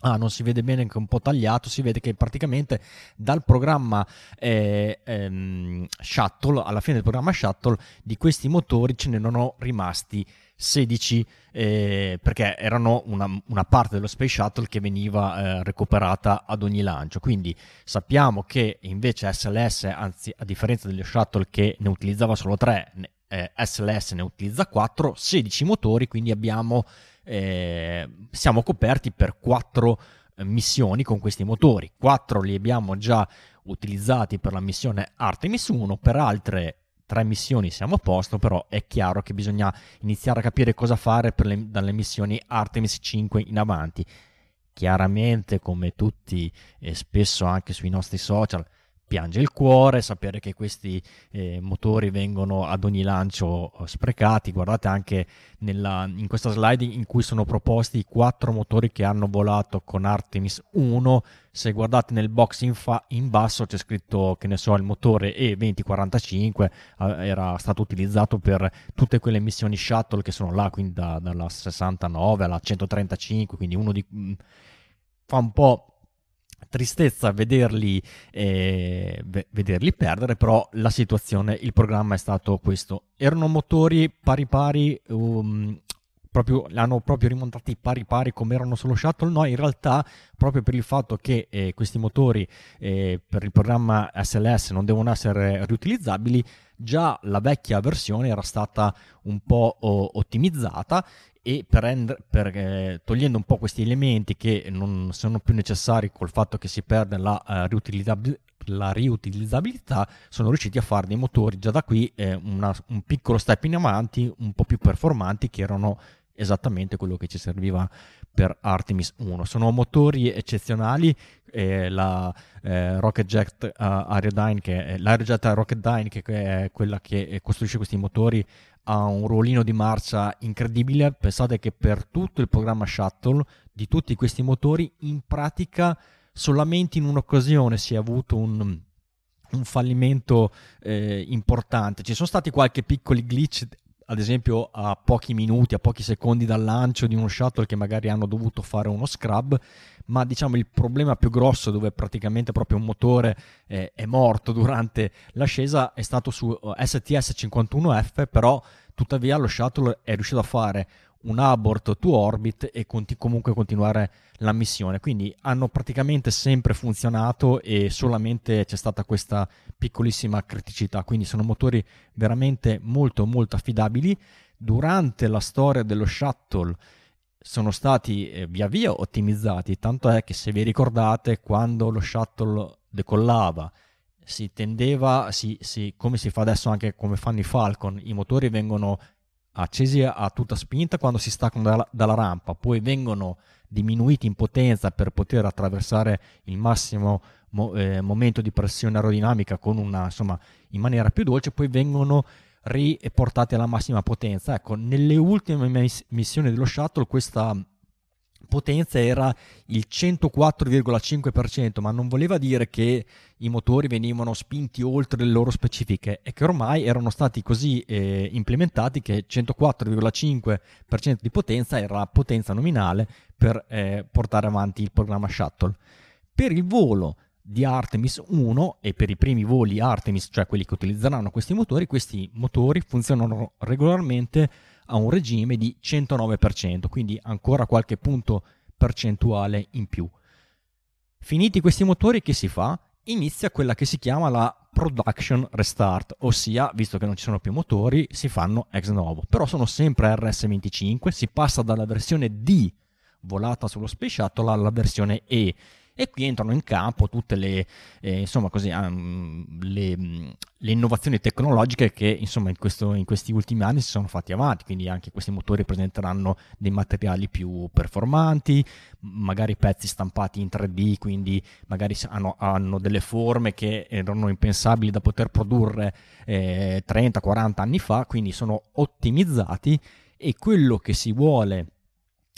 Ah, 0.00 0.16
non 0.16 0.28
si 0.28 0.42
vede 0.42 0.62
bene, 0.62 0.86
che 0.86 0.94
è 0.94 0.98
un 0.98 1.06
po' 1.06 1.20
tagliato, 1.20 1.68
si 1.70 1.80
vede 1.80 2.00
che 2.00 2.14
praticamente 2.14 2.80
dal 3.16 3.42
programma 3.42 4.06
eh, 4.38 5.00
ehm, 5.02 5.86
Shuttle, 5.98 6.62
alla 6.62 6.80
fine 6.80 6.94
del 6.94 7.02
programma 7.02 7.32
Shuttle, 7.32 7.76
di 8.02 8.16
questi 8.18 8.48
motori 8.48 8.98
ce 8.98 9.08
ne 9.08 9.16
erano 9.16 9.54
rimasti 9.60 10.26
16 10.56 11.26
eh, 11.52 12.18
perché 12.22 12.56
erano 12.56 13.02
una, 13.06 13.26
una, 13.46 13.64
parte 13.64 13.94
dello 13.94 14.06
Space 14.06 14.42
Shuttle 14.42 14.68
che 14.68 14.80
veniva 14.80 15.38
eh, 15.38 15.62
recuperata 15.62 16.44
ad 16.46 16.62
ogni 16.62 16.82
lancio. 16.82 17.18
Quindi 17.20 17.56
sappiamo 17.84 18.42
che 18.42 18.78
invece 18.82 19.32
SLS, 19.32 19.84
anzi 19.84 20.32
a 20.36 20.44
differenza 20.44 20.88
dello 20.88 21.04
Shuttle 21.04 21.46
che 21.50 21.76
ne 21.78 21.88
utilizzava 21.88 22.34
solo 22.34 22.56
3, 22.56 22.92
eh, 23.28 23.52
SLS 23.56 24.12
ne 24.12 24.22
utilizza 24.22 24.66
4, 24.66 25.14
16 25.16 25.64
motori, 25.64 26.08
quindi 26.08 26.30
abbiamo 26.30 26.84
eh, 27.24 28.08
siamo 28.30 28.62
coperti 28.62 29.12
per 29.12 29.38
quattro 29.38 29.98
eh, 30.36 30.44
missioni 30.44 31.02
con 31.02 31.18
questi 31.18 31.44
motori. 31.44 31.92
Quattro 31.96 32.40
li 32.40 32.54
abbiamo 32.54 32.96
già 32.96 33.26
utilizzati 33.64 34.38
per 34.38 34.52
la 34.52 34.60
missione 34.60 35.12
Artemis 35.16 35.68
1, 35.68 35.96
per 35.96 36.16
altre 36.16 36.78
tre 37.06 37.24
missioni 37.24 37.70
siamo 37.70 37.96
a 37.96 37.98
posto, 37.98 38.38
però 38.38 38.66
è 38.68 38.86
chiaro 38.86 39.22
che 39.22 39.34
bisogna 39.34 39.74
iniziare 40.00 40.40
a 40.40 40.42
capire 40.42 40.74
cosa 40.74 40.96
fare 40.96 41.34
le, 41.36 41.70
dalle 41.70 41.92
missioni 41.92 42.40
Artemis 42.46 42.98
5 43.00 43.42
in 43.46 43.58
avanti. 43.58 44.04
Chiaramente, 44.72 45.60
come 45.60 45.94
tutti 45.94 46.50
e 46.80 46.94
spesso 46.94 47.44
anche 47.44 47.72
sui 47.72 47.90
nostri 47.90 48.18
social, 48.18 48.66
piange 49.06 49.40
il 49.40 49.50
cuore 49.50 50.02
sapere 50.02 50.40
che 50.40 50.54
questi 50.54 51.02
eh, 51.30 51.60
motori 51.60 52.10
vengono 52.10 52.66
ad 52.66 52.84
ogni 52.84 53.02
lancio 53.02 53.72
eh, 53.72 53.86
sprecati. 53.86 54.52
Guardate 54.52 54.88
anche 54.88 55.26
nella, 55.58 56.10
in 56.14 56.26
questa 56.26 56.50
slide 56.50 56.84
in 56.84 57.06
cui 57.06 57.22
sono 57.22 57.44
proposti 57.44 57.98
i 57.98 58.04
quattro 58.04 58.52
motori 58.52 58.90
che 58.90 59.04
hanno 59.04 59.26
volato 59.28 59.80
con 59.82 60.04
Artemis 60.04 60.62
1. 60.72 61.22
Se 61.50 61.72
guardate 61.72 62.14
nel 62.14 62.28
box 62.28 62.62
in, 62.62 62.74
fa, 62.74 63.04
in 63.08 63.30
basso 63.30 63.66
c'è 63.66 63.76
scritto 63.76 64.36
che 64.38 64.48
ne 64.48 64.56
so 64.56 64.74
il 64.74 64.82
motore 64.82 65.34
E2045 65.36 66.70
eh, 66.98 67.26
era 67.26 67.56
stato 67.58 67.82
utilizzato 67.82 68.38
per 68.38 68.70
tutte 68.94 69.18
quelle 69.18 69.38
missioni 69.38 69.76
shuttle 69.76 70.22
che 70.22 70.32
sono 70.32 70.52
là, 70.52 70.70
quindi 70.70 70.92
da, 70.92 71.18
dalla 71.20 71.48
69 71.48 72.44
alla 72.44 72.58
135, 72.58 73.56
quindi 73.56 73.76
uno 73.76 73.92
di... 73.92 74.04
Mm, 74.14 74.32
fa 75.26 75.38
un 75.38 75.52
po' 75.52 75.93
tristezza 76.68 77.32
vederli, 77.32 78.02
eh, 78.30 79.22
vederli 79.50 79.92
perdere, 79.94 80.36
però 80.36 80.66
la 80.72 80.90
situazione, 80.90 81.54
il 81.60 81.72
programma 81.72 82.14
è 82.14 82.18
stato 82.18 82.58
questo. 82.58 83.04
Erano 83.16 83.46
motori 83.48 84.10
pari 84.10 84.46
pari, 84.46 85.00
um, 85.08 85.78
proprio, 86.30 86.66
l'hanno 86.68 87.00
proprio 87.00 87.28
rimontati 87.28 87.76
pari 87.76 88.04
pari 88.04 88.32
come 88.32 88.54
erano 88.54 88.74
sullo 88.74 88.96
shuttle, 88.96 89.30
no, 89.30 89.44
in 89.44 89.56
realtà 89.56 90.04
proprio 90.36 90.62
per 90.62 90.74
il 90.74 90.82
fatto 90.82 91.16
che 91.16 91.46
eh, 91.48 91.74
questi 91.74 91.98
motori 91.98 92.46
eh, 92.78 93.20
per 93.26 93.44
il 93.44 93.52
programma 93.52 94.10
SLS 94.12 94.70
non 94.70 94.84
devono 94.84 95.10
essere 95.12 95.64
riutilizzabili, 95.64 96.42
già 96.76 97.18
la 97.22 97.40
vecchia 97.40 97.78
versione 97.80 98.28
era 98.28 98.42
stata 98.42 98.94
un 99.22 99.38
po' 99.46 99.76
ottimizzata 99.80 101.06
e 101.46 101.62
per, 101.68 102.16
per 102.30 102.46
eh, 102.56 103.02
togliendo 103.04 103.36
un 103.36 103.44
po' 103.44 103.58
questi 103.58 103.82
elementi 103.82 104.34
che 104.34 104.68
non 104.70 105.10
sono 105.12 105.40
più 105.40 105.52
necessari 105.52 106.10
col 106.10 106.30
fatto 106.30 106.56
che 106.56 106.68
si 106.68 106.82
perde 106.82 107.18
la, 107.18 107.40
uh, 107.46 107.68
riutilizzab- 107.68 108.38
la 108.68 108.92
riutilizzabilità, 108.92 110.08
sono 110.30 110.48
riusciti 110.48 110.78
a 110.78 110.80
fare 110.80 111.06
dei 111.06 111.18
motori 111.18 111.58
già 111.58 111.70
da 111.70 111.82
qui 111.82 112.10
eh, 112.14 112.32
una, 112.32 112.74
un 112.88 113.02
piccolo 113.02 113.36
step 113.36 113.64
in 113.64 113.76
avanti, 113.76 114.32
un 114.38 114.54
po' 114.54 114.64
più 114.64 114.78
performanti 114.78 115.50
che 115.50 115.60
erano 115.60 115.98
esattamente 116.34 116.96
quello 116.96 117.16
che 117.16 117.26
ci 117.26 117.38
serviva 117.38 117.88
per 118.32 118.56
Artemis 118.60 119.14
1. 119.18 119.44
Sono 119.44 119.70
motori 119.70 120.30
eccezionali, 120.30 121.14
eh, 121.50 121.88
la 121.88 122.34
eh, 122.62 122.98
Rocket 122.98 123.26
Jet 123.26 123.62
uh, 123.62 123.70
Aerodyne, 123.76 124.60
che 124.60 124.84
è, 124.84 124.98
l'Aerojet 124.98 125.44
Rocketdyne, 125.44 126.08
che 126.08 126.22
è 126.22 126.70
quella 126.72 127.00
che 127.00 127.38
costruisce 127.42 127.76
questi 127.76 127.96
motori, 127.96 128.44
ha 128.84 129.04
un 129.04 129.26
ruolino 129.26 129.62
di 129.62 129.72
marcia 129.72 130.34
incredibile. 130.40 131.12
Pensate 131.12 131.58
che 131.58 131.70
per 131.72 132.04
tutto 132.06 132.40
il 132.40 132.48
programma 132.48 132.86
Shuttle 132.86 133.44
di 133.72 133.86
tutti 133.86 134.14
questi 134.14 134.42
motori, 134.42 134.90
in 135.00 135.20
pratica 135.26 135.96
solamente 136.32 136.98
in 136.98 137.04
un'occasione 137.04 137.76
si 137.78 137.94
è 137.94 137.96
avuto 137.96 138.36
un, 138.36 138.78
un 139.52 139.64
fallimento 139.64 140.52
eh, 140.82 141.24
importante. 141.28 142.02
Ci 142.02 142.14
sono 142.14 142.26
stati 142.26 142.50
qualche 142.50 142.82
piccoli 142.82 143.24
glitch 143.24 143.66
ad 144.06 144.18
esempio 144.18 144.68
a 144.72 144.96
pochi 144.96 145.34
minuti, 145.34 145.74
a 145.74 145.78
pochi 145.78 146.02
secondi 146.02 146.44
dal 146.44 146.62
lancio 146.62 147.06
di 147.06 147.14
uno 147.14 147.28
shuttle 147.28 147.66
che 147.66 147.76
magari 147.76 148.08
hanno 148.08 148.26
dovuto 148.26 148.62
fare 148.62 148.88
uno 148.88 149.06
scrub, 149.06 149.58
ma 150.06 150.24
diciamo 150.24 150.56
il 150.56 150.66
problema 150.66 151.16
più 151.16 151.30
grosso 151.30 151.70
dove 151.70 151.90
praticamente 151.92 152.52
proprio 152.52 152.78
un 152.78 152.84
motore 152.84 153.36
eh, 153.66 153.92
è 153.94 154.04
morto 154.06 154.52
durante 154.52 155.10
l'ascesa 155.32 155.94
è 155.94 156.02
stato 156.02 156.30
su 156.30 156.58
STS-51F, 156.62 158.26
però 158.30 158.62
tuttavia 158.94 159.36
lo 159.36 159.46
shuttle 159.46 160.00
è 160.02 160.14
riuscito 160.14 160.40
a 160.40 160.44
fare 160.44 160.88
un 161.24 161.38
abort 161.38 161.98
to 161.98 162.16
orbit 162.16 162.70
e 162.72 162.86
conti- 162.86 163.16
comunque 163.16 163.52
continuare 163.54 164.10
la 164.38 164.52
missione. 164.52 165.00
Quindi 165.00 165.34
hanno 165.42 165.68
praticamente 165.68 166.30
sempre 166.30 166.74
funzionato 166.74 167.60
e 167.60 167.90
solamente 167.90 168.64
c'è 168.64 168.76
stata 168.76 169.04
questa 169.04 169.48
piccolissima 169.76 170.44
criticità. 170.44 171.04
Quindi 171.04 171.24
sono 171.24 171.42
motori 171.42 171.84
veramente 172.14 172.78
molto 172.82 173.26
molto 173.26 173.56
affidabili. 173.56 174.16
Durante 174.56 175.28
la 175.28 175.40
storia 175.40 175.82
dello 175.82 176.06
shuttle 176.06 176.74
sono 177.38 177.70
stati 177.70 178.30
eh, 178.30 178.46
via 178.46 178.68
via 178.68 178.92
ottimizzati, 178.92 179.78
tanto 179.78 180.08
è 180.08 180.24
che 180.24 180.32
se 180.32 180.50
vi 180.50 180.62
ricordate 180.62 181.40
quando 181.40 181.90
lo 181.90 182.00
shuttle 182.00 182.78
decollava 182.88 183.70
si 184.24 184.52
tendeva, 184.52 185.30
si, 185.30 185.58
si, 185.60 185.94
come 185.96 186.16
si 186.16 186.30
fa 186.30 186.40
adesso 186.40 186.70
anche 186.70 186.94
come 186.94 187.16
fanno 187.16 187.40
i 187.40 187.44
Falcon, 187.44 188.00
i 188.02 188.14
motori 188.14 188.48
vengono 188.48 188.98
accesi 189.54 190.02
a 190.02 190.30
tutta 190.30 190.54
spinta 190.54 190.98
quando 190.98 191.18
si 191.18 191.30
staccano 191.30 191.62
dalla, 191.64 191.86
dalla 191.90 192.14
rampa, 192.14 192.54
poi 192.54 192.80
vengono 192.80 193.38
diminuiti 193.68 194.26
in 194.26 194.34
potenza 194.34 194.90
per 194.90 195.10
poter 195.10 195.44
attraversare 195.44 196.20
il 196.44 196.56
massimo 196.56 197.22
mo, 197.50 197.74
eh, 197.74 198.00
momento 198.00 198.40
di 198.40 198.52
pressione 198.52 198.96
aerodinamica 198.96 199.58
una, 199.62 200.04
insomma, 200.04 200.38
in 200.70 200.80
maniera 200.80 201.10
più 201.10 201.24
dolce, 201.24 201.50
poi 201.50 201.68
vengono 201.68 202.24
riportati 202.62 203.54
alla 203.54 203.66
massima 203.66 204.02
potenza. 204.02 204.54
Ecco, 204.54 204.74
nelle 204.74 205.16
ultime 205.16 205.88
missioni 206.08 206.50
dello 206.50 206.64
shuttle 206.64 207.06
questa 207.06 207.54
potenza 208.46 208.98
era 208.98 209.34
il 209.66 209.86
104,5%, 209.88 211.80
ma 211.80 211.90
non 211.90 212.08
voleva 212.08 212.38
dire 212.38 212.68
che 212.68 213.04
i 213.38 213.48
motori 213.48 213.88
venivano 213.88 214.34
spinti 214.34 214.82
oltre 214.82 215.24
le 215.24 215.30
loro 215.30 215.50
specifiche, 215.50 216.20
è 216.22 216.32
che 216.32 216.44
ormai 216.44 216.84
erano 216.84 217.10
stati 217.10 217.42
così 217.42 217.80
eh, 217.80 218.28
implementati 218.32 219.02
che 219.02 219.24
104,5% 219.28 221.16
di 221.20 221.30
potenza 221.30 221.78
era 221.78 222.06
potenza 222.06 222.52
nominale 222.52 223.06
per 223.36 223.64
eh, 223.68 224.06
portare 224.10 224.46
avanti 224.46 224.82
il 224.82 224.92
programma 224.92 225.28
Shuttle. 225.28 225.74
Per 226.34 226.52
il 226.52 226.64
volo 226.64 227.16
di 227.46 227.64
Artemis 227.64 228.22
1 228.26 228.78
e 228.80 228.94
per 228.94 229.10
i 229.10 229.16
primi 229.16 229.44
voli 229.44 229.78
Artemis, 229.78 230.28
cioè 230.32 230.46
quelli 230.46 230.64
che 230.64 230.74
utilizzeranno 230.74 231.30
questi 231.30 231.52
motori, 231.52 231.86
questi 231.86 232.30
motori 232.32 232.80
funzionano 232.80 233.52
regolarmente 233.58 234.48
a 234.86 234.96
un 234.96 235.10
regime 235.10 235.56
di 235.56 235.76
109%, 235.82 236.88
quindi 236.88 237.18
ancora 237.22 237.66
qualche 237.66 237.96
punto 237.96 238.44
percentuale 238.76 239.68
in 239.70 239.86
più. 239.86 240.08
Finiti 241.18 241.60
questi 241.60 241.84
motori, 241.84 242.22
che 242.22 242.32
si 242.32 242.48
fa? 242.48 242.78
Inizia 243.04 243.50
quella 243.50 243.74
che 243.74 243.84
si 243.84 243.98
chiama 243.98 244.28
la 244.28 244.54
production 244.72 245.46
restart, 245.52 246.16
ossia, 246.20 246.70
visto 246.74 246.98
che 246.98 247.06
non 247.06 247.16
ci 247.16 247.24
sono 247.24 247.40
più 247.40 247.52
motori, 247.52 248.06
si 248.10 248.28
fanno 248.28 248.66
ex 248.70 248.90
novo. 248.90 249.22
Però 249.28 249.46
sono 249.46 249.66
sempre 249.66 250.12
RS25, 250.14 251.08
si 251.08 251.28
passa 251.28 251.62
dalla 251.62 251.86
versione 251.86 252.42
D 252.42 252.72
volata 253.20 253.68
sullo 253.68 253.86
Space 253.86 254.22
Shuttle 254.22 254.50
alla 254.50 254.70
versione 254.70 255.22
E 255.26 255.54
e 255.96 256.10
qui 256.10 256.24
entrano 256.24 256.52
in 256.52 256.64
campo 256.64 257.08
tutte 257.08 257.36
le, 257.36 257.66
eh, 258.00 258.18
insomma 258.18 258.50
così, 258.50 258.68
um, 258.70 259.46
le, 259.60 260.36
le, 260.64 260.72
innovazioni 260.72 261.18
tecnologiche 261.20 261.92
che 261.92 262.06
insomma 262.06 262.48
in, 262.48 262.58
questo, 262.58 262.94
in, 262.94 263.04
questi 263.04 263.32
ultimi 263.32 263.62
anni 263.62 263.80
si 263.80 263.90
sono 263.90 264.08
fatti 264.08 264.32
avanti, 264.32 264.64
quindi 264.64 264.88
anche 264.88 265.10
questi 265.10 265.30
motori 265.30 265.64
presenteranno 265.64 266.36
dei 266.58 266.70
materiali 266.70 267.28
più 267.28 267.68
performanti, 267.72 268.64
magari 269.00 269.56
pezzi 269.56 269.86
stampati 269.86 270.40
in 270.40 270.48
3D, 270.50 270.98
quindi 270.98 271.42
magari 271.66 271.96
hanno, 272.08 272.36
hanno 272.38 272.78
delle 272.78 273.00
forme 273.00 273.54
che 273.54 273.86
erano 273.88 274.28
impensabili 274.28 274.90
da 274.90 275.00
poter 275.00 275.28
produrre 275.28 275.94
eh, 276.24 276.82
30-40 276.86 277.52
anni 277.56 277.78
fa, 277.78 278.06
quindi 278.06 278.32
sono 278.32 278.62
ottimizzati 278.72 279.78
e 280.16 280.34
quello 280.38 280.78
che 280.78 280.94
si 280.94 281.12
vuole 281.12 281.66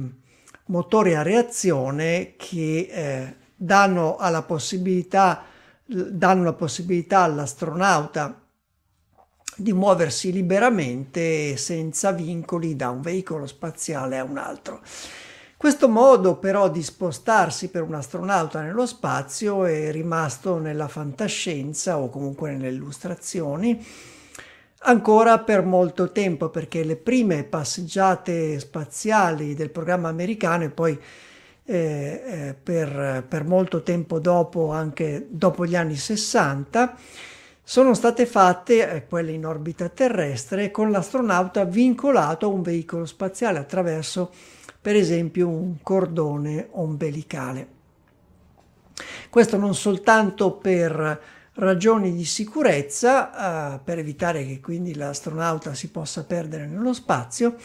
motori 0.66 1.14
a 1.14 1.22
reazione 1.22 2.34
che 2.36 2.88
eh, 2.90 3.36
danno, 3.54 4.16
alla 4.16 4.42
possibilità, 4.42 5.44
danno 5.84 6.44
la 6.44 6.52
possibilità 6.52 7.20
all'astronauta 7.20 8.40
di 9.58 9.72
muoversi 9.72 10.32
liberamente 10.32 11.56
senza 11.56 12.12
vincoli 12.12 12.76
da 12.76 12.90
un 12.90 13.00
veicolo 13.00 13.46
spaziale 13.46 14.18
a 14.18 14.24
un 14.24 14.36
altro. 14.38 14.80
Questo 15.56 15.88
modo 15.88 16.36
però 16.36 16.68
di 16.68 16.82
spostarsi 16.82 17.68
per 17.68 17.82
un 17.82 17.94
astronauta 17.94 18.60
nello 18.60 18.84
spazio 18.84 19.64
è 19.64 19.90
rimasto 19.90 20.58
nella 20.58 20.86
fantascienza 20.86 21.98
o 21.98 22.10
comunque 22.10 22.50
nelle 22.50 22.68
illustrazioni 22.68 23.82
ancora 24.80 25.38
per 25.38 25.64
molto 25.64 26.12
tempo 26.12 26.48
perché 26.50 26.84
le 26.84 26.96
prime 26.96 27.44
passeggiate 27.44 28.58
spaziali 28.58 29.54
del 29.54 29.70
programma 29.70 30.08
americano 30.08 30.64
e 30.64 30.70
poi 30.70 30.98
eh, 31.68 32.22
eh, 32.24 32.54
per, 32.60 33.24
per, 33.28 33.44
molto 33.44 33.82
tempo 33.82 34.20
dopo, 34.20 34.70
anche 34.70 35.26
dopo 35.28 35.66
gli 35.66 35.74
anni 35.74 35.96
60, 35.96 36.96
sono 37.62 37.94
state 37.94 38.24
fatte, 38.26 38.88
eh, 38.88 39.06
quelle 39.08 39.32
in 39.32 39.44
orbita 39.44 39.88
terrestre, 39.88 40.70
con 40.70 40.92
l'astronauta 40.92 41.64
vincolato 41.64 42.46
a 42.46 42.50
un 42.50 42.62
veicolo 42.62 43.04
spaziale 43.04 43.58
attraverso, 43.58 44.30
per 44.80 44.94
esempio, 44.94 45.48
un 45.48 45.82
cordone 45.82 46.68
ombelicale. 46.70 47.74
Questo 49.28 49.56
non 49.56 49.74
soltanto 49.74 50.52
per 50.52 51.20
ragioni 51.56 52.14
di 52.14 52.24
sicurezza 52.24 53.74
eh, 53.74 53.80
per 53.82 53.98
evitare 53.98 54.46
che 54.46 54.60
quindi 54.60 54.94
l'astronauta 54.94 55.74
si 55.74 55.90
possa 55.90 56.24
perdere 56.24 56.66
nello 56.66 56.92
spazio, 56.92 57.56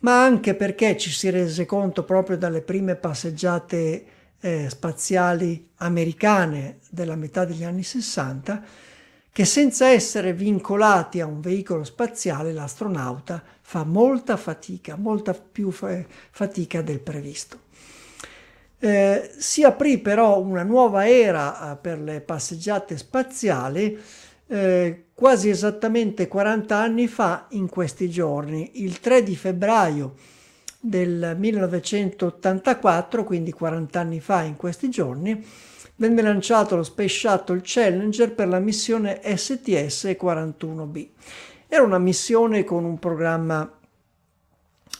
ma 0.00 0.22
anche 0.22 0.54
perché 0.54 0.96
ci 0.96 1.10
si 1.10 1.30
rese 1.30 1.66
conto 1.66 2.04
proprio 2.04 2.36
dalle 2.36 2.62
prime 2.62 2.94
passeggiate 2.94 4.04
eh, 4.40 4.66
spaziali 4.68 5.70
americane 5.76 6.78
della 6.90 7.16
metà 7.16 7.44
degli 7.44 7.64
anni 7.64 7.82
60 7.82 8.86
che 9.32 9.44
senza 9.44 9.88
essere 9.88 10.32
vincolati 10.32 11.20
a 11.20 11.26
un 11.26 11.40
veicolo 11.40 11.84
spaziale 11.84 12.52
l'astronauta 12.52 13.40
fa 13.60 13.84
molta 13.84 14.36
fatica, 14.36 14.96
molta 14.96 15.32
più 15.32 15.70
fa- 15.70 16.04
fatica 16.30 16.82
del 16.82 16.98
previsto. 16.98 17.66
Eh, 18.80 19.30
si 19.36 19.64
aprì 19.64 19.98
però 19.98 20.40
una 20.40 20.62
nuova 20.62 21.08
era 21.08 21.72
eh, 21.72 21.76
per 21.76 22.00
le 22.00 22.20
passeggiate 22.20 22.96
spaziali 22.96 23.98
eh, 24.46 25.04
quasi 25.14 25.48
esattamente 25.48 26.28
40 26.28 26.76
anni 26.76 27.08
fa 27.08 27.46
in 27.50 27.68
questi 27.68 28.08
giorni, 28.08 28.82
il 28.84 29.00
3 29.00 29.24
di 29.24 29.34
febbraio 29.36 30.14
del 30.80 31.34
1984, 31.36 33.24
quindi 33.24 33.52
40 33.52 33.98
anni 34.00 34.20
fa 34.20 34.42
in 34.42 34.56
questi 34.56 34.88
giorni, 34.88 35.44
venne 35.96 36.22
lanciato 36.22 36.76
lo 36.76 36.84
Space 36.84 37.28
Shuttle 37.28 37.60
Challenger 37.62 38.32
per 38.32 38.46
la 38.46 38.60
missione 38.60 39.20
STS-41B. 39.22 41.08
Era 41.66 41.82
una 41.82 41.98
missione 41.98 42.62
con 42.64 42.84
un 42.84 42.98
programma 42.98 43.70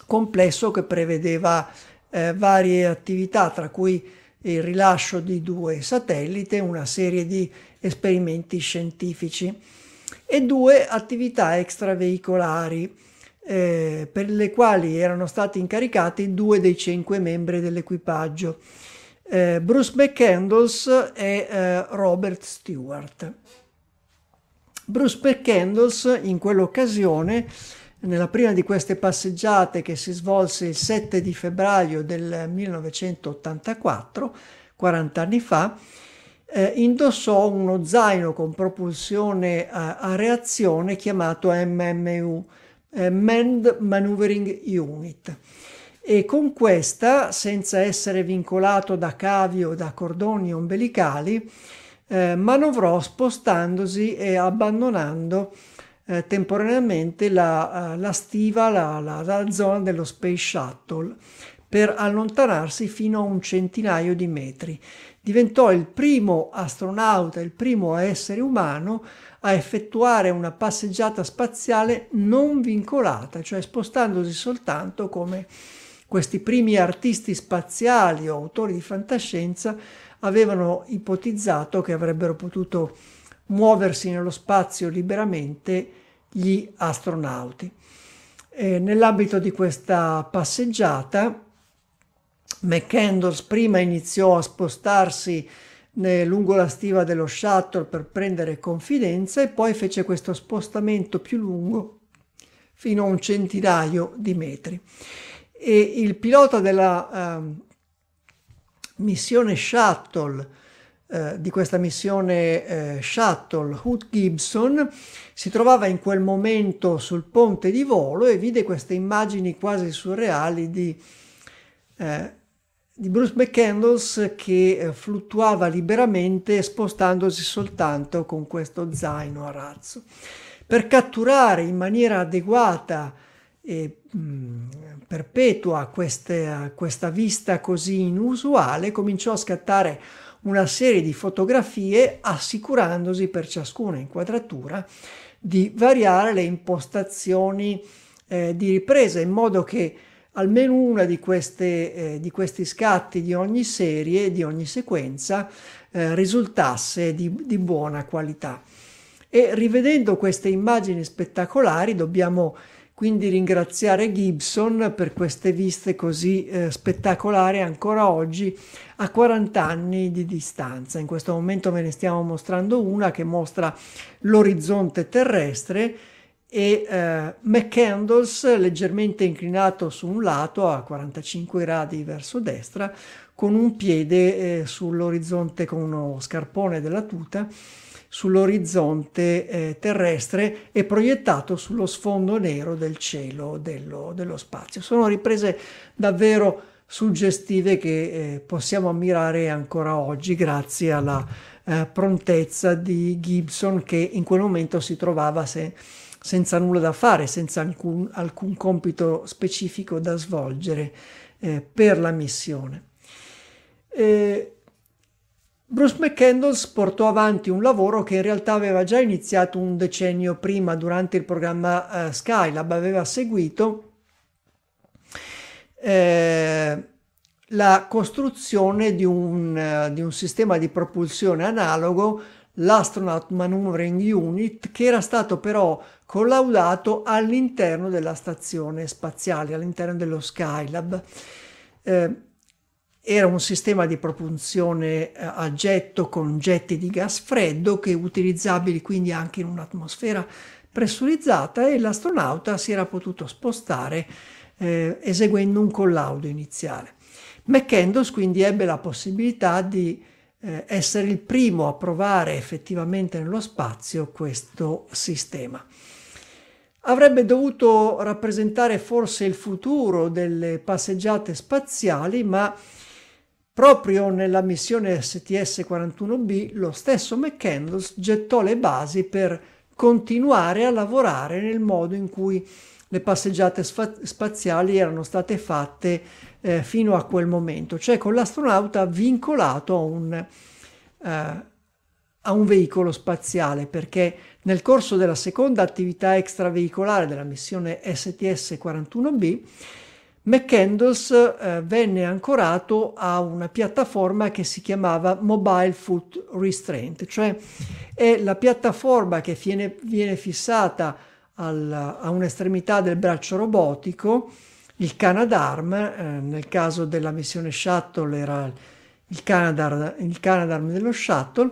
complesso 0.05 0.71
che 0.71 0.83
prevedeva 0.83 1.71
eh, 2.11 2.33
varie 2.35 2.87
attività, 2.87 3.51
tra 3.51 3.69
cui 3.69 4.17
il 4.43 4.63
rilascio 4.63 5.21
di 5.21 5.43
due 5.43 5.81
satelliti, 5.83 6.59
una 6.59 6.87
serie 6.87 7.27
di 7.27 7.51
esperimenti 7.81 8.59
scientifici 8.59 9.55
e 10.25 10.43
due 10.43 10.87
attività 10.87 11.59
extraveicolari 11.59 12.95
eh, 13.45 14.09
per 14.11 14.29
le 14.29 14.51
quali 14.51 14.99
erano 14.99 15.27
stati 15.27 15.59
incaricati 15.59 16.35
due 16.35 16.61
dei 16.61 16.77
cinque 16.77 17.19
membri 17.19 17.61
dell'equipaggio, 17.61 18.59
eh, 19.23 19.61
Bruce 19.61 19.93
McCandles 19.95 21.13
e 21.15 21.47
eh, 21.49 21.87
Robert 21.91 22.43
Stewart. 22.43 23.33
Bruce 24.85 25.19
McCandles 25.23 26.21
in 26.23 26.39
quell'occasione 26.39 27.47
nella 28.01 28.29
prima 28.29 28.53
di 28.53 28.63
queste 28.63 28.97
passeggiate 28.97 29.83
che 29.83 29.97
si 29.97 30.13
svolse 30.13 30.67
il 30.67 30.77
7 30.77 31.21
di 31.21 31.35
febbraio 31.35 32.03
del 32.03 32.49
1984, 32.49 34.37
40 34.77 35.21
anni 35.21 35.41
fa, 35.41 35.77
eh, 36.51 36.73
indossò 36.77 37.51
uno 37.51 37.85
zaino 37.85 38.33
con 38.33 38.55
propulsione 38.55 39.69
a, 39.69 39.97
a 39.97 40.15
reazione 40.15 40.97
chiamato 40.97 41.51
MMU, 41.53 42.47
eh, 42.91 43.11
Manned 43.11 43.77
Maneuvering 43.81 44.61
Unit. 44.79 45.37
E 46.01 46.25
con 46.25 46.55
questa, 46.55 47.33
senza 47.33 47.81
essere 47.81 48.23
vincolato 48.23 48.97
da 48.97 49.15
cavi 49.15 49.65
o 49.65 49.75
da 49.75 49.93
cordoni 49.93 50.55
ombelicali, 50.55 51.51
eh, 52.07 52.35
manovrò 52.35 52.99
spostandosi 52.99 54.17
e 54.17 54.37
abbandonando 54.37 55.53
eh, 56.11 56.27
temporaneamente 56.27 57.29
la, 57.29 57.93
uh, 57.95 58.01
la 58.01 58.13
stiva, 58.13 58.71
la, 58.71 58.99
la, 58.99 59.23
la 59.23 59.51
zona 59.51 59.81
dello 59.81 60.05
Space 60.05 60.37
Shuttle 60.39 61.15
per 61.69 61.95
allontanarsi 61.99 62.89
fino 62.89 63.21
a 63.21 63.25
un 63.25 63.43
centinaio 63.43 64.15
di 64.15 64.27
metri. 64.27 64.81
Diventò 65.21 65.71
il 65.71 65.85
primo 65.85 66.49
astronauta, 66.51 67.43
il 67.43 67.51
primo 67.51 67.95
essere 67.97 68.41
umano 68.41 69.05
a 69.41 69.53
effettuare 69.53 70.31
una 70.31 70.51
passeggiata 70.51 71.23
spaziale 71.23 72.09
non 72.13 72.63
vincolata, 72.63 73.43
cioè 73.43 73.61
spostandosi 73.61 74.33
soltanto 74.33 75.11
come 75.11 75.47
questi 76.07 76.41
primi 76.41 76.77
artisti 76.77 77.35
spaziali 77.35 78.31
o 78.31 78.37
autori 78.37 78.73
di 78.73 78.81
fantascienza 78.81 79.77
avevano 80.21 80.85
ipotizzato 80.87 81.83
che 81.83 81.93
avrebbero 81.93 82.35
potuto 82.35 82.97
muoversi 83.49 84.11
nello 84.11 84.31
spazio 84.31 84.89
liberamente 84.89 85.93
gli 86.31 86.69
astronauti. 86.77 87.71
E 88.51 88.79
nell'ambito 88.79 89.39
di 89.39 89.51
questa 89.51 90.25
passeggiata, 90.25 91.45
McCandles 92.61 93.43
prima 93.43 93.79
iniziò 93.79 94.37
a 94.37 94.43
spostarsi 94.43 95.49
lungo 95.93 96.55
la 96.55 96.69
stiva 96.69 97.03
dello 97.03 97.27
shuttle 97.27 97.85
per 97.85 98.05
prendere 98.05 98.61
confidenza 98.61 99.43
e 99.43 99.49
poi 99.49 99.75
fece 99.75 100.05
questo 100.05 100.33
spostamento 100.33 101.19
più 101.19 101.39
lungo 101.39 101.99
fino 102.73 103.05
a 103.05 103.07
un 103.07 103.19
centinaio 103.19 104.13
di 104.17 104.35
metri. 104.35 104.81
E 105.53 105.81
il 105.81 106.15
pilota 106.15 106.61
della 106.61 107.39
uh, 107.39 107.65
missione 108.97 109.57
shuttle 109.57 110.49
eh, 111.11 111.41
di 111.41 111.49
questa 111.49 111.79
missione 111.79 112.67
eh, 112.67 112.99
shuttle, 113.01 113.79
Hood 113.83 114.09
Gibson, 114.11 114.91
si 115.33 115.49
trovava 115.49 115.87
in 115.87 116.01
quel 116.01 116.21
momento 116.21 116.99
sul 116.99 117.25
ponte 117.25 117.71
di 117.71 117.83
volo 117.83 118.27
e 118.27 118.37
vide 118.37 118.63
queste 118.63 118.93
immagini 118.93 119.57
quasi 119.57 119.91
surreali 119.91 120.69
di, 120.69 120.95
eh, 121.97 122.33
di 122.93 123.09
Bruce 123.09 123.33
McCandles 123.35 124.35
che 124.37 124.79
eh, 124.79 124.93
fluttuava 124.93 125.67
liberamente 125.69 126.61
spostandosi 126.61 127.43
soltanto 127.43 128.27
con 128.27 128.47
questo 128.47 128.93
zaino 128.93 129.47
a 129.47 129.51
razzo. 129.51 130.03
Per 130.67 130.87
catturare 130.89 131.63
in 131.63 131.79
maniera 131.79 132.21
adeguata 132.21 133.15
e 133.63 134.03
mh, 134.11 134.19
mm, 134.19 134.69
perpetua 135.07 135.87
queste, 135.87 136.73
questa 136.75 137.09
vista 137.09 137.61
così 137.61 138.01
inusuale, 138.01 138.93
cominciò 138.93 139.33
a 139.33 139.37
scattare 139.37 140.01
una 140.43 140.67
serie 140.67 141.03
di 141.03 141.13
fotografie 141.13 142.19
assicurandosi 142.21 143.29
per 143.29 143.47
ciascuna 143.49 143.99
inquadratura 143.99 144.87
di 145.39 145.73
variare 145.75 146.33
le 146.33 146.43
impostazioni 146.43 147.83
eh, 148.29 148.57
di 148.57 148.71
ripresa 148.71 149.21
in 149.21 149.31
modo 149.31 149.63
che 149.63 149.97
almeno 150.33 150.75
una 150.75 151.05
di, 151.05 151.19
queste, 151.19 151.95
eh, 151.95 152.21
di, 152.21 152.31
questi 152.31 152.65
scatti 152.65 153.23
di 153.23 153.35
ogni 153.35 153.65
serie, 153.65 154.31
di 154.31 154.43
ogni 154.43 154.67
sequenza, 154.67 155.49
eh, 155.91 156.15
risultasse 156.15 157.15
di, 157.15 157.35
di 157.45 157.59
buona 157.59 158.05
qualità. 158.05 158.63
E 159.29 159.55
rivedendo 159.55 160.17
queste 160.17 160.49
immagini 160.49 161.05
spettacolari 161.05 161.95
dobbiamo 161.95 162.57
quindi 162.99 163.29
ringraziare 163.29 164.11
Gibson 164.11 164.93
per 164.97 165.13
queste 165.13 165.53
viste 165.53 165.95
così 165.95 166.47
eh, 166.47 166.73
spettacolari 166.73 167.61
ancora 167.61 168.11
oggi 168.11 168.59
a 168.97 169.09
40 169.09 169.65
anni 169.65 170.11
di 170.11 170.27
distanza. 170.27 170.99
In 170.99 171.07
questo 171.07 171.33
momento 171.33 171.71
ve 171.71 171.83
ne 171.83 171.93
stiamo 171.93 172.25
mostrando 172.25 172.83
una 172.83 173.13
che 173.13 173.23
mostra 173.23 173.73
l'orizzonte 174.23 175.09
terrestre 175.09 175.97
e 176.49 176.87
eh, 176.89 177.35
McCandles 177.41 178.57
leggermente 178.57 179.23
inclinato 179.23 179.91
su 179.91 180.09
un 180.09 180.25
lato 180.25 180.69
a 180.69 180.83
45 180.83 181.61
gradi 181.61 182.03
verso 182.03 182.41
destra 182.41 182.93
con 183.33 183.55
un 183.55 183.77
piede 183.77 184.63
eh, 184.63 184.67
sull'orizzonte 184.67 185.67
con 185.67 185.83
uno 185.83 186.19
scarpone 186.19 186.81
della 186.81 187.03
tuta 187.03 187.47
sull'orizzonte 188.09 189.49
eh, 189.49 189.77
terrestre 189.79 190.71
e 190.73 190.85
proiettato 190.85 191.57
sullo 191.57 191.87
sfondo 191.87 192.39
nero 192.39 192.75
del 192.75 192.97
cielo 192.97 193.59
dello, 193.59 194.13
dello 194.15 194.37
spazio. 194.37 194.81
Sono 194.81 195.07
riprese 195.07 195.59
davvero 195.95 196.63
suggestive 196.87 197.77
che 197.77 198.35
eh, 198.35 198.41
possiamo 198.41 198.89
ammirare 198.89 199.51
ancora 199.51 199.99
oggi 199.99 200.35
grazie 200.35 200.91
alla 200.93 201.27
eh, 201.65 201.87
prontezza 201.93 202.75
di 202.75 203.21
Gibson 203.21 203.83
che 203.83 203.97
in 203.97 204.25
quel 204.25 204.41
momento 204.41 204.81
si 204.81 204.97
trovava 204.97 205.45
se, 205.45 205.75
senza 206.19 206.59
nulla 206.59 206.81
da 206.81 206.93
fare, 206.93 207.27
senza 207.27 207.61
alcun, 207.61 208.09
alcun 208.13 208.57
compito 208.57 209.27
specifico 209.27 210.01
da 210.01 210.17
svolgere 210.17 210.93
eh, 211.41 211.61
per 211.61 211.99
la 211.99 212.11
missione. 212.11 212.85
Eh, 213.91 214.58
Bruce 215.71 215.97
McCandles 215.99 216.67
portò 216.69 217.09
avanti 217.09 217.51
un 217.51 217.61
lavoro 217.61 218.03
che 218.03 218.15
in 218.15 218.23
realtà 218.23 218.55
aveva 218.55 218.85
già 218.85 219.01
iniziato 219.01 219.59
un 219.59 219.77
decennio 219.77 220.37
prima 220.37 220.75
durante 220.75 221.19
il 221.19 221.25
programma 221.25 222.07
uh, 222.07 222.11
Skylab, 222.11 222.73
aveva 222.73 223.05
seguito 223.05 223.91
eh, 225.79 226.85
la 227.49 227.87
costruzione 227.87 228.95
di 228.95 229.05
un, 229.05 229.89
uh, 229.91 229.93
di 229.93 230.01
un 230.01 230.11
sistema 230.11 230.57
di 230.57 230.71
propulsione 230.71 231.45
analogo, 231.45 232.23
l'Astronaut 232.55 233.29
Maneuvering 233.29 234.01
Unit, 234.15 234.73
che 234.73 234.85
era 234.85 235.03
stato 235.03 235.37
però 235.37 235.83
collaudato 236.07 237.03
all'interno 237.05 237.91
della 237.91 238.15
stazione 238.15 238.87
spaziale, 238.87 239.53
all'interno 239.53 239.97
dello 239.97 240.21
Skylab. 240.21 241.03
Eh, 241.83 242.27
era 243.11 243.27
un 243.27 243.41
sistema 243.41 243.87
di 243.87 243.97
propulsione 243.97 245.13
eh, 245.13 245.25
a 245.25 245.51
getto 245.55 246.11
con 246.11 246.39
getti 246.39 246.77
di 246.77 246.89
gas 246.89 247.21
freddo 247.21 247.81
che 247.81 247.95
utilizzabili 247.95 248.83
quindi 248.83 249.13
anche 249.13 249.41
in 249.41 249.47
un'atmosfera 249.47 250.27
pressurizzata 250.71 251.67
e 251.67 251.79
l'astronauta 251.79 252.59
si 252.59 252.71
era 252.71 252.85
potuto 252.85 253.27
spostare 253.27 254.07
eh, 254.59 254.99
eseguendo 255.01 255.59
un 255.59 255.71
collaudo 255.71 256.27
iniziale. 256.27 256.97
McCandles 257.45 258.11
quindi 258.11 258.43
ebbe 258.43 258.67
la 258.67 258.77
possibilità 258.77 259.63
di 259.63 260.05
eh, 260.41 260.65
essere 260.67 261.09
il 261.09 261.19
primo 261.19 261.67
a 261.67 261.73
provare 261.73 262.37
effettivamente 262.37 263.19
nello 263.19 263.41
spazio 263.41 264.09
questo 264.09 264.87
sistema. 264.91 265.65
Avrebbe 266.83 267.25
dovuto 267.25 268.03
rappresentare 268.03 268.79
forse 268.79 269.25
il 269.25 269.35
futuro 269.35 270.11
delle 270.11 270.59
passeggiate 270.59 271.35
spaziali, 271.35 272.23
ma 272.23 272.55
proprio 273.59 274.09
nella 274.09 274.41
missione 274.41 275.01
STS-41B 275.01 276.51
lo 276.53 276.71
stesso 276.71 277.17
McCandles 277.17 277.95
gettò 277.97 278.41
le 278.41 278.57
basi 278.57 279.03
per 279.03 279.43
continuare 279.75 280.65
a 280.65 280.71
lavorare 280.71 281.41
nel 281.41 281.59
modo 281.59 281.97
in 281.97 282.09
cui 282.09 282.49
le 282.87 283.01
passeggiate 283.01 283.65
spaziali 283.65 284.79
erano 284.79 285.03
state 285.03 285.39
fatte 285.39 286.03
eh, 286.41 286.63
fino 286.63 286.95
a 286.95 287.03
quel 287.03 287.27
momento, 287.27 287.81
cioè 287.81 287.99
con 287.99 288.15
l'astronauta 288.15 288.87
vincolato 288.87 289.75
a 289.75 289.81
un, 289.81 290.13
eh, 290.13 291.09
a 292.21 292.33
un 292.33 292.47
veicolo 292.47 292.93
spaziale, 292.93 293.67
perché 293.67 294.17
nel 294.43 294.63
corso 294.63 294.95
della 294.95 295.17
seconda 295.17 295.63
attività 295.63 296.17
extraveicolare 296.17 297.09
della 297.09 297.25
missione 297.25 297.81
STS-41B, 297.83 299.41
McCandles 300.29 301.11
eh, 301.11 301.63
venne 301.65 302.05
ancorato 302.05 302.93
a 302.95 303.21
una 303.21 303.49
piattaforma 303.49 304.31
che 304.31 304.45
si 304.45 304.61
chiamava 304.61 305.19
Mobile 305.21 305.73
Foot 305.73 306.27
Restraint, 306.33 307.07
cioè 307.07 307.37
è 307.95 308.19
la 308.19 308.35
piattaforma 308.37 309.21
che 309.21 309.37
viene, 309.43 309.77
viene 309.83 310.17
fissata 310.17 310.97
al, 311.35 311.97
a 312.01 312.11
un'estremità 312.11 312.81
del 312.81 312.97
braccio 312.97 313.37
robotico 313.37 314.31
il 314.81 314.97
Canadarm, 314.97 315.73
eh, 315.73 316.21
nel 316.21 316.47
caso 316.49 316.85
della 316.85 317.11
missione 317.11 317.51
Shuttle 317.51 318.17
era 318.17 318.53
il 319.07 319.23
Canadarm, 319.23 319.95
il 319.99 320.21
Canadarm 320.21 320.71
dello 320.71 320.93
Shuttle, 320.93 321.51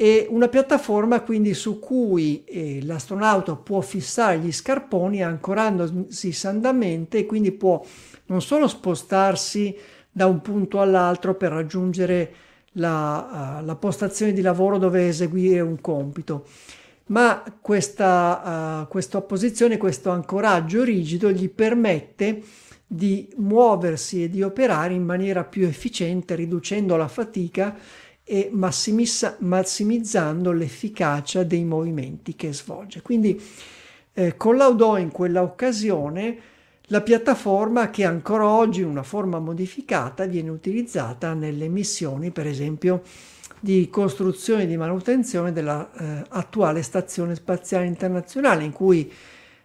e 0.00 0.26
una 0.30 0.48
piattaforma 0.48 1.20
quindi 1.20 1.52
su 1.52 1.78
cui 1.78 2.42
eh, 2.46 2.82
l'astronauta 2.84 3.54
può 3.54 3.82
fissare 3.82 4.38
gli 4.38 4.50
scarponi 4.50 5.22
ancorandosi 5.22 6.32
sandamente 6.32 7.18
e 7.18 7.26
quindi 7.26 7.52
può 7.52 7.84
non 8.28 8.40
solo 8.40 8.66
spostarsi 8.66 9.76
da 10.10 10.24
un 10.24 10.40
punto 10.40 10.80
all'altro 10.80 11.34
per 11.34 11.52
raggiungere 11.52 12.32
la, 12.72 13.58
uh, 13.60 13.64
la 13.66 13.74
postazione 13.74 14.32
di 14.32 14.40
lavoro 14.40 14.78
dove 14.78 15.06
eseguire 15.06 15.60
un 15.60 15.78
compito, 15.82 16.46
ma 17.08 17.42
questa, 17.60 18.84
uh, 18.84 18.88
questa 18.88 19.20
posizione, 19.20 19.76
questo 19.76 20.08
ancoraggio 20.08 20.82
rigido 20.82 21.30
gli 21.30 21.50
permette 21.50 22.42
di 22.86 23.28
muoversi 23.36 24.24
e 24.24 24.30
di 24.30 24.42
operare 24.42 24.94
in 24.94 25.04
maniera 25.04 25.44
più 25.44 25.66
efficiente, 25.66 26.34
riducendo 26.36 26.96
la 26.96 27.06
fatica 27.06 27.76
e 28.30 28.48
massimizzando 28.52 30.52
l'efficacia 30.52 31.42
dei 31.42 31.64
movimenti 31.64 32.36
che 32.36 32.52
svolge. 32.52 33.02
Quindi 33.02 33.42
eh, 34.12 34.36
collaudò 34.36 34.98
in 34.98 35.10
quella 35.10 35.42
occasione 35.42 36.38
la 36.82 37.00
piattaforma 37.00 37.90
che 37.90 38.04
ancora 38.04 38.46
oggi 38.46 38.82
in 38.82 38.86
una 38.86 39.02
forma 39.02 39.40
modificata 39.40 40.26
viene 40.26 40.50
utilizzata 40.50 41.34
nelle 41.34 41.66
missioni, 41.66 42.30
per 42.30 42.46
esempio, 42.46 43.02
di 43.58 43.90
costruzione 43.90 44.62
e 44.62 44.66
di 44.68 44.76
manutenzione 44.76 45.50
dell'attuale 45.50 46.78
eh, 46.78 46.84
Stazione 46.84 47.34
Spaziale 47.34 47.86
Internazionale, 47.86 48.62
in 48.62 48.72
cui 48.72 49.12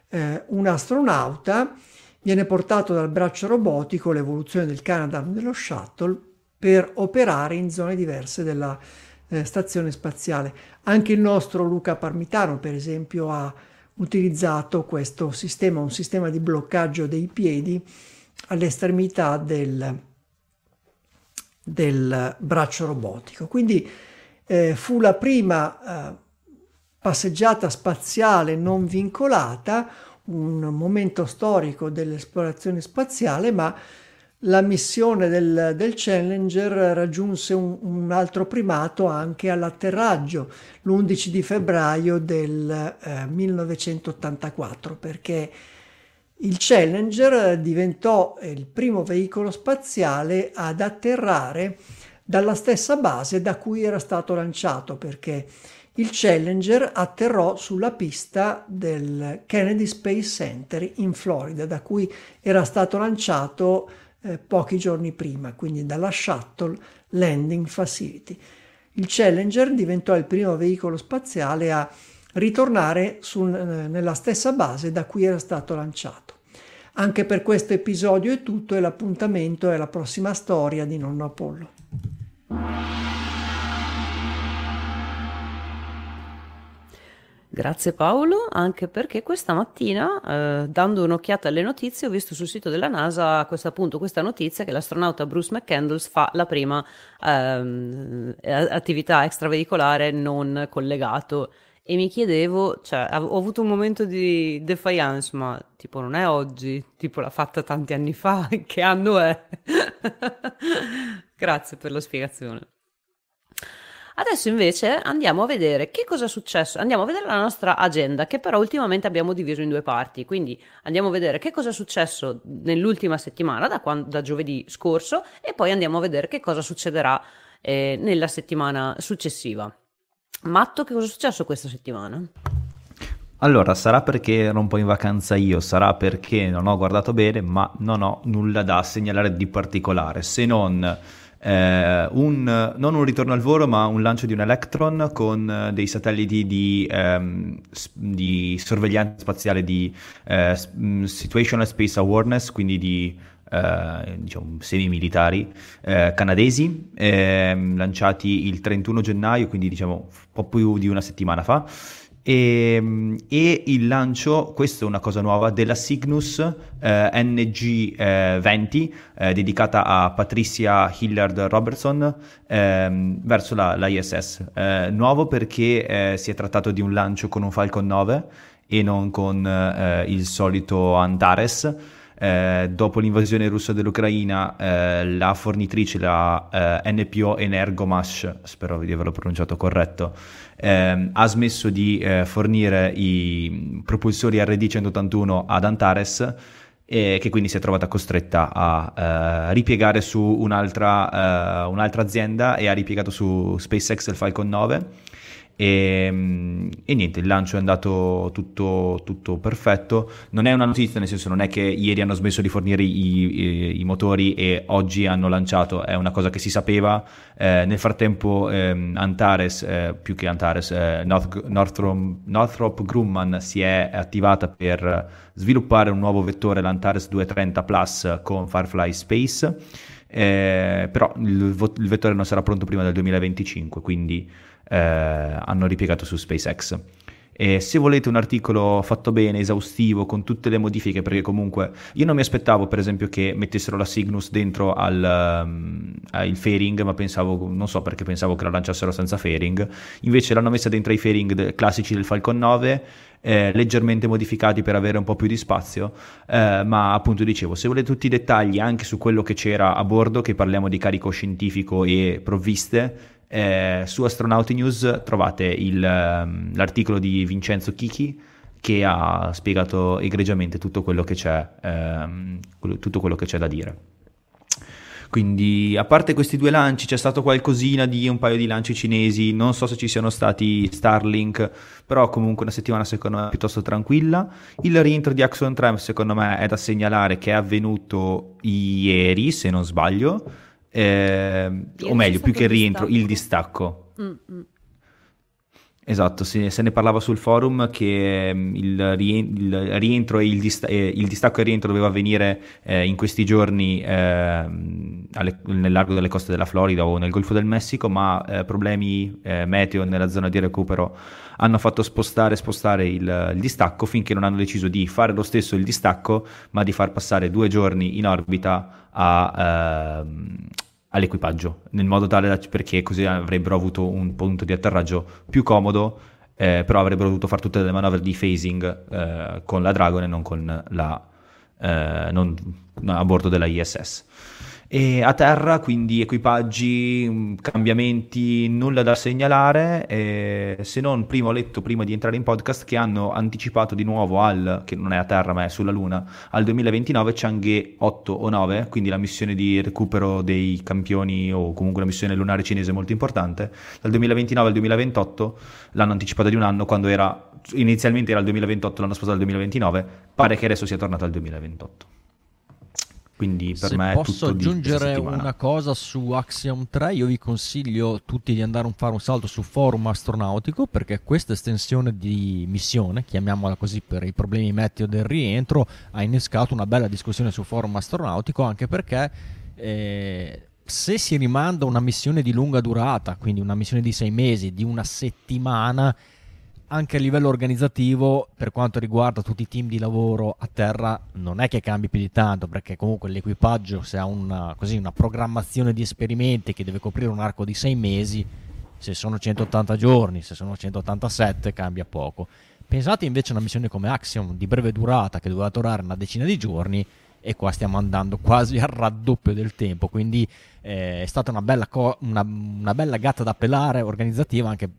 eh, 0.10 0.44
un 0.48 0.66
astronauta 0.66 1.76
viene 2.24 2.46
portato 2.46 2.96
dal 2.96 3.10
braccio 3.10 3.46
robotico, 3.46 4.12
l'evoluzione 4.12 4.66
del 4.66 4.82
Canadarm 4.82 5.34
dello 5.34 5.54
shuttle, 5.54 6.34
per 6.58 6.92
operare 6.96 7.56
in 7.56 7.70
zone 7.70 7.96
diverse 7.96 8.44
della 8.44 8.78
eh, 9.28 9.44
stazione 9.44 9.92
spaziale. 9.92 10.54
Anche 10.84 11.14
il 11.14 11.20
nostro 11.20 11.64
Luca 11.64 11.96
Parmitano, 11.96 12.60
per 12.60 12.74
esempio, 12.74 13.32
ha 13.32 13.54
utilizzato 13.96 14.84
questo 14.84 15.32
sistema, 15.32 15.80
un 15.80 15.92
sistema 15.92 16.30
di 16.30 16.40
bloccaggio 16.40 17.08
dei 17.08 17.30
piedi 17.32 17.82
all'estremità 18.48 19.38
del, 19.38 20.00
del 21.64 22.36
braccio 22.40 22.86
robotico. 22.86 23.48
Quindi 23.48 23.90
eh, 24.46 24.76
fu 24.76 25.00
la 25.00 25.14
prima 25.14 26.10
eh, 26.10 26.16
passeggiata 27.00 27.70
spaziale 27.70 28.56
non 28.56 28.86
vincolata, 28.86 29.88
un 30.26 30.60
momento 30.60 31.26
storico 31.26 31.90
dell'esplorazione 31.90 32.82
spaziale, 32.82 33.52
ma 33.52 33.76
la 34.40 34.62
missione 34.62 35.30
del, 35.30 35.74
del 35.76 35.94
Challenger 35.96 36.72
raggiunse 36.72 37.54
un, 37.54 37.78
un, 37.82 38.12
altro 38.12 38.46
primato 38.46 39.06
anche 39.06 39.50
all'atterraggio 39.50 40.52
l'11 40.84 41.28
di 41.30 41.42
febbraio 41.42 42.20
del 42.20 42.96
eh, 43.00 43.26
1984 43.26 44.96
perché 44.96 45.52
il 46.40 46.58
Challenger 46.60 47.58
diventò 47.60 48.38
il 48.42 48.66
primo 48.66 49.04
veicolo 49.04 49.52
spaziale 49.52 50.52
ad 50.54 50.82
atterrare 50.82 51.78
dalla 52.24 52.56
stessa 52.56 52.98
base 52.98 53.42
da 53.42 53.56
cui 53.56 53.84
era 53.84 54.00
stato 54.00 54.34
lanciato, 54.34 54.98
perché 54.98 55.46
il 55.94 56.10
Challenger 56.12 56.92
atterrò 56.94 57.56
sulla 57.56 57.92
pista 57.92 58.66
del 58.68 59.44
Kennedy 59.46 59.86
Space 59.86 60.24
Center 60.24 60.92
in 60.96 61.14
Florida, 61.14 61.66
da 61.66 61.82
cui 61.82 62.12
era 62.42 62.66
stato 62.66 62.98
lanciato 62.98 63.90
eh, 64.26 64.38
pochi 64.40 64.78
giorni 64.78 65.12
prima, 65.12 65.54
quindi 65.54 65.86
dalla 65.86 66.10
Shuttle 66.12 66.78
Landing 67.10 67.68
Facility. 67.68 68.38
Il 68.94 69.06
Challenger 69.08 69.74
diventò 69.74 70.16
il 70.16 70.26
primo 70.26 70.58
veicolo 70.58 70.98
spaziale 70.98 71.72
a 71.72 71.90
ritornare 72.34 73.18
sul, 73.22 73.54
eh, 73.54 73.88
nella 73.88 74.14
stessa 74.14 74.52
base 74.52 74.92
da 74.92 75.06
cui 75.06 75.26
era 75.26 75.38
stato 75.38 75.76
lanciato. 75.76 76.34
Anche 76.94 77.26
per 77.26 77.44
questo 77.44 77.74
episodio 77.74 78.32
è 78.32 78.42
tutto 78.42 78.76
e 78.76 78.80
l'appuntamento 78.80 79.70
è 79.70 79.78
la 79.78 79.88
prossima 79.88 80.34
storia 80.34 80.86
di 80.86 80.98
Nonno 80.98 81.26
Apollo. 81.26 81.70
Grazie 87.56 87.94
Paolo, 87.94 88.48
anche 88.50 88.90
perché 88.90 89.24
questa 89.24 89.54
mattina, 89.54 90.20
eh, 90.64 90.68
dando 90.68 91.06
un'occhiata 91.06 91.48
alle 91.48 91.62
notizie, 91.62 92.08
ho 92.08 92.10
visto 92.10 92.36
sul 92.36 92.50
sito 92.50 92.70
della 92.70 92.90
NASA 92.90 93.40
a 93.40 93.46
questo 93.46 93.72
punto 93.72 93.98
questa 93.98 94.22
notizia 94.22 94.66
che 94.66 94.74
l'astronauta 94.74 95.26
Bruce 95.26 95.54
McCandles 95.54 96.10
fa 96.10 96.30
la 96.34 96.46
prima 96.46 96.86
ehm, 97.22 98.36
attività 98.44 99.24
extraveicolare 99.24 100.12
non 100.12 100.68
collegato 100.70 101.54
e 101.82 101.96
mi 101.96 102.10
chiedevo, 102.10 102.82
cioè, 102.84 103.08
ho 103.14 103.38
avuto 103.38 103.62
un 103.62 103.68
momento 103.70 104.04
di 104.04 104.62
defiance, 104.66 105.38
ma 105.38 105.58
tipo 105.78 106.02
non 106.02 106.14
è 106.16 106.28
oggi, 106.28 106.84
tipo 106.98 107.22
l'ha 107.22 107.30
fatta 107.30 107.64
tanti 107.64 107.94
anni 107.94 108.12
fa, 108.14 108.50
che 108.68 108.82
anno 108.82 109.18
è? 109.18 109.48
Grazie 111.38 111.78
per 111.78 111.92
la 111.94 112.02
spiegazione. 112.02 112.75
Adesso 114.18 114.48
invece 114.48 114.96
andiamo 114.96 115.44
a 115.44 115.46
vedere 115.46 115.92
che 115.92 116.06
cosa 116.06 116.26
è 116.26 116.28
successo, 116.30 116.80
andiamo 116.80 117.04
a 117.04 117.06
vedere 117.06 117.26
la 117.26 117.38
nostra 117.38 117.76
agenda 117.76 118.28
che 118.28 118.40
però 118.40 118.58
ultimamente 118.60 119.08
abbiamo 119.08 119.34
diviso 119.34 119.62
in 119.62 119.68
due 119.68 119.82
parti, 119.82 120.24
quindi 120.24 120.58
andiamo 120.84 121.10
a 121.10 121.12
vedere 121.12 121.38
che 121.38 121.52
cosa 121.52 121.70
è 121.70 121.74
successo 121.74 122.40
nell'ultima 122.46 123.18
settimana, 123.18 123.68
da, 123.68 123.82
quando, 123.82 124.08
da 124.08 124.22
giovedì 124.22 124.64
scorso, 124.70 125.24
e 125.42 125.54
poi 125.54 125.72
andiamo 125.72 125.98
a 125.98 126.02
vedere 126.02 126.30
che 126.30 126.40
cosa 126.40 126.62
succederà 126.62 127.22
eh, 127.60 127.98
nella 128.00 128.28
settimana 128.28 128.96
successiva. 129.00 129.74
Matto, 130.44 130.86
che 130.86 130.94
cosa 130.94 131.08
è 131.08 131.10
successo 131.10 131.44
questa 131.44 131.68
settimana? 131.68 132.24
Allora, 133.40 133.76
sarà 133.76 134.02
perché 134.02 134.44
ero 134.44 134.60
un 134.60 134.68
po' 134.68 134.78
in 134.78 134.86
vacanza 134.86 135.36
io, 135.36 135.60
sarà 135.60 135.94
perché 135.96 136.50
non 136.50 136.68
ho 136.68 136.78
guardato 136.78 137.12
bene, 137.12 137.42
ma 137.42 137.70
non 137.80 138.02
ho 138.02 138.22
nulla 138.24 138.64
da 138.64 138.82
segnalare 138.82 139.36
di 139.36 139.46
particolare, 139.48 140.22
se 140.22 140.46
non 140.46 140.98
eh, 141.46 142.08
un, 142.12 142.74
non 142.76 142.96
un 142.96 143.04
ritorno 143.04 143.34
al 143.34 143.40
volo, 143.40 143.68
ma 143.68 143.86
un 143.86 144.02
lancio 144.02 144.26
di 144.26 144.34
un 144.34 144.42
Electron 144.42 145.12
con 145.14 145.48
eh, 145.48 145.74
dei 145.74 145.86
satelliti 145.86 146.48
di, 146.48 146.88
ehm, 146.90 147.60
di 147.94 148.58
sorveglianza 148.58 149.20
spaziale 149.20 149.64
di 149.64 149.94
eh, 150.24 150.58
mm, 150.76 151.04
Situational 151.04 151.68
Space 151.68 152.00
Awareness, 152.00 152.50
quindi 152.50 152.80
di 152.80 153.16
eh, 153.52 154.18
diciamo, 154.18 154.58
semi-militari 154.60 155.52
eh, 155.82 156.14
canadesi, 156.16 156.90
ehm, 156.96 157.78
lanciati 157.78 158.48
il 158.48 158.60
31 158.60 159.02
gennaio, 159.02 159.48
quindi 159.48 159.70
diciamo 159.70 159.94
un 159.94 160.32
po' 160.34 160.46
più 160.46 160.80
di 160.80 160.88
una 160.88 161.02
settimana 161.02 161.44
fa. 161.44 161.64
E, 162.28 162.74
ehm, 162.76 163.18
e, 163.30 163.64
il 163.68 163.88
lancio, 163.88 164.54
questa 164.56 164.84
è 164.84 164.88
una 164.88 165.00
cosa 165.00 165.22
nuova, 165.22 165.52
della 165.52 165.76
Cygnus 165.76 166.40
eh, 166.40 167.10
NG20 167.14 168.94
eh, 169.16 169.34
dedicata 169.34 169.86
a 169.86 170.10
Patricia 170.10 170.92
Hillard 170.98 171.40
Robertson 171.42 172.16
eh, 172.48 173.18
verso 173.22 173.54
la, 173.54 173.76
la. 173.76 173.88
Eh, 173.88 174.90
nuovo 174.90 175.28
perché 175.28 175.86
eh, 175.86 176.18
si 176.18 176.32
è 176.32 176.34
trattato 176.34 176.72
di 176.72 176.82
un 176.82 176.94
lancio 176.94 177.28
con 177.28 177.44
un 177.44 177.52
Falcon 177.52 177.86
9 177.86 178.24
e 178.66 178.82
non 178.82 179.12
con 179.12 179.46
eh, 179.46 180.06
il 180.08 180.26
solito 180.26 180.96
Antares 180.96 181.76
eh, 182.18 182.70
dopo 182.72 183.00
l'invasione 183.00 183.48
russa 183.48 183.74
dell'Ucraina, 183.74 184.56
eh, 184.58 185.06
la 185.06 185.34
fornitrice, 185.34 186.00
la 186.00 186.82
eh, 186.84 186.92
NPO 186.92 187.38
Energomash, 187.38 188.36
spero 188.44 188.80
di 188.80 188.92
averlo 188.92 189.12
pronunciato 189.12 189.58
corretto, 189.58 190.14
ehm, 190.56 191.10
ha 191.14 191.28
smesso 191.28 191.70
di 191.70 191.98
eh, 191.98 192.26
fornire 192.26 192.92
i 192.96 193.82
propulsori 193.84 194.38
RD-181 194.38 195.44
ad 195.48 195.64
Antares 195.66 196.36
e 196.86 197.18
che 197.20 197.30
quindi 197.30 197.50
si 197.50 197.58
è 197.58 197.60
trovata 197.60 197.88
costretta 197.88 198.52
a 198.54 199.48
uh, 199.50 199.54
ripiegare 199.54 200.02
su 200.02 200.22
un'altra, 200.22 201.66
uh, 201.66 201.72
un'altra, 201.72 202.04
azienda 202.04 202.58
e 202.58 202.68
ha 202.68 202.74
ripiegato 202.74 203.10
su 203.10 203.58
SpaceX 203.58 204.08
il 204.10 204.16
Falcon 204.16 204.48
9 204.48 204.86
e, 205.58 206.10
mm, 206.12 206.70
e, 206.84 206.94
niente, 206.96 207.22
il 207.22 207.28
lancio 207.28 207.56
è 207.56 207.60
andato 207.60 208.30
tutto, 208.34 209.02
tutto, 209.06 209.38
perfetto. 209.38 210.12
Non 210.32 210.46
è 210.48 210.54
una 210.54 210.66
notizia, 210.66 211.00
nel 211.00 211.08
senso 211.08 211.30
non 211.30 211.40
è 211.40 211.48
che 211.48 211.62
ieri 211.62 212.02
hanno 212.02 212.14
smesso 212.14 212.42
di 212.42 212.50
fornire 212.50 212.84
i, 212.84 213.78
i, 213.78 213.80
i 213.80 213.84
motori 213.86 214.34
e 214.34 214.64
oggi 214.68 215.06
hanno 215.06 215.30
lanciato, 215.30 215.86
è 215.86 215.96
una 215.96 216.12
cosa 216.12 216.30
che 216.30 216.40
si 216.40 216.50
sapeva. 216.50 217.04
Eh, 217.38 217.64
nel 217.66 217.80
frattempo 217.80 218.50
eh, 218.50 218.92
Antares, 218.96 219.64
eh, 219.64 219.96
più 220.02 220.16
che 220.16 220.28
Antares, 220.28 220.72
eh, 220.72 221.04
North, 221.06 221.46
Northrop, 221.48 222.18
Northrop 222.26 222.84
Grumman 222.84 223.38
si 223.40 223.62
è 223.62 223.90
attivata 223.94 224.50
per 224.50 225.32
sviluppare 225.34 225.90
un 225.90 226.00
nuovo 226.00 226.22
vettore, 226.22 226.62
l'Antares 226.62 227.08
230 227.08 227.64
Plus 227.64 228.20
con 228.24 228.48
Firefly 228.48 228.92
Space. 228.92 229.56
Eh, 230.08 230.90
però 230.92 231.14
il, 231.18 231.56
il 231.78 231.88
vettore 231.88 232.14
non 232.14 232.26
sarà 232.26 232.42
pronto 232.42 232.66
prima 232.66 232.84
del 232.84 232.94
2025, 232.94 233.82
quindi 233.82 234.30
eh, 234.68 234.78
hanno 234.78 235.68
ripiegato 235.68 236.06
su 236.06 236.16
SpaceX. 236.16 236.80
E 237.38 237.60
se 237.60 237.80
volete 237.80 238.08
un 238.08 238.16
articolo 238.16 238.82
fatto 238.82 239.12
bene, 239.12 239.40
esaustivo, 239.40 240.06
con 240.06 240.24
tutte 240.24 240.48
le 240.48 240.58
modifiche, 240.58 241.02
perché 241.02 241.22
comunque 241.22 241.70
io 241.96 242.06
non 242.06 242.16
mi 242.16 242.22
aspettavo 242.22 242.68
per 242.68 242.80
esempio 242.80 243.10
che 243.10 243.34
mettessero 243.36 243.76
la 243.76 243.84
Cygnus 243.84 244.32
dentro 244.32 244.72
al 244.74 245.44
um, 245.44 245.94
fairing, 246.34 246.82
ma 246.84 246.94
pensavo, 246.94 247.50
non 247.52 247.68
so 247.68 247.82
perché 247.82 248.06
pensavo 248.06 248.36
che 248.36 248.46
la 248.46 248.52
lanciassero 248.52 248.92
senza 248.92 249.18
fairing, 249.18 249.68
invece 250.02 250.34
l'hanno 250.34 250.50
messa 250.50 250.70
dentro 250.70 250.94
i 250.94 250.98
fairing 250.98 251.34
de- 251.34 251.56
classici 251.56 251.94
del 251.94 252.06
Falcon 252.06 252.38
9, 252.38 252.84
eh, 253.20 253.52
leggermente 253.54 254.08
modificati 254.08 254.62
per 254.62 254.76
avere 254.76 254.98
un 254.98 255.04
po' 255.04 255.18
più 255.18 255.28
di 255.28 255.36
spazio, 255.36 255.92
eh, 256.28 256.64
ma 256.64 256.94
appunto 256.94 257.26
dicevo, 257.26 257.54
se 257.54 257.68
volete 257.68 257.88
tutti 257.92 258.06
i 258.06 258.10
dettagli 258.10 258.60
anche 258.60 258.86
su 258.86 258.98
quello 258.98 259.24
che 259.24 259.34
c'era 259.34 259.76
a 259.76 259.84
bordo, 259.84 260.22
che 260.22 260.36
parliamo 260.36 260.70
di 260.70 260.78
carico 260.78 261.10
scientifico 261.10 261.84
e 261.84 262.22
provviste, 262.24 263.15
eh, 263.28 263.84
su 263.86 264.04
Astronauti 264.04 264.54
News 264.54 265.02
trovate 265.04 265.46
il, 265.46 265.84
ehm, 265.84 266.56
l'articolo 266.56 267.00
di 267.00 267.26
Vincenzo 267.26 267.74
Chichi 267.74 268.20
che 268.60 268.84
ha 268.84 269.32
spiegato 269.34 270.00
egregiamente 270.00 270.58
tutto 270.58 270.82
quello 270.82 271.04
che 271.04 271.14
c'è, 271.14 271.48
ehm, 271.62 272.40
tutto 272.80 273.00
quello 273.00 273.16
che 273.16 273.26
c'è 273.26 273.38
da 273.38 273.48
dire. 273.48 273.78
Quindi, 275.10 275.78
a 275.78 275.86
parte 275.86 276.14
questi 276.14 276.36
due 276.36 276.50
lanci, 276.50 276.88
c'è 276.88 276.98
stato 276.98 277.22
qualcosina 277.22 277.86
di 277.86 278.08
un 278.08 278.18
paio 278.18 278.36
di 278.38 278.48
lanci 278.48 278.74
cinesi. 278.74 279.34
Non 279.34 279.54
so 279.54 279.68
se 279.68 279.78
ci 279.78 279.88
siano 279.88 280.10
stati 280.10 280.68
Starlink, 280.72 281.50
però 281.86 282.10
comunque 282.10 282.44
una 282.44 282.52
settimana 282.52 282.84
secondo 282.84 283.18
me 283.18 283.30
piuttosto 283.30 283.62
tranquilla. 283.62 284.28
Il 284.64 284.82
rientro 284.82 285.14
di 285.14 285.22
Axon 285.22 285.54
3, 285.54 285.78
secondo 285.78 286.16
me, 286.16 286.38
è 286.40 286.48
da 286.48 286.58
segnalare 286.58 287.18
che 287.18 287.32
è 287.32 287.34
avvenuto 287.34 288.36
ieri, 288.42 289.32
se 289.32 289.50
non 289.50 289.64
sbaglio 289.64 290.44
eh, 290.78 291.50
o 291.84 291.94
meglio, 291.94 292.20
più 292.20 292.34
che 292.34 292.44
il 292.44 292.50
rientro, 292.50 292.86
il 292.88 293.06
distacco. 293.06 293.94
Mm-hmm. 294.02 294.42
Esatto, 295.88 296.24
se, 296.24 296.50
se, 296.50 296.64
ne 296.64 296.72
parlava 296.72 297.00
sul 297.00 297.20
forum 297.20 297.70
che 297.70 298.32
mm, 298.34 298.56
il, 298.56 298.96
rientro 298.98 300.18
e 300.18 300.26
il, 300.26 300.40
dista- 300.40 300.68
il, 300.68 301.08
distacco 301.08 301.38
e 301.38 301.42
il 301.42 301.46
rientro 301.46 301.68
doveva 301.68 301.88
avvenire 301.88 302.42
eh, 302.64 302.88
in 302.88 302.96
questi 302.96 303.24
giorni 303.24 303.82
eh, 303.82 303.94
alle, 303.94 305.40
nel 305.46 305.72
largo 305.72 305.94
delle 305.94 306.08
coste 306.08 306.32
della 306.32 306.46
Florida 306.46 306.88
o 306.88 306.98
nel 306.98 307.12
Golfo 307.12 307.36
del 307.36 307.46
Messico, 307.46 307.88
ma 307.88 308.26
eh, 308.26 308.46
problemi 308.46 309.20
eh, 309.22 309.46
meteo 309.46 309.84
nella 309.84 310.08
zona 310.08 310.28
di 310.28 310.40
recupero 310.40 310.98
hanno 311.38 311.60
fatto 311.60 311.84
spostare, 311.84 312.36
spostare 312.36 312.88
il, 312.88 313.32
il, 313.36 313.40
distacco 313.40 313.86
finché 313.86 314.16
non 314.16 314.24
hanno 314.24 314.38
deciso 314.38 314.68
di 314.68 314.88
fare 314.88 315.14
lo 315.14 315.22
stesso 315.22 315.56
il 315.56 315.64
distacco, 315.64 316.26
ma 316.52 316.64
di 316.64 316.72
far 316.72 316.94
passare 316.94 317.30
due 317.30 317.48
giorni 317.48 318.00
in 318.00 318.08
orbita 318.08 318.88
a, 318.90 320.02
ehm, 320.02 320.48
all'equipaggio, 320.96 321.64
nel 321.72 321.86
modo 321.86 322.08
tale 322.08 322.30
da, 322.30 322.40
perché 322.50 322.82
così 322.82 323.06
avrebbero 323.06 323.56
avuto 323.56 323.88
un 323.88 324.16
punto 324.16 324.46
di 324.46 324.54
atterraggio 324.54 325.06
più 325.30 325.44
comodo, 325.44 326.00
eh, 326.36 326.64
però 326.66 326.80
avrebbero 326.80 327.10
dovuto 327.10 327.28
fare 327.28 327.42
tutte 327.42 327.62
le 327.62 327.72
manovre 327.72 328.00
di 328.00 328.16
phasing 328.18 328.86
eh, 328.90 329.42
con 329.44 329.62
la 329.62 329.72
Dragon 329.74 330.04
e 330.04 330.08
non, 330.08 330.24
la, 330.70 331.08
eh, 331.60 332.12
non 332.12 332.36
a 332.86 333.06
bordo 333.06 333.28
della 333.30 333.46
ISS. 333.46 334.06
E 334.68 335.04
a 335.04 335.14
terra, 335.14 335.60
quindi 335.60 336.02
equipaggi, 336.02 337.08
mm, 337.08 337.36
cambiamenti, 337.36 338.48
nulla 338.50 338.82
da 338.82 338.96
segnalare, 338.96 339.86
eh, 339.86 340.58
se 340.62 340.82
non 340.82 341.06
prima 341.06 341.28
ho 341.28 341.32
letto 341.32 341.62
prima 341.62 341.84
di 341.84 341.94
entrare 341.94 342.16
in 342.16 342.24
podcast 342.24 342.66
che 342.66 342.76
hanno 342.76 343.12
anticipato 343.12 343.76
di 343.76 343.84
nuovo 343.84 344.22
al, 344.22 344.64
che 344.66 344.76
non 344.76 344.92
è 344.92 344.98
a 344.98 345.04
terra 345.04 345.34
ma 345.34 345.44
è 345.46 345.50
sulla 345.50 345.70
Luna, 345.70 346.04
al 346.32 346.44
2029 346.44 347.14
Chang'e 347.14 347.76
8 347.78 348.12
o 348.12 348.28
9, 348.30 348.66
quindi 348.70 348.90
la 348.90 348.98
missione 348.98 349.36
di 349.36 349.62
recupero 349.62 350.24
dei 350.24 350.60
campioni 350.64 351.32
o 351.32 351.54
comunque 351.54 351.84
una 351.84 351.92
missione 351.92 352.16
lunare 352.16 352.42
cinese 352.42 352.72
molto 352.72 352.92
importante, 352.92 353.52
dal 353.82 353.92
2029 353.92 354.48
al 354.48 354.54
2028 354.54 355.40
l'hanno 355.74 355.92
anticipata 355.92 356.30
di 356.30 356.36
un 356.36 356.42
anno 356.42 356.66
quando 356.66 356.88
era, 356.88 357.30
inizialmente 357.54 358.10
era 358.10 358.20
il 358.20 358.26
2028, 358.26 358.82
l'hanno 358.82 358.94
spostato 358.94 359.20
al 359.20 359.24
2029, 359.26 359.86
pare 360.16 360.36
che 360.38 360.46
adesso 360.46 360.66
sia 360.66 360.78
tornata 360.78 361.06
al 361.06 361.12
2028. 361.12 362.05
Quindi 363.16 363.56
per 363.58 363.70
Se 363.70 363.78
me 363.78 363.92
è 363.92 363.94
posso 363.94 364.28
aggiungere 364.28 364.96
una 364.96 365.34
cosa 365.36 365.74
su 365.74 366.12
Axiom 366.12 366.68
3, 366.70 366.96
io 366.96 367.06
vi 367.06 367.18
consiglio 367.18 368.02
tutti 368.04 368.34
di 368.34 368.42
andare 368.42 368.68
a 368.68 368.74
fare 368.76 368.92
un 368.92 369.00
salto 369.00 369.26
su 369.26 369.42
forum 369.42 369.88
astronautico 369.88 370.68
perché 370.68 371.00
questa 371.02 371.32
estensione 371.32 371.98
di 371.98 372.46
missione, 372.48 373.06
chiamiamola 373.06 373.56
così 373.56 373.82
per 373.82 374.04
i 374.04 374.12
problemi 374.12 374.52
meteo 374.52 374.86
del 374.86 375.06
rientro, 375.06 375.66
ha 375.92 376.04
innescato 376.04 376.54
una 376.54 376.66
bella 376.66 376.90
discussione 376.90 377.32
su 377.32 377.44
forum 377.44 377.74
astronautico 377.78 378.44
anche 378.44 378.68
perché 378.68 379.10
eh, 379.56 380.48
se 380.66 380.98
si 380.98 381.16
rimanda 381.16 381.66
una 381.66 381.80
missione 381.80 382.22
di 382.22 382.34
lunga 382.34 382.60
durata, 382.60 383.16
quindi 383.16 383.40
una 383.40 383.56
missione 383.56 383.82
di 383.82 383.94
sei 383.94 384.12
mesi, 384.12 384.54
di 384.54 384.64
una 384.64 384.84
settimana, 384.84 385.96
anche 386.68 386.98
a 386.98 387.00
livello 387.00 387.28
organizzativo, 387.28 388.28
per 388.36 388.52
quanto 388.52 388.80
riguarda 388.80 389.22
tutti 389.22 389.44
i 389.44 389.48
team 389.48 389.68
di 389.68 389.78
lavoro 389.78 390.36
a 390.38 390.50
terra, 390.52 391.00
non 391.14 391.40
è 391.40 391.48
che 391.48 391.62
cambi 391.62 391.90
più 391.90 392.00
di 392.00 392.12
tanto, 392.12 392.48
perché 392.48 392.76
comunque 392.76 393.10
l'equipaggio, 393.10 393.84
se 393.84 393.98
ha 393.98 394.06
una, 394.06 394.56
così, 394.58 394.78
una 394.78 394.92
programmazione 394.92 395.74
di 395.74 395.84
esperimenti 395.84 396.54
che 396.54 396.64
deve 396.64 396.80
coprire 396.80 397.10
un 397.10 397.20
arco 397.20 397.46
di 397.46 397.54
sei 397.54 397.76
mesi, 397.76 398.26
se 398.78 398.94
sono 398.94 399.20
180 399.20 399.76
giorni, 399.76 400.22
se 400.22 400.34
sono 400.34 400.58
187, 400.58 401.54
cambia 401.54 401.86
poco. 401.86 402.28
Pensate 402.68 403.06
invece 403.06 403.30
a 403.30 403.36
una 403.36 403.44
missione 403.44 403.68
come 403.68 403.90
Axiom 403.90 404.36
di 404.36 404.48
breve 404.48 404.72
durata 404.72 405.20
che 405.20 405.30
doveva 405.30 405.50
durare 405.50 405.84
una 405.84 405.96
decina 405.96 406.26
di 406.26 406.38
giorni 406.38 406.86
e 407.22 407.36
qua 407.36 407.52
stiamo 407.52 407.78
andando 407.78 408.18
quasi 408.18 408.58
al 408.58 408.68
raddoppio 408.68 409.34
del 409.34 409.56
tempo, 409.56 409.88
quindi 409.88 410.28
eh, 410.62 411.04
è 411.04 411.06
stata 411.06 411.32
una 411.32 411.42
bella, 411.42 411.68
co- 411.68 411.98
una, 412.02 412.22
una 412.22 412.74
bella 412.74 412.98
gatta 412.98 413.24
da 413.24 413.34
pelare 413.34 413.82
organizzativa 413.82 414.50
anche 414.50 414.70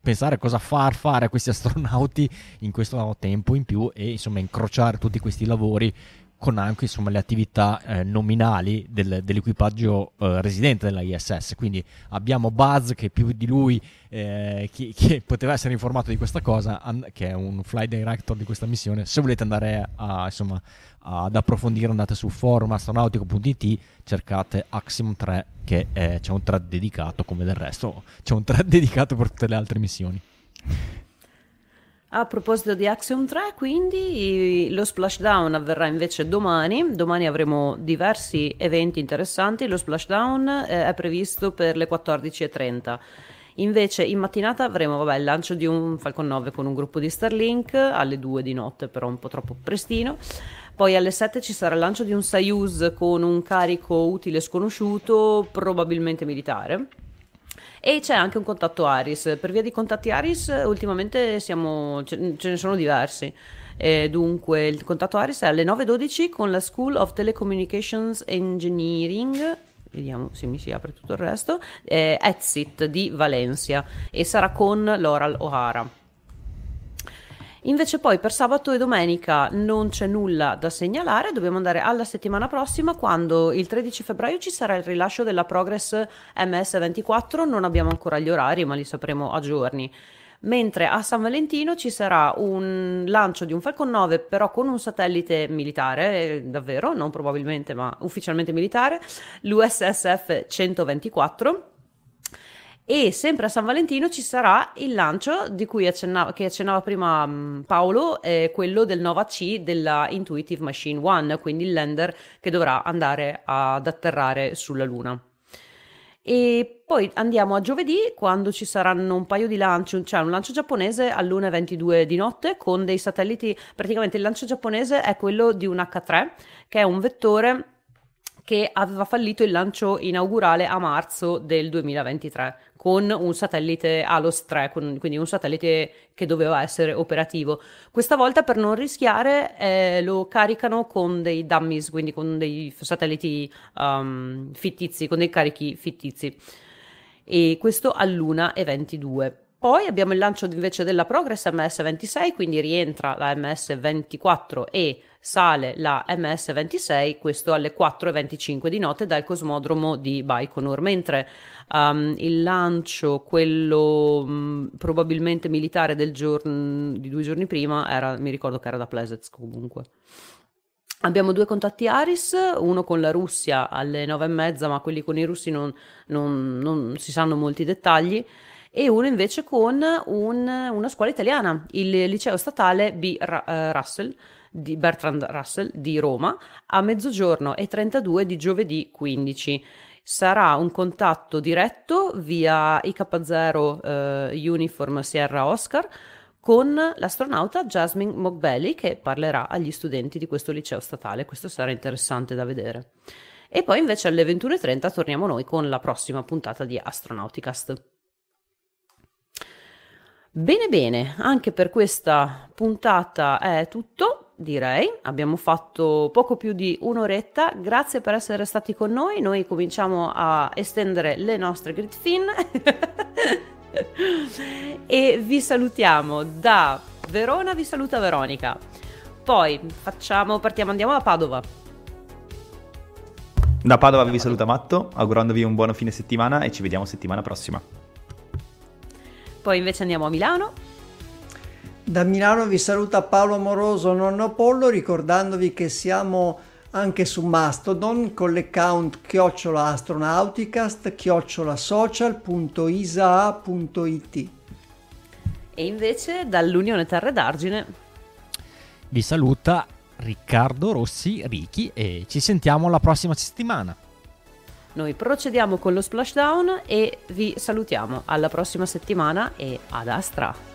pensare 0.00 0.38
cosa 0.38 0.58
far 0.58 0.94
fare 0.94 1.26
a 1.26 1.28
questi 1.28 1.50
astronauti 1.50 2.28
in 2.60 2.70
questo 2.70 3.16
tempo 3.18 3.54
in 3.54 3.64
più 3.64 3.90
e 3.94 4.10
insomma 4.10 4.38
incrociare 4.38 4.98
tutti 4.98 5.18
questi 5.18 5.44
lavori 5.44 5.92
con 6.40 6.56
anche 6.56 6.84
insomma, 6.86 7.10
le 7.10 7.18
attività 7.18 7.82
eh, 7.82 8.02
nominali 8.02 8.86
del, 8.88 9.20
dell'equipaggio 9.22 10.12
eh, 10.18 10.40
residente 10.40 10.86
della 10.86 11.02
ISS. 11.02 11.52
Quindi 11.54 11.84
abbiamo 12.08 12.50
Buzz 12.50 12.92
che 12.92 13.10
più 13.10 13.30
di 13.32 13.46
lui 13.46 13.78
eh, 14.08 14.70
chi, 14.72 14.94
chi 14.94 15.20
poteva 15.20 15.52
essere 15.52 15.74
informato 15.74 16.08
di 16.08 16.16
questa 16.16 16.40
cosa, 16.40 16.80
and- 16.80 17.12
che 17.12 17.28
è 17.28 17.34
un 17.34 17.62
flight 17.62 17.90
director 17.90 18.38
di 18.38 18.44
questa 18.44 18.64
missione. 18.64 19.04
Se 19.04 19.20
volete 19.20 19.42
andare 19.42 19.86
a, 19.96 20.24
insomma, 20.24 20.60
ad 21.00 21.36
approfondire 21.36 21.90
andate 21.90 22.14
su 22.14 22.30
forumastronautico.it, 22.30 23.78
cercate 24.02 24.64
Axiom 24.70 25.14
3 25.14 25.46
che 25.62 25.88
è, 25.92 26.20
c'è 26.22 26.32
un 26.32 26.42
thread 26.42 26.68
dedicato 26.68 27.22
come 27.22 27.44
del 27.44 27.54
resto, 27.54 28.04
c'è 28.22 28.32
un 28.32 28.44
thread 28.44 28.64
dedicato 28.66 29.14
per 29.14 29.28
tutte 29.28 29.46
le 29.46 29.56
altre 29.56 29.78
missioni. 29.78 30.18
A 32.12 32.26
proposito 32.26 32.74
di 32.74 32.88
Axiom 32.88 33.24
3, 33.24 33.52
quindi 33.54 34.66
lo 34.72 34.84
splashdown 34.84 35.54
avverrà 35.54 35.86
invece 35.86 36.26
domani. 36.26 36.96
Domani 36.96 37.28
avremo 37.28 37.76
diversi 37.78 38.52
eventi 38.58 38.98
interessanti. 38.98 39.68
Lo 39.68 39.76
splashdown 39.76 40.48
eh, 40.48 40.88
è 40.88 40.94
previsto 40.94 41.52
per 41.52 41.76
le 41.76 41.88
14.30. 41.88 42.98
Invece 43.56 44.02
in 44.02 44.18
mattinata 44.18 44.64
avremo 44.64 45.04
vabbè, 45.04 45.18
il 45.18 45.24
lancio 45.24 45.54
di 45.54 45.66
un 45.66 45.98
Falcon 45.98 46.26
9 46.26 46.50
con 46.50 46.66
un 46.66 46.74
gruppo 46.74 46.98
di 46.98 47.08
Starlink 47.08 47.74
alle 47.74 48.18
2 48.18 48.42
di 48.42 48.54
notte, 48.54 48.88
però 48.88 49.06
un 49.06 49.20
po' 49.20 49.28
troppo 49.28 49.54
prestino. 49.62 50.16
Poi 50.74 50.96
alle 50.96 51.12
7 51.12 51.40
ci 51.40 51.52
sarà 51.52 51.74
il 51.74 51.80
lancio 51.80 52.02
di 52.02 52.12
un 52.12 52.24
Soyuz 52.24 52.92
con 52.96 53.22
un 53.22 53.40
carico 53.42 54.08
utile 54.08 54.40
sconosciuto, 54.40 55.46
probabilmente 55.48 56.24
militare. 56.24 56.88
E 57.80 58.00
c'è 58.00 58.14
anche 58.14 58.38
un 58.38 58.44
contatto 58.44 58.86
Aris. 58.86 59.36
Per 59.40 59.52
via 59.52 59.62
di 59.62 59.70
contatti 59.70 60.10
Aris 60.10 60.62
ultimamente 60.64 61.40
siamo, 61.40 62.02
ce, 62.04 62.16
ne 62.16 62.56
sono 62.56 62.74
diversi. 62.74 63.32
Eh, 63.76 64.10
dunque, 64.10 64.66
il 64.66 64.84
contatto 64.84 65.16
Aris 65.16 65.40
è 65.40 65.46
alle 65.46 65.64
9.12 65.64 66.28
con 66.28 66.50
la 66.50 66.60
School 66.60 66.96
of 66.96 67.12
Telecommunications 67.14 68.24
Engineering 68.26 69.58
vediamo 69.92 70.30
se 70.32 70.46
mi 70.46 70.58
si 70.58 70.70
apre 70.70 70.92
tutto 70.92 71.12
il 71.12 71.18
resto, 71.18 71.60
eh, 71.84 72.16
Exit 72.20 72.84
di 72.84 73.10
Valencia 73.10 73.84
e 74.10 74.24
sarà 74.24 74.50
con 74.50 74.84
Loral 74.98 75.34
O'Hara. 75.38 75.99
Invece 77.64 77.98
poi 77.98 78.18
per 78.18 78.32
sabato 78.32 78.72
e 78.72 78.78
domenica 78.78 79.48
non 79.52 79.90
c'è 79.90 80.06
nulla 80.06 80.54
da 80.54 80.70
segnalare, 80.70 81.32
dobbiamo 81.32 81.58
andare 81.58 81.80
alla 81.80 82.04
settimana 82.04 82.48
prossima 82.48 82.94
quando 82.94 83.52
il 83.52 83.66
13 83.66 84.02
febbraio 84.02 84.38
ci 84.38 84.50
sarà 84.50 84.76
il 84.76 84.82
rilascio 84.82 85.24
della 85.24 85.44
Progress 85.44 85.92
MS24, 86.36 87.46
non 87.46 87.64
abbiamo 87.64 87.90
ancora 87.90 88.18
gli 88.18 88.30
orari 88.30 88.64
ma 88.64 88.74
li 88.74 88.84
sapremo 88.84 89.32
a 89.32 89.40
giorni. 89.40 89.92
Mentre 90.42 90.86
a 90.86 91.02
San 91.02 91.20
Valentino 91.20 91.74
ci 91.76 91.90
sarà 91.90 92.32
un 92.34 93.04
lancio 93.06 93.44
di 93.44 93.52
un 93.52 93.60
Falcon 93.60 93.90
9 93.90 94.20
però 94.20 94.50
con 94.50 94.66
un 94.66 94.78
satellite 94.78 95.46
militare, 95.50 96.36
eh, 96.36 96.42
davvero, 96.42 96.94
non 96.94 97.10
probabilmente 97.10 97.74
ma 97.74 97.94
ufficialmente 98.00 98.52
militare, 98.52 99.00
l'USSF 99.42 100.46
124 100.48 101.64
e 102.92 103.12
sempre 103.12 103.46
a 103.46 103.48
San 103.48 103.64
Valentino 103.64 104.08
ci 104.08 104.20
sarà 104.20 104.72
il 104.78 104.94
lancio 104.94 105.48
di 105.48 105.64
cui 105.64 105.86
accennava, 105.86 106.32
che 106.32 106.46
accennava 106.46 106.80
prima 106.80 107.22
um, 107.22 107.62
Paolo, 107.64 108.20
eh, 108.20 108.50
quello 108.52 108.84
del 108.84 108.98
Nova 108.98 109.26
C 109.26 109.60
della 109.60 110.08
Intuitive 110.10 110.64
Machine 110.64 110.98
One, 111.00 111.38
quindi 111.38 111.66
il 111.66 111.72
lander 111.72 112.12
che 112.40 112.50
dovrà 112.50 112.82
andare 112.82 113.42
ad 113.44 113.86
atterrare 113.86 114.56
sulla 114.56 114.82
Luna. 114.82 115.16
E 116.20 116.82
poi 116.84 117.08
andiamo 117.14 117.54
a 117.54 117.60
giovedì 117.60 118.12
quando 118.16 118.50
ci 118.50 118.64
saranno 118.64 119.14
un 119.14 119.26
paio 119.26 119.46
di 119.46 119.56
lanci, 119.56 120.04
cioè 120.04 120.22
un 120.22 120.30
lancio 120.30 120.52
giapponese 120.52 121.10
all'1.22 121.10 122.02
di 122.02 122.16
notte 122.16 122.56
con 122.56 122.84
dei 122.84 122.98
satelliti, 122.98 123.56
praticamente 123.76 124.16
il 124.16 124.24
lancio 124.24 124.46
giapponese 124.46 125.00
è 125.00 125.14
quello 125.14 125.52
di 125.52 125.66
un 125.66 125.76
H3 125.76 126.30
che 126.66 126.80
è 126.80 126.82
un 126.82 126.98
vettore 126.98 127.66
che 128.42 128.68
aveva 128.72 129.04
fallito 129.04 129.44
il 129.44 129.52
lancio 129.52 129.98
inaugurale 130.00 130.66
a 130.66 130.76
marzo 130.80 131.38
del 131.38 131.68
2023 131.68 132.69
con 132.80 133.10
un 133.10 133.34
satellite 133.34 134.02
ALOS 134.02 134.46
3, 134.46 134.70
con, 134.72 134.96
quindi 134.98 135.18
un 135.18 135.26
satellite 135.26 135.92
che 136.14 136.24
doveva 136.24 136.62
essere 136.62 136.94
operativo. 136.94 137.60
Questa 137.90 138.16
volta 138.16 138.42
per 138.42 138.56
non 138.56 138.74
rischiare 138.74 139.54
eh, 139.58 140.00
lo 140.02 140.28
caricano 140.28 140.86
con 140.86 141.20
dei 141.20 141.44
dummies, 141.44 141.90
quindi 141.90 142.14
con 142.14 142.38
dei 142.38 142.74
satelliti 142.74 143.52
um, 143.76 144.54
fittizi, 144.54 145.08
con 145.08 145.18
dei 145.18 145.28
carichi 145.28 145.76
fittizi. 145.76 146.34
E 147.22 147.58
questo 147.60 147.90
all'1.22. 147.92 149.32
Poi 149.58 149.84
abbiamo 149.84 150.14
il 150.14 150.18
lancio 150.18 150.46
invece 150.46 150.82
della 150.82 151.04
Progress 151.04 151.48
MS26, 151.48 152.32
quindi 152.32 152.62
rientra 152.62 153.14
la 153.18 153.34
MS24 153.34 154.64
e 154.70 155.02
sale 155.22 155.74
la 155.76 156.04
MS26, 156.08 157.18
questo 157.18 157.52
alle 157.52 157.74
4.25 157.78 158.68
di 158.68 158.78
notte 158.78 159.06
dal 159.06 159.22
cosmodromo 159.22 159.96
di 159.96 160.22
Baikonur, 160.22 160.80
mentre 160.80 161.28
um, 161.72 162.14
il 162.16 162.42
lancio, 162.42 163.20
quello 163.20 164.24
um, 164.24 164.70
probabilmente 164.78 165.50
militare 165.50 165.94
del 165.94 166.12
giorno, 166.12 166.96
di 166.96 167.08
due 167.10 167.22
giorni 167.22 167.46
prima, 167.46 167.88
era, 167.88 168.18
mi 168.18 168.30
ricordo 168.30 168.58
che 168.58 168.68
era 168.68 168.78
da 168.78 168.86
Plesetsk 168.86 169.36
comunque. 169.36 169.84
Abbiamo 171.02 171.32
due 171.32 171.46
contatti 171.46 171.86
Aris, 171.86 172.34
uno 172.58 172.82
con 172.84 173.00
la 173.00 173.10
Russia 173.10 173.68
alle 173.68 174.06
9.30, 174.06 174.68
ma 174.68 174.80
quelli 174.80 175.02
con 175.02 175.16
i 175.16 175.24
russi 175.24 175.50
non, 175.50 175.72
non, 176.06 176.58
non 176.58 176.96
si 176.98 177.12
sanno 177.12 177.36
molti 177.36 177.64
dettagli 177.64 178.24
e 178.70 178.88
uno 178.88 179.06
invece 179.06 179.42
con 179.42 179.82
un, 180.06 180.46
una 180.46 180.88
scuola 180.88 181.10
italiana, 181.10 181.66
il 181.70 181.90
liceo 181.90 182.36
statale 182.36 182.92
B. 182.92 183.16
Eh, 183.18 183.72
Russell 183.72 184.14
di 184.50 184.76
Bertrand 184.76 185.22
Russell 185.30 185.70
di 185.72 185.98
Roma 186.00 186.36
a 186.66 186.80
mezzogiorno 186.80 187.56
e 187.56 187.68
32 187.68 188.26
di 188.26 188.36
giovedì 188.36 188.90
15. 188.92 189.64
Sarà 190.02 190.56
un 190.56 190.72
contatto 190.72 191.38
diretto 191.38 192.12
via 192.16 192.80
IK0 192.80 193.80
eh, 194.32 194.48
Uniform 194.50 195.00
Sierra 195.00 195.46
Oscar 195.46 195.88
con 196.40 196.74
l'astronauta 196.96 197.64
Jasmine 197.64 198.12
Mogbelli 198.12 198.74
che 198.74 198.96
parlerà 198.96 199.48
agli 199.48 199.70
studenti 199.70 200.18
di 200.18 200.26
questo 200.26 200.50
liceo 200.50 200.80
statale. 200.80 201.26
Questo 201.26 201.48
sarà 201.48 201.70
interessante 201.70 202.34
da 202.34 202.44
vedere. 202.44 202.92
E 203.48 203.62
poi 203.62 203.78
invece 203.78 204.08
alle 204.08 204.24
21.30 204.24 204.92
torniamo 204.92 205.26
noi 205.26 205.44
con 205.44 205.68
la 205.68 205.78
prossima 205.78 206.22
puntata 206.22 206.64
di 206.64 206.80
Astronauticast. 206.82 207.84
Bene 210.32 210.68
bene, 210.68 211.16
anche 211.18 211.50
per 211.50 211.70
questa 211.70 212.48
puntata 212.54 213.40
è 213.40 213.66
tutto, 213.68 214.29
direi. 214.40 214.90
Abbiamo 215.02 215.36
fatto 215.36 216.10
poco 216.12 216.36
più 216.36 216.52
di 216.52 216.78
un'oretta. 216.80 217.52
Grazie 217.56 218.00
per 218.00 218.14
essere 218.14 218.44
stati 218.44 218.74
con 218.74 218.90
noi. 218.90 219.20
Noi 219.20 219.46
cominciamo 219.46 220.10
a 220.14 220.50
estendere 220.54 221.16
le 221.16 221.36
nostre 221.36 221.72
grid 221.72 221.92
fin 221.92 222.22
e 224.86 225.20
vi 225.22 225.40
salutiamo 225.40 226.22
da 226.22 226.80
Verona, 227.10 227.54
vi 227.54 227.64
saluta 227.64 227.98
Veronica. 227.98 228.58
Poi 229.22 229.60
facciamo, 229.82 230.38
partiamo, 230.38 230.70
andiamo 230.70 230.92
a 230.92 231.00
Padova. 231.00 231.42
Da 233.62 233.76
Padova 233.76 234.04
vi 234.04 234.18
saluta 234.18 234.46
Matto, 234.46 234.88
augurandovi 234.94 235.42
un 235.42 235.54
buon 235.54 235.74
fine 235.74 235.90
settimana 235.90 236.40
e 236.40 236.50
ci 236.50 236.62
vediamo 236.62 236.86
settimana 236.86 237.20
prossima. 237.20 237.60
Poi 239.42 239.58
invece 239.58 239.82
andiamo 239.82 240.06
a 240.06 240.08
Milano. 240.08 240.52
Da 241.90 242.04
Milano 242.04 242.46
vi 242.46 242.56
saluta 242.56 243.02
Paolo 243.02 243.36
Moroso, 243.36 243.92
nonno 243.92 244.32
Pollo, 244.32 244.68
ricordandovi 244.68 245.52
che 245.52 245.68
siamo 245.68 246.38
anche 246.70 247.04
su 247.04 247.20
Mastodon 247.22 248.14
con 248.14 248.32
l'account 248.32 249.00
chiocciola 249.04 249.64
astronauticast 249.64 250.94
chiocciola 250.94 251.56
social.isa.it 251.56 252.58
e 255.52 255.66
invece 255.66 256.28
dall'Unione 256.28 256.86
Terre 256.86 257.12
d'Argine 257.12 257.66
vi 258.90 259.02
saluta 259.02 259.66
Riccardo 259.96 260.70
Rossi 260.70 261.24
Richi 261.26 261.72
e 261.74 262.04
ci 262.06 262.20
sentiamo 262.20 262.68
la 262.68 262.78
prossima 262.78 263.14
settimana. 263.14 263.74
Noi 264.74 264.94
procediamo 264.94 265.56
con 265.56 265.74
lo 265.74 265.80
splashdown 265.80 266.60
e 266.66 266.98
vi 267.08 267.34
salutiamo 267.36 268.02
alla 268.04 268.28
prossima 268.28 268.64
settimana 268.64 269.32
e 269.34 269.58
ad 269.70 269.88
Astra. 269.88 270.49